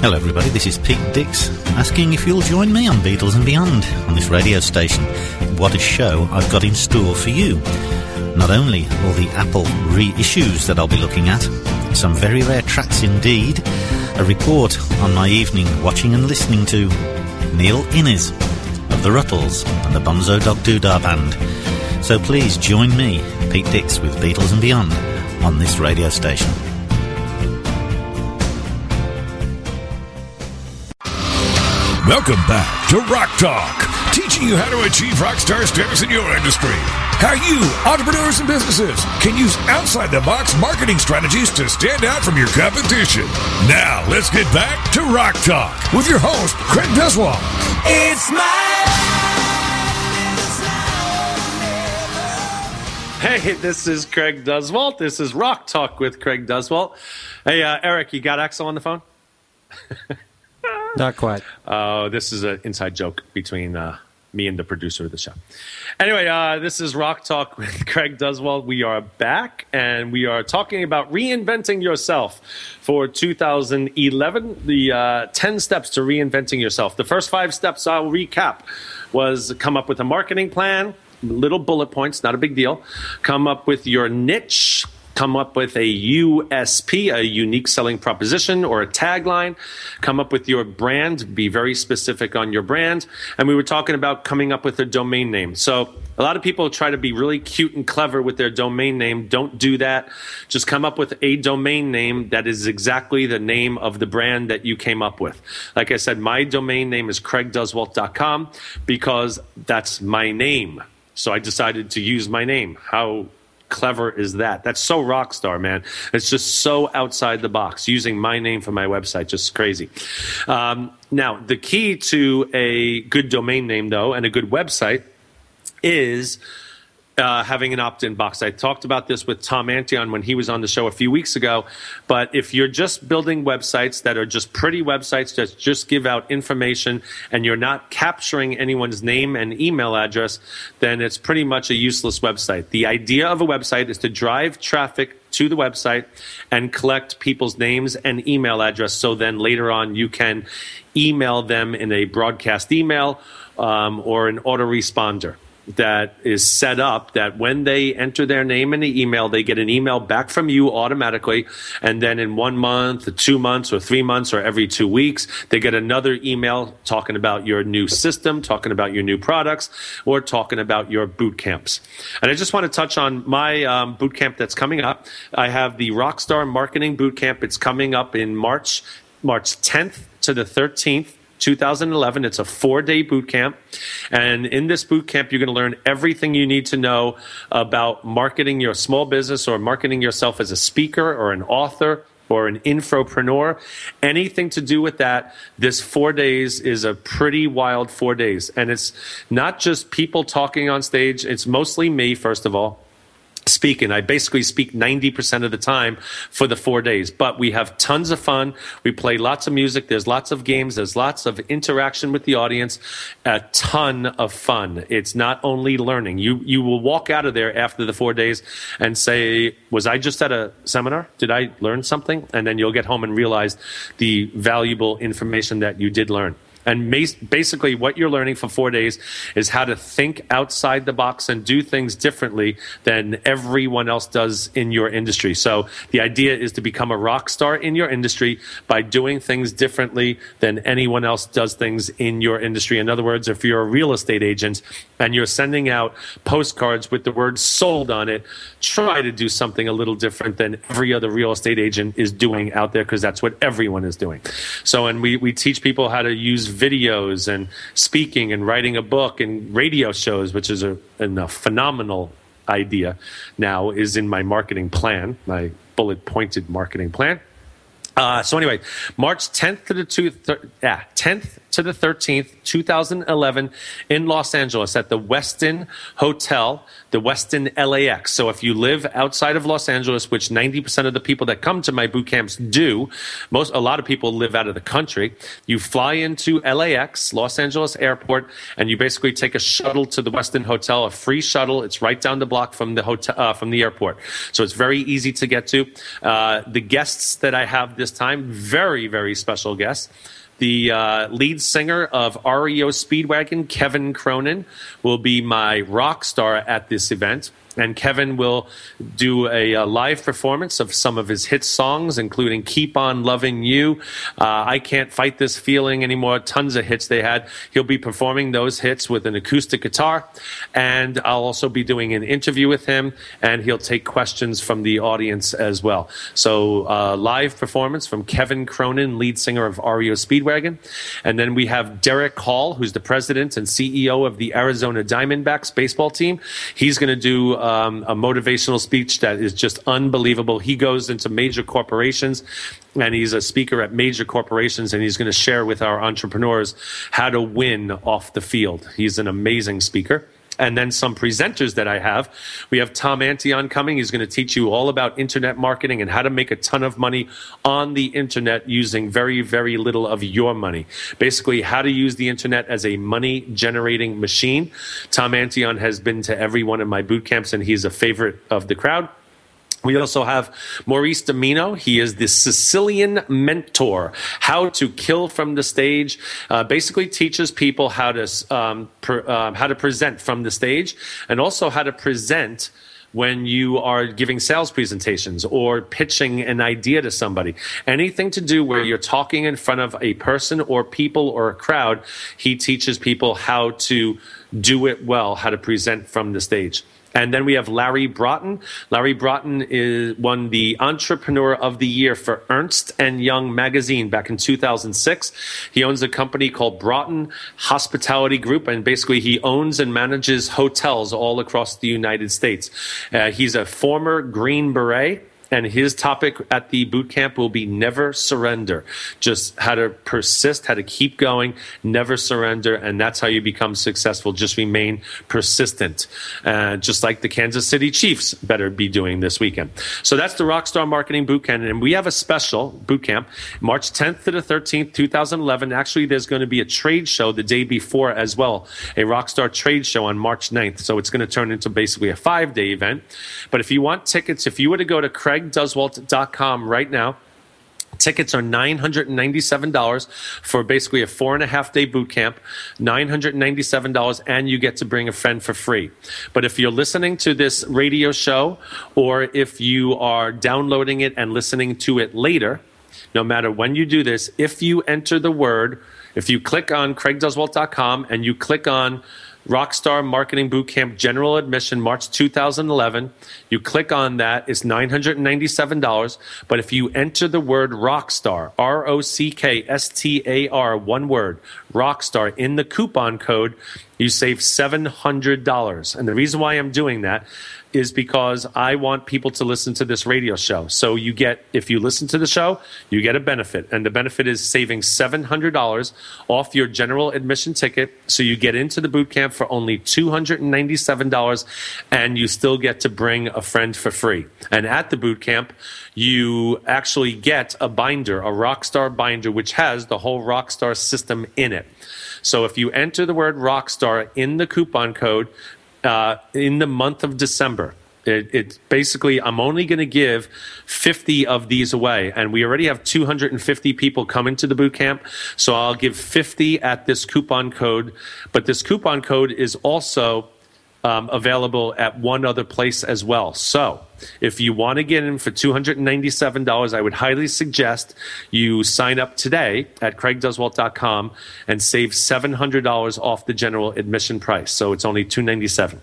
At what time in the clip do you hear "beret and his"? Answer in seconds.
414.52-415.74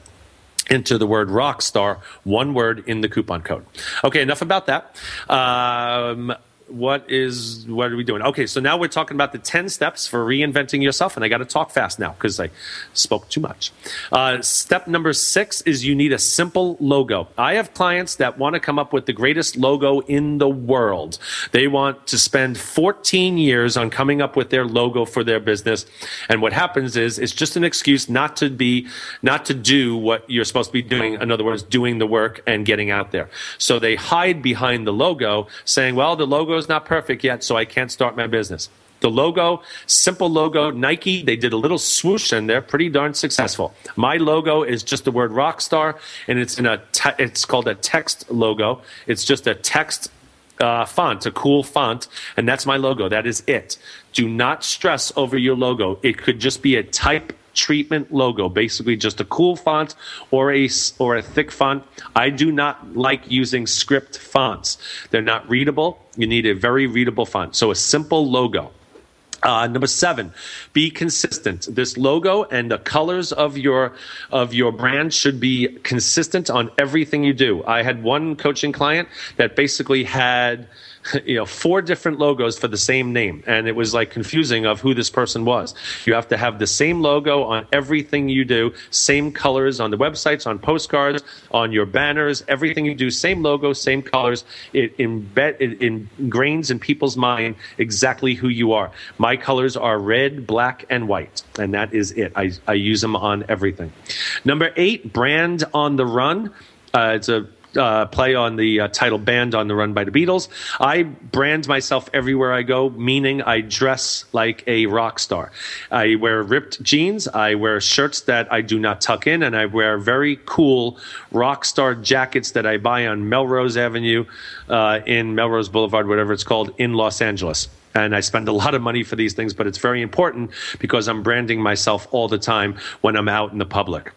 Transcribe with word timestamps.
into 0.69 0.97
the 0.97 1.05
word 1.05 1.29
rockstar, 1.29 1.99
one 2.23 2.53
word 2.53 2.83
in 2.87 3.01
the 3.01 3.09
coupon 3.09 3.41
code. 3.41 3.65
Okay, 4.03 4.21
enough 4.21 4.41
about 4.41 4.65
that. 4.67 4.95
Um, 5.29 6.33
what 6.67 7.09
is 7.11 7.65
what 7.67 7.91
are 7.91 7.95
we 7.95 8.03
doing? 8.03 8.21
Okay, 8.21 8.47
so 8.47 8.59
now 8.59 8.77
we're 8.77 8.87
talking 8.87 9.15
about 9.15 9.31
the 9.31 9.37
ten 9.37 9.69
steps 9.69 10.07
for 10.07 10.25
reinventing 10.25 10.81
yourself, 10.81 11.15
and 11.15 11.23
I 11.23 11.27
got 11.27 11.37
to 11.37 11.45
talk 11.45 11.71
fast 11.71 11.99
now 11.99 12.11
because 12.13 12.39
I 12.39 12.49
spoke 12.93 13.29
too 13.29 13.39
much. 13.39 13.71
Uh, 14.11 14.41
step 14.41 14.87
number 14.87 15.13
six 15.13 15.61
is 15.61 15.85
you 15.85 15.93
need 15.93 16.11
a 16.11 16.17
simple 16.17 16.75
logo. 16.79 17.27
I 17.37 17.53
have 17.53 17.73
clients 17.73 18.15
that 18.15 18.39
want 18.39 18.55
to 18.55 18.59
come 18.59 18.79
up 18.79 18.93
with 18.93 19.05
the 19.05 19.13
greatest 19.13 19.55
logo 19.57 19.99
in 20.01 20.39
the 20.39 20.49
world. 20.49 21.19
They 21.51 21.67
want 21.67 22.07
to 22.07 22.17
spend 22.17 22.57
14 22.57 23.37
years 23.37 23.77
on 23.77 23.89
coming 23.91 24.21
up 24.21 24.35
with 24.35 24.49
their 24.49 24.65
logo 24.65 25.05
for 25.05 25.23
their 25.23 25.39
business, 25.39 25.85
and 26.29 26.41
what 26.41 26.51
happens 26.51 26.97
is 26.97 27.19
it's 27.19 27.33
just 27.33 27.55
an 27.55 27.63
excuse 27.63 28.09
not 28.09 28.35
to 28.37 28.49
be 28.49 28.87
not 29.21 29.45
to 29.45 29.53
do 29.53 29.95
what 29.95 30.27
you're 30.29 30.45
supposed 30.45 30.69
to 30.69 30.73
be 30.73 30.81
doing. 30.81 31.13
In 31.21 31.31
other 31.31 31.43
words, 31.43 31.61
doing 31.61 31.99
the 31.99 32.07
work 32.07 32.41
and 32.47 32.65
getting 32.65 32.89
out 32.89 33.11
there. 33.11 33.29
So 33.59 33.77
they 33.77 33.95
hide 33.95 34.41
behind 34.41 34.87
the 34.87 34.93
logo, 34.93 35.47
saying, 35.63 35.95
"Well, 35.95 36.15
the 36.15 36.25
logo 36.25 36.54
is 36.57 36.69
not 36.69 36.85
perfect 36.85 37.23
yet, 37.23 37.43
so 37.43 37.55
I 37.55 37.65
can't 37.65 37.91
start 37.91 38.15
my 38.15 38.27
business. 38.27 38.69
The 39.01 39.09
logo, 39.09 39.61
simple 39.87 40.29
logo, 40.29 40.71
Nike, 40.71 41.21
they 41.21 41.35
did 41.35 41.53
a 41.53 41.57
little 41.57 41.77
swoosh 41.77 42.31
and 42.31 42.49
they're 42.49 42.61
pretty 42.61 42.89
darn 42.89 43.13
successful. 43.13 43.73
My 43.95 44.17
logo 44.17 44.63
is 44.63 44.83
just 44.83 45.03
the 45.05 45.11
word 45.11 45.31
Rockstar 45.31 45.99
and 46.27 46.39
it's 46.39 46.57
in 46.57 46.65
a 46.65 46.81
te- 46.91 47.11
it's 47.19 47.45
called 47.45 47.67
a 47.67 47.75
text 47.75 48.31
logo. 48.31 48.81
It's 49.05 49.25
just 49.25 49.47
a 49.47 49.53
text 49.53 50.09
uh, 50.59 50.85
font, 50.85 51.25
a 51.25 51.31
cool 51.31 51.63
font, 51.63 52.07
and 52.37 52.47
that's 52.47 52.65
my 52.65 52.77
logo. 52.77 53.09
That 53.09 53.27
is 53.27 53.43
it. 53.47 53.77
Do 54.15 54.27
not 54.27 54.63
stress 54.63 55.13
over 55.15 55.37
your 55.37 55.55
logo. 55.55 55.99
It 56.01 56.17
could 56.17 56.39
just 56.39 56.63
be 56.63 56.77
a 56.77 56.83
type 56.83 57.33
treatment 57.53 58.13
logo, 58.13 58.49
basically 58.49 58.95
just 58.95 59.19
a 59.21 59.25
cool 59.25 59.55
font 59.55 59.95
or 60.31 60.53
a 60.53 60.69
or 60.99 61.15
a 61.15 61.21
thick 61.21 61.51
font. 61.51 61.83
I 62.15 62.29
do 62.29 62.51
not 62.51 62.95
like 62.95 63.29
using 63.29 63.67
script 63.67 64.17
fonts. 64.17 64.77
They're 65.11 65.21
not 65.21 65.47
readable. 65.49 65.99
You 66.15 66.27
need 66.27 66.45
a 66.45 66.53
very 66.53 66.87
readable 66.87 67.25
font. 67.25 67.55
So 67.55 67.71
a 67.71 67.75
simple 67.75 68.29
logo. 68.29 68.71
Uh, 69.43 69.67
number 69.67 69.85
seven, 69.85 70.33
be 70.73 70.89
consistent. 70.89 71.67
This 71.69 71.97
logo 71.97 72.45
and 72.45 72.71
the 72.71 72.79
colors 72.79 73.31
of 73.31 73.57
your 73.57 73.93
of 74.31 74.55
your 74.55 74.71
brand 74.71 75.13
should 75.13 75.39
be 75.39 75.67
consistent 75.83 76.49
on 76.49 76.71
everything 76.79 77.23
you 77.23 77.33
do. 77.33 77.63
I 77.65 77.83
had 77.83 78.01
one 78.01 78.35
coaching 78.37 78.71
client 78.71 79.07
that 79.37 79.55
basically 79.55 80.03
had 80.03 80.67
you 81.25 81.35
know 81.35 81.45
four 81.45 81.81
different 81.81 82.19
logos 82.19 82.57
for 82.57 82.67
the 82.67 82.77
same 82.77 83.13
name. 83.13 83.43
And 83.47 83.67
it 83.67 83.75
was 83.75 83.93
like 83.93 84.11
confusing 84.11 84.65
of 84.65 84.81
who 84.81 84.93
this 84.93 85.09
person 85.09 85.45
was. 85.45 85.75
You 86.05 86.13
have 86.13 86.27
to 86.29 86.37
have 86.37 86.59
the 86.59 86.67
same 86.67 87.01
logo 87.01 87.43
on 87.43 87.67
everything 87.71 88.29
you 88.29 88.45
do 88.45 88.73
same 88.89 89.31
colors 89.31 89.79
on 89.79 89.91
the 89.91 89.97
websites 89.97 90.47
on 90.47 90.59
postcards 90.59 91.23
on 91.51 91.71
your 91.71 91.85
banners 91.85 92.43
everything 92.47 92.85
you 92.85 92.95
do 92.95 93.09
same 93.09 93.41
logo 93.41 93.73
same 93.73 94.01
colors. 94.01 94.43
It 94.73 94.97
embed 94.97 95.57
it 95.59 95.79
ingrains 95.79 96.71
in 96.71 96.79
people's 96.79 97.17
mind 97.17 97.55
exactly 97.77 98.33
who 98.33 98.47
you 98.47 98.73
are. 98.73 98.91
My 99.17 99.37
colors 99.37 99.77
are 99.77 99.99
red 99.99 100.47
black 100.47 100.85
and 100.89 101.07
white. 101.07 101.43
And 101.59 101.73
that 101.73 101.93
is 101.93 102.11
it. 102.11 102.33
I, 102.35 102.51
I 102.67 102.73
use 102.73 103.01
them 103.01 103.15
on 103.15 103.45
everything. 103.49 103.91
Number 104.43 104.71
eight 104.75 105.13
brand 105.13 105.63
on 105.73 105.95
the 105.95 106.05
run. 106.05 106.51
Uh, 106.93 107.13
it's 107.15 107.29
a 107.29 107.47
uh, 107.77 108.05
play 108.07 108.35
on 108.35 108.55
the 108.55 108.81
uh, 108.81 108.87
title 108.89 109.17
Band 109.17 109.55
on 109.55 109.67
the 109.67 109.75
Run 109.75 109.93
by 109.93 110.03
the 110.03 110.11
Beatles. 110.11 110.47
I 110.79 111.03
brand 111.03 111.67
myself 111.67 112.09
everywhere 112.13 112.53
I 112.53 112.63
go, 112.63 112.89
meaning 112.89 113.41
I 113.41 113.61
dress 113.61 114.25
like 114.33 114.63
a 114.67 114.85
rock 114.85 115.19
star. 115.19 115.51
I 115.91 116.15
wear 116.15 116.43
ripped 116.43 116.81
jeans, 116.81 117.27
I 117.27 117.55
wear 117.55 117.81
shirts 117.81 118.21
that 118.21 118.51
I 118.51 118.61
do 118.61 118.79
not 118.79 119.01
tuck 119.01 119.27
in, 119.27 119.43
and 119.43 119.55
I 119.55 119.65
wear 119.65 119.97
very 119.97 120.39
cool 120.45 120.97
rock 121.31 121.65
star 121.65 121.95
jackets 121.95 122.51
that 122.51 122.65
I 122.65 122.77
buy 122.77 123.07
on 123.07 123.29
Melrose 123.29 123.77
Avenue 123.77 124.25
uh, 124.69 124.99
in 125.05 125.35
Melrose 125.35 125.69
Boulevard, 125.69 126.07
whatever 126.07 126.33
it's 126.33 126.43
called, 126.43 126.73
in 126.77 126.93
Los 126.93 127.21
Angeles 127.21 127.67
and 127.95 128.13
I 128.13 128.19
spend 128.19 128.47
a 128.49 128.51
lot 128.51 128.75
of 128.75 128.81
money 128.81 129.03
for 129.03 129.15
these 129.15 129.33
things, 129.33 129.53
but 129.53 129.67
it's 129.67 129.77
very 129.77 130.01
important 130.01 130.51
because 130.79 131.07
I'm 131.07 131.23
branding 131.23 131.61
myself 131.61 132.07
all 132.11 132.27
the 132.27 132.37
time 132.37 132.77
when 133.01 133.15
I'm 133.15 133.29
out 133.29 133.53
in 133.53 133.57
the 133.57 133.65
public. 133.65 134.11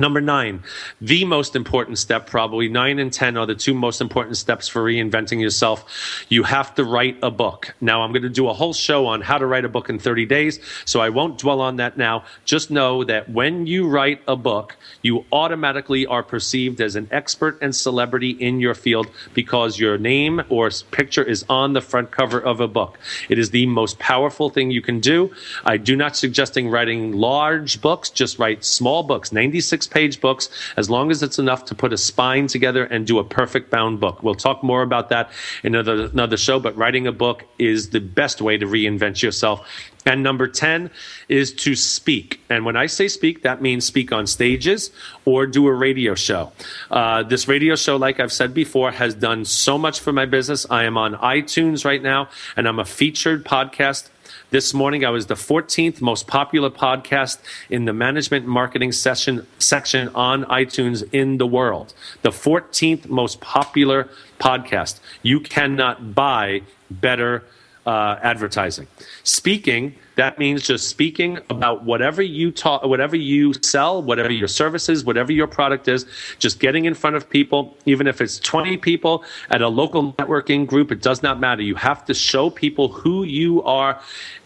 Number 0.00 0.22
nine, 0.22 0.62
the 1.02 1.26
most 1.26 1.54
important 1.54 1.98
step, 1.98 2.26
probably 2.26 2.70
nine 2.70 2.98
and 2.98 3.12
10 3.12 3.36
are 3.36 3.44
the 3.44 3.54
two 3.54 3.74
most 3.74 4.00
important 4.00 4.38
steps 4.38 4.66
for 4.66 4.82
reinventing 4.82 5.42
yourself. 5.42 6.24
You 6.30 6.42
have 6.44 6.74
to 6.76 6.84
write 6.84 7.18
a 7.22 7.30
book. 7.30 7.74
Now, 7.82 8.00
I'm 8.00 8.10
going 8.10 8.22
to 8.22 8.30
do 8.30 8.48
a 8.48 8.54
whole 8.54 8.72
show 8.72 9.06
on 9.06 9.20
how 9.20 9.36
to 9.36 9.44
write 9.44 9.66
a 9.66 9.68
book 9.68 9.90
in 9.90 9.98
30 9.98 10.24
days, 10.24 10.58
so 10.86 11.00
I 11.00 11.10
won't 11.10 11.36
dwell 11.36 11.60
on 11.60 11.76
that 11.76 11.98
now. 11.98 12.24
Just 12.46 12.70
know 12.70 13.04
that 13.04 13.28
when 13.28 13.66
you 13.66 13.88
write 13.88 14.22
a 14.26 14.36
book, 14.36 14.78
you 15.02 15.24
automatically 15.32 16.06
are 16.06 16.22
perceived 16.22 16.80
as 16.80 16.96
an 16.96 17.08
expert 17.10 17.58
and 17.60 17.74
celebrity 17.74 18.30
in 18.30 18.60
your 18.60 18.74
field 18.74 19.10
because 19.34 19.78
your 19.78 19.98
name 19.98 20.42
or 20.48 20.70
picture 20.90 21.22
is 21.22 21.44
on 21.48 21.72
the 21.72 21.80
front 21.80 22.10
cover 22.10 22.38
of 22.38 22.60
a 22.60 22.68
book. 22.68 22.98
It 23.28 23.38
is 23.38 23.50
the 23.50 23.66
most 23.66 23.98
powerful 23.98 24.50
thing 24.50 24.70
you 24.70 24.82
can 24.82 25.00
do. 25.00 25.32
I 25.64 25.76
do 25.76 25.96
not 25.96 26.16
suggesting 26.16 26.68
writing 26.68 27.12
large 27.12 27.80
books, 27.80 28.10
just 28.10 28.38
write 28.38 28.64
small 28.64 29.02
books, 29.02 29.32
96 29.32 29.86
page 29.88 30.20
books 30.20 30.48
as 30.76 30.90
long 30.90 31.10
as 31.10 31.22
it's 31.22 31.38
enough 31.38 31.64
to 31.66 31.74
put 31.74 31.92
a 31.92 31.98
spine 31.98 32.46
together 32.46 32.84
and 32.84 33.06
do 33.06 33.18
a 33.18 33.24
perfect 33.24 33.70
bound 33.70 34.00
book. 34.00 34.22
We'll 34.22 34.34
talk 34.34 34.62
more 34.62 34.82
about 34.82 35.08
that 35.10 35.30
in 35.62 35.74
another, 35.74 36.06
another 36.06 36.36
show, 36.36 36.60
but 36.60 36.76
writing 36.76 37.06
a 37.06 37.12
book 37.12 37.44
is 37.58 37.90
the 37.90 38.00
best 38.00 38.40
way 38.40 38.56
to 38.58 38.66
reinvent 38.66 39.22
yourself. 39.22 39.66
And 40.06 40.22
number 40.22 40.48
10 40.48 40.90
is 41.28 41.52
to 41.52 41.74
speak. 41.74 42.40
And 42.48 42.64
when 42.64 42.76
I 42.76 42.86
say 42.86 43.06
speak, 43.06 43.42
that 43.42 43.60
means 43.60 43.84
speak 43.84 44.12
on 44.12 44.26
stages 44.26 44.90
or 45.24 45.46
do 45.46 45.66
a 45.66 45.74
radio 45.74 46.14
show. 46.14 46.52
Uh, 46.90 47.22
this 47.22 47.46
radio 47.48 47.76
show, 47.76 47.96
like 47.96 48.18
I've 48.18 48.32
said 48.32 48.54
before, 48.54 48.92
has 48.92 49.14
done 49.14 49.44
so 49.44 49.76
much 49.76 50.00
for 50.00 50.12
my 50.12 50.24
business. 50.24 50.66
I 50.70 50.84
am 50.84 50.96
on 50.96 51.14
iTunes 51.16 51.84
right 51.84 52.02
now, 52.02 52.30
and 52.56 52.66
I'm 52.66 52.78
a 52.78 52.84
featured 52.84 53.44
podcast 53.44 54.08
this 54.50 54.74
morning, 54.74 55.04
I 55.04 55.10
was 55.10 55.26
the 55.26 55.34
14th 55.34 56.00
most 56.00 56.26
popular 56.26 56.70
podcast 56.70 57.38
in 57.68 57.84
the 57.84 57.92
management 57.92 58.46
marketing 58.46 58.90
session 58.90 59.46
section 59.60 60.08
on 60.08 60.44
iTunes 60.46 61.08
in 61.12 61.38
the 61.38 61.46
world. 61.46 61.94
The 62.22 62.30
14th 62.30 63.08
most 63.08 63.40
popular 63.40 64.08
podcast. 64.40 64.98
You 65.22 65.38
cannot 65.38 66.16
buy 66.16 66.62
better 66.90 67.44
uh, 67.86 68.18
advertising. 68.22 68.86
Speaking, 69.24 69.94
that 70.16 70.38
means 70.38 70.66
just 70.66 70.88
speaking 70.88 71.38
about 71.48 71.84
whatever 71.84 72.20
you 72.20 72.50
talk, 72.50 72.84
whatever 72.84 73.16
you 73.16 73.54
sell, 73.62 74.02
whatever 74.02 74.30
your 74.30 74.48
services, 74.48 75.04
whatever 75.04 75.32
your 75.32 75.46
product 75.46 75.88
is, 75.88 76.04
just 76.38 76.60
getting 76.60 76.84
in 76.84 76.94
front 76.94 77.16
of 77.16 77.28
people, 77.28 77.76
even 77.86 78.06
if 78.06 78.20
it's 78.20 78.38
20 78.40 78.76
people 78.76 79.24
at 79.50 79.62
a 79.62 79.68
local 79.68 80.12
networking 80.14 80.66
group, 80.66 80.92
it 80.92 81.00
does 81.00 81.22
not 81.22 81.40
matter. 81.40 81.62
You 81.62 81.74
have 81.76 82.04
to 82.04 82.14
show 82.14 82.50
people 82.50 82.88
who 82.88 83.24
you 83.24 83.62
are 83.62 84.00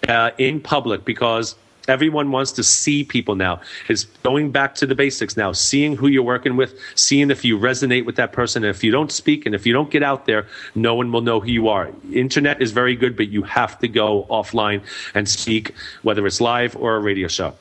uh, 0.09 0.31
in 0.39 0.61
public 0.61 1.05
because 1.05 1.57
Everyone 1.89 2.31
wants 2.31 2.53
to 2.53 2.63
see 2.63 3.05
people 3.05 3.35
now. 3.35 3.61
It's 3.89 4.05
going 4.23 4.51
back 4.51 4.75
to 4.77 4.87
the 4.87 4.95
basics 4.95 5.37
now, 5.37 5.53
seeing 5.53 5.97
who 5.97 6.07
you're 6.09 6.23
working 6.23 6.57
with, 6.57 6.79
seeing 6.95 7.31
if 7.31 7.45
you 7.45 7.59
resonate 7.59 8.07
with 8.07 8.17
that 8.17 8.33
person. 8.33 8.65
And 8.65 8.75
if 8.75 8.83
you 8.83 8.91
don't 8.91 9.13
speak 9.13 9.47
and 9.47 9.55
if 9.55 9.67
you 9.67 9.73
don't 9.73 9.91
get 9.91 10.03
out 10.03 10.27
there, 10.27 10.47
no 10.75 10.95
one 10.95 11.13
will 11.13 11.21
know 11.21 11.41
who 11.41 11.51
you 11.51 11.69
are. 11.69 11.91
Internet 12.13 12.63
is 12.63 12.73
very 12.73 12.97
good, 12.97 13.17
but 13.17 13.29
you 13.29 13.43
have 13.43 13.79
to 13.81 13.89
go 13.89 14.27
offline 14.31 14.83
and 15.15 15.29
speak, 15.29 15.75
whether 16.03 16.27
it's 16.27 16.41
live 16.41 16.77
or 16.77 16.97
a 16.97 17.01
radio 17.01 17.29
show. 17.29 17.55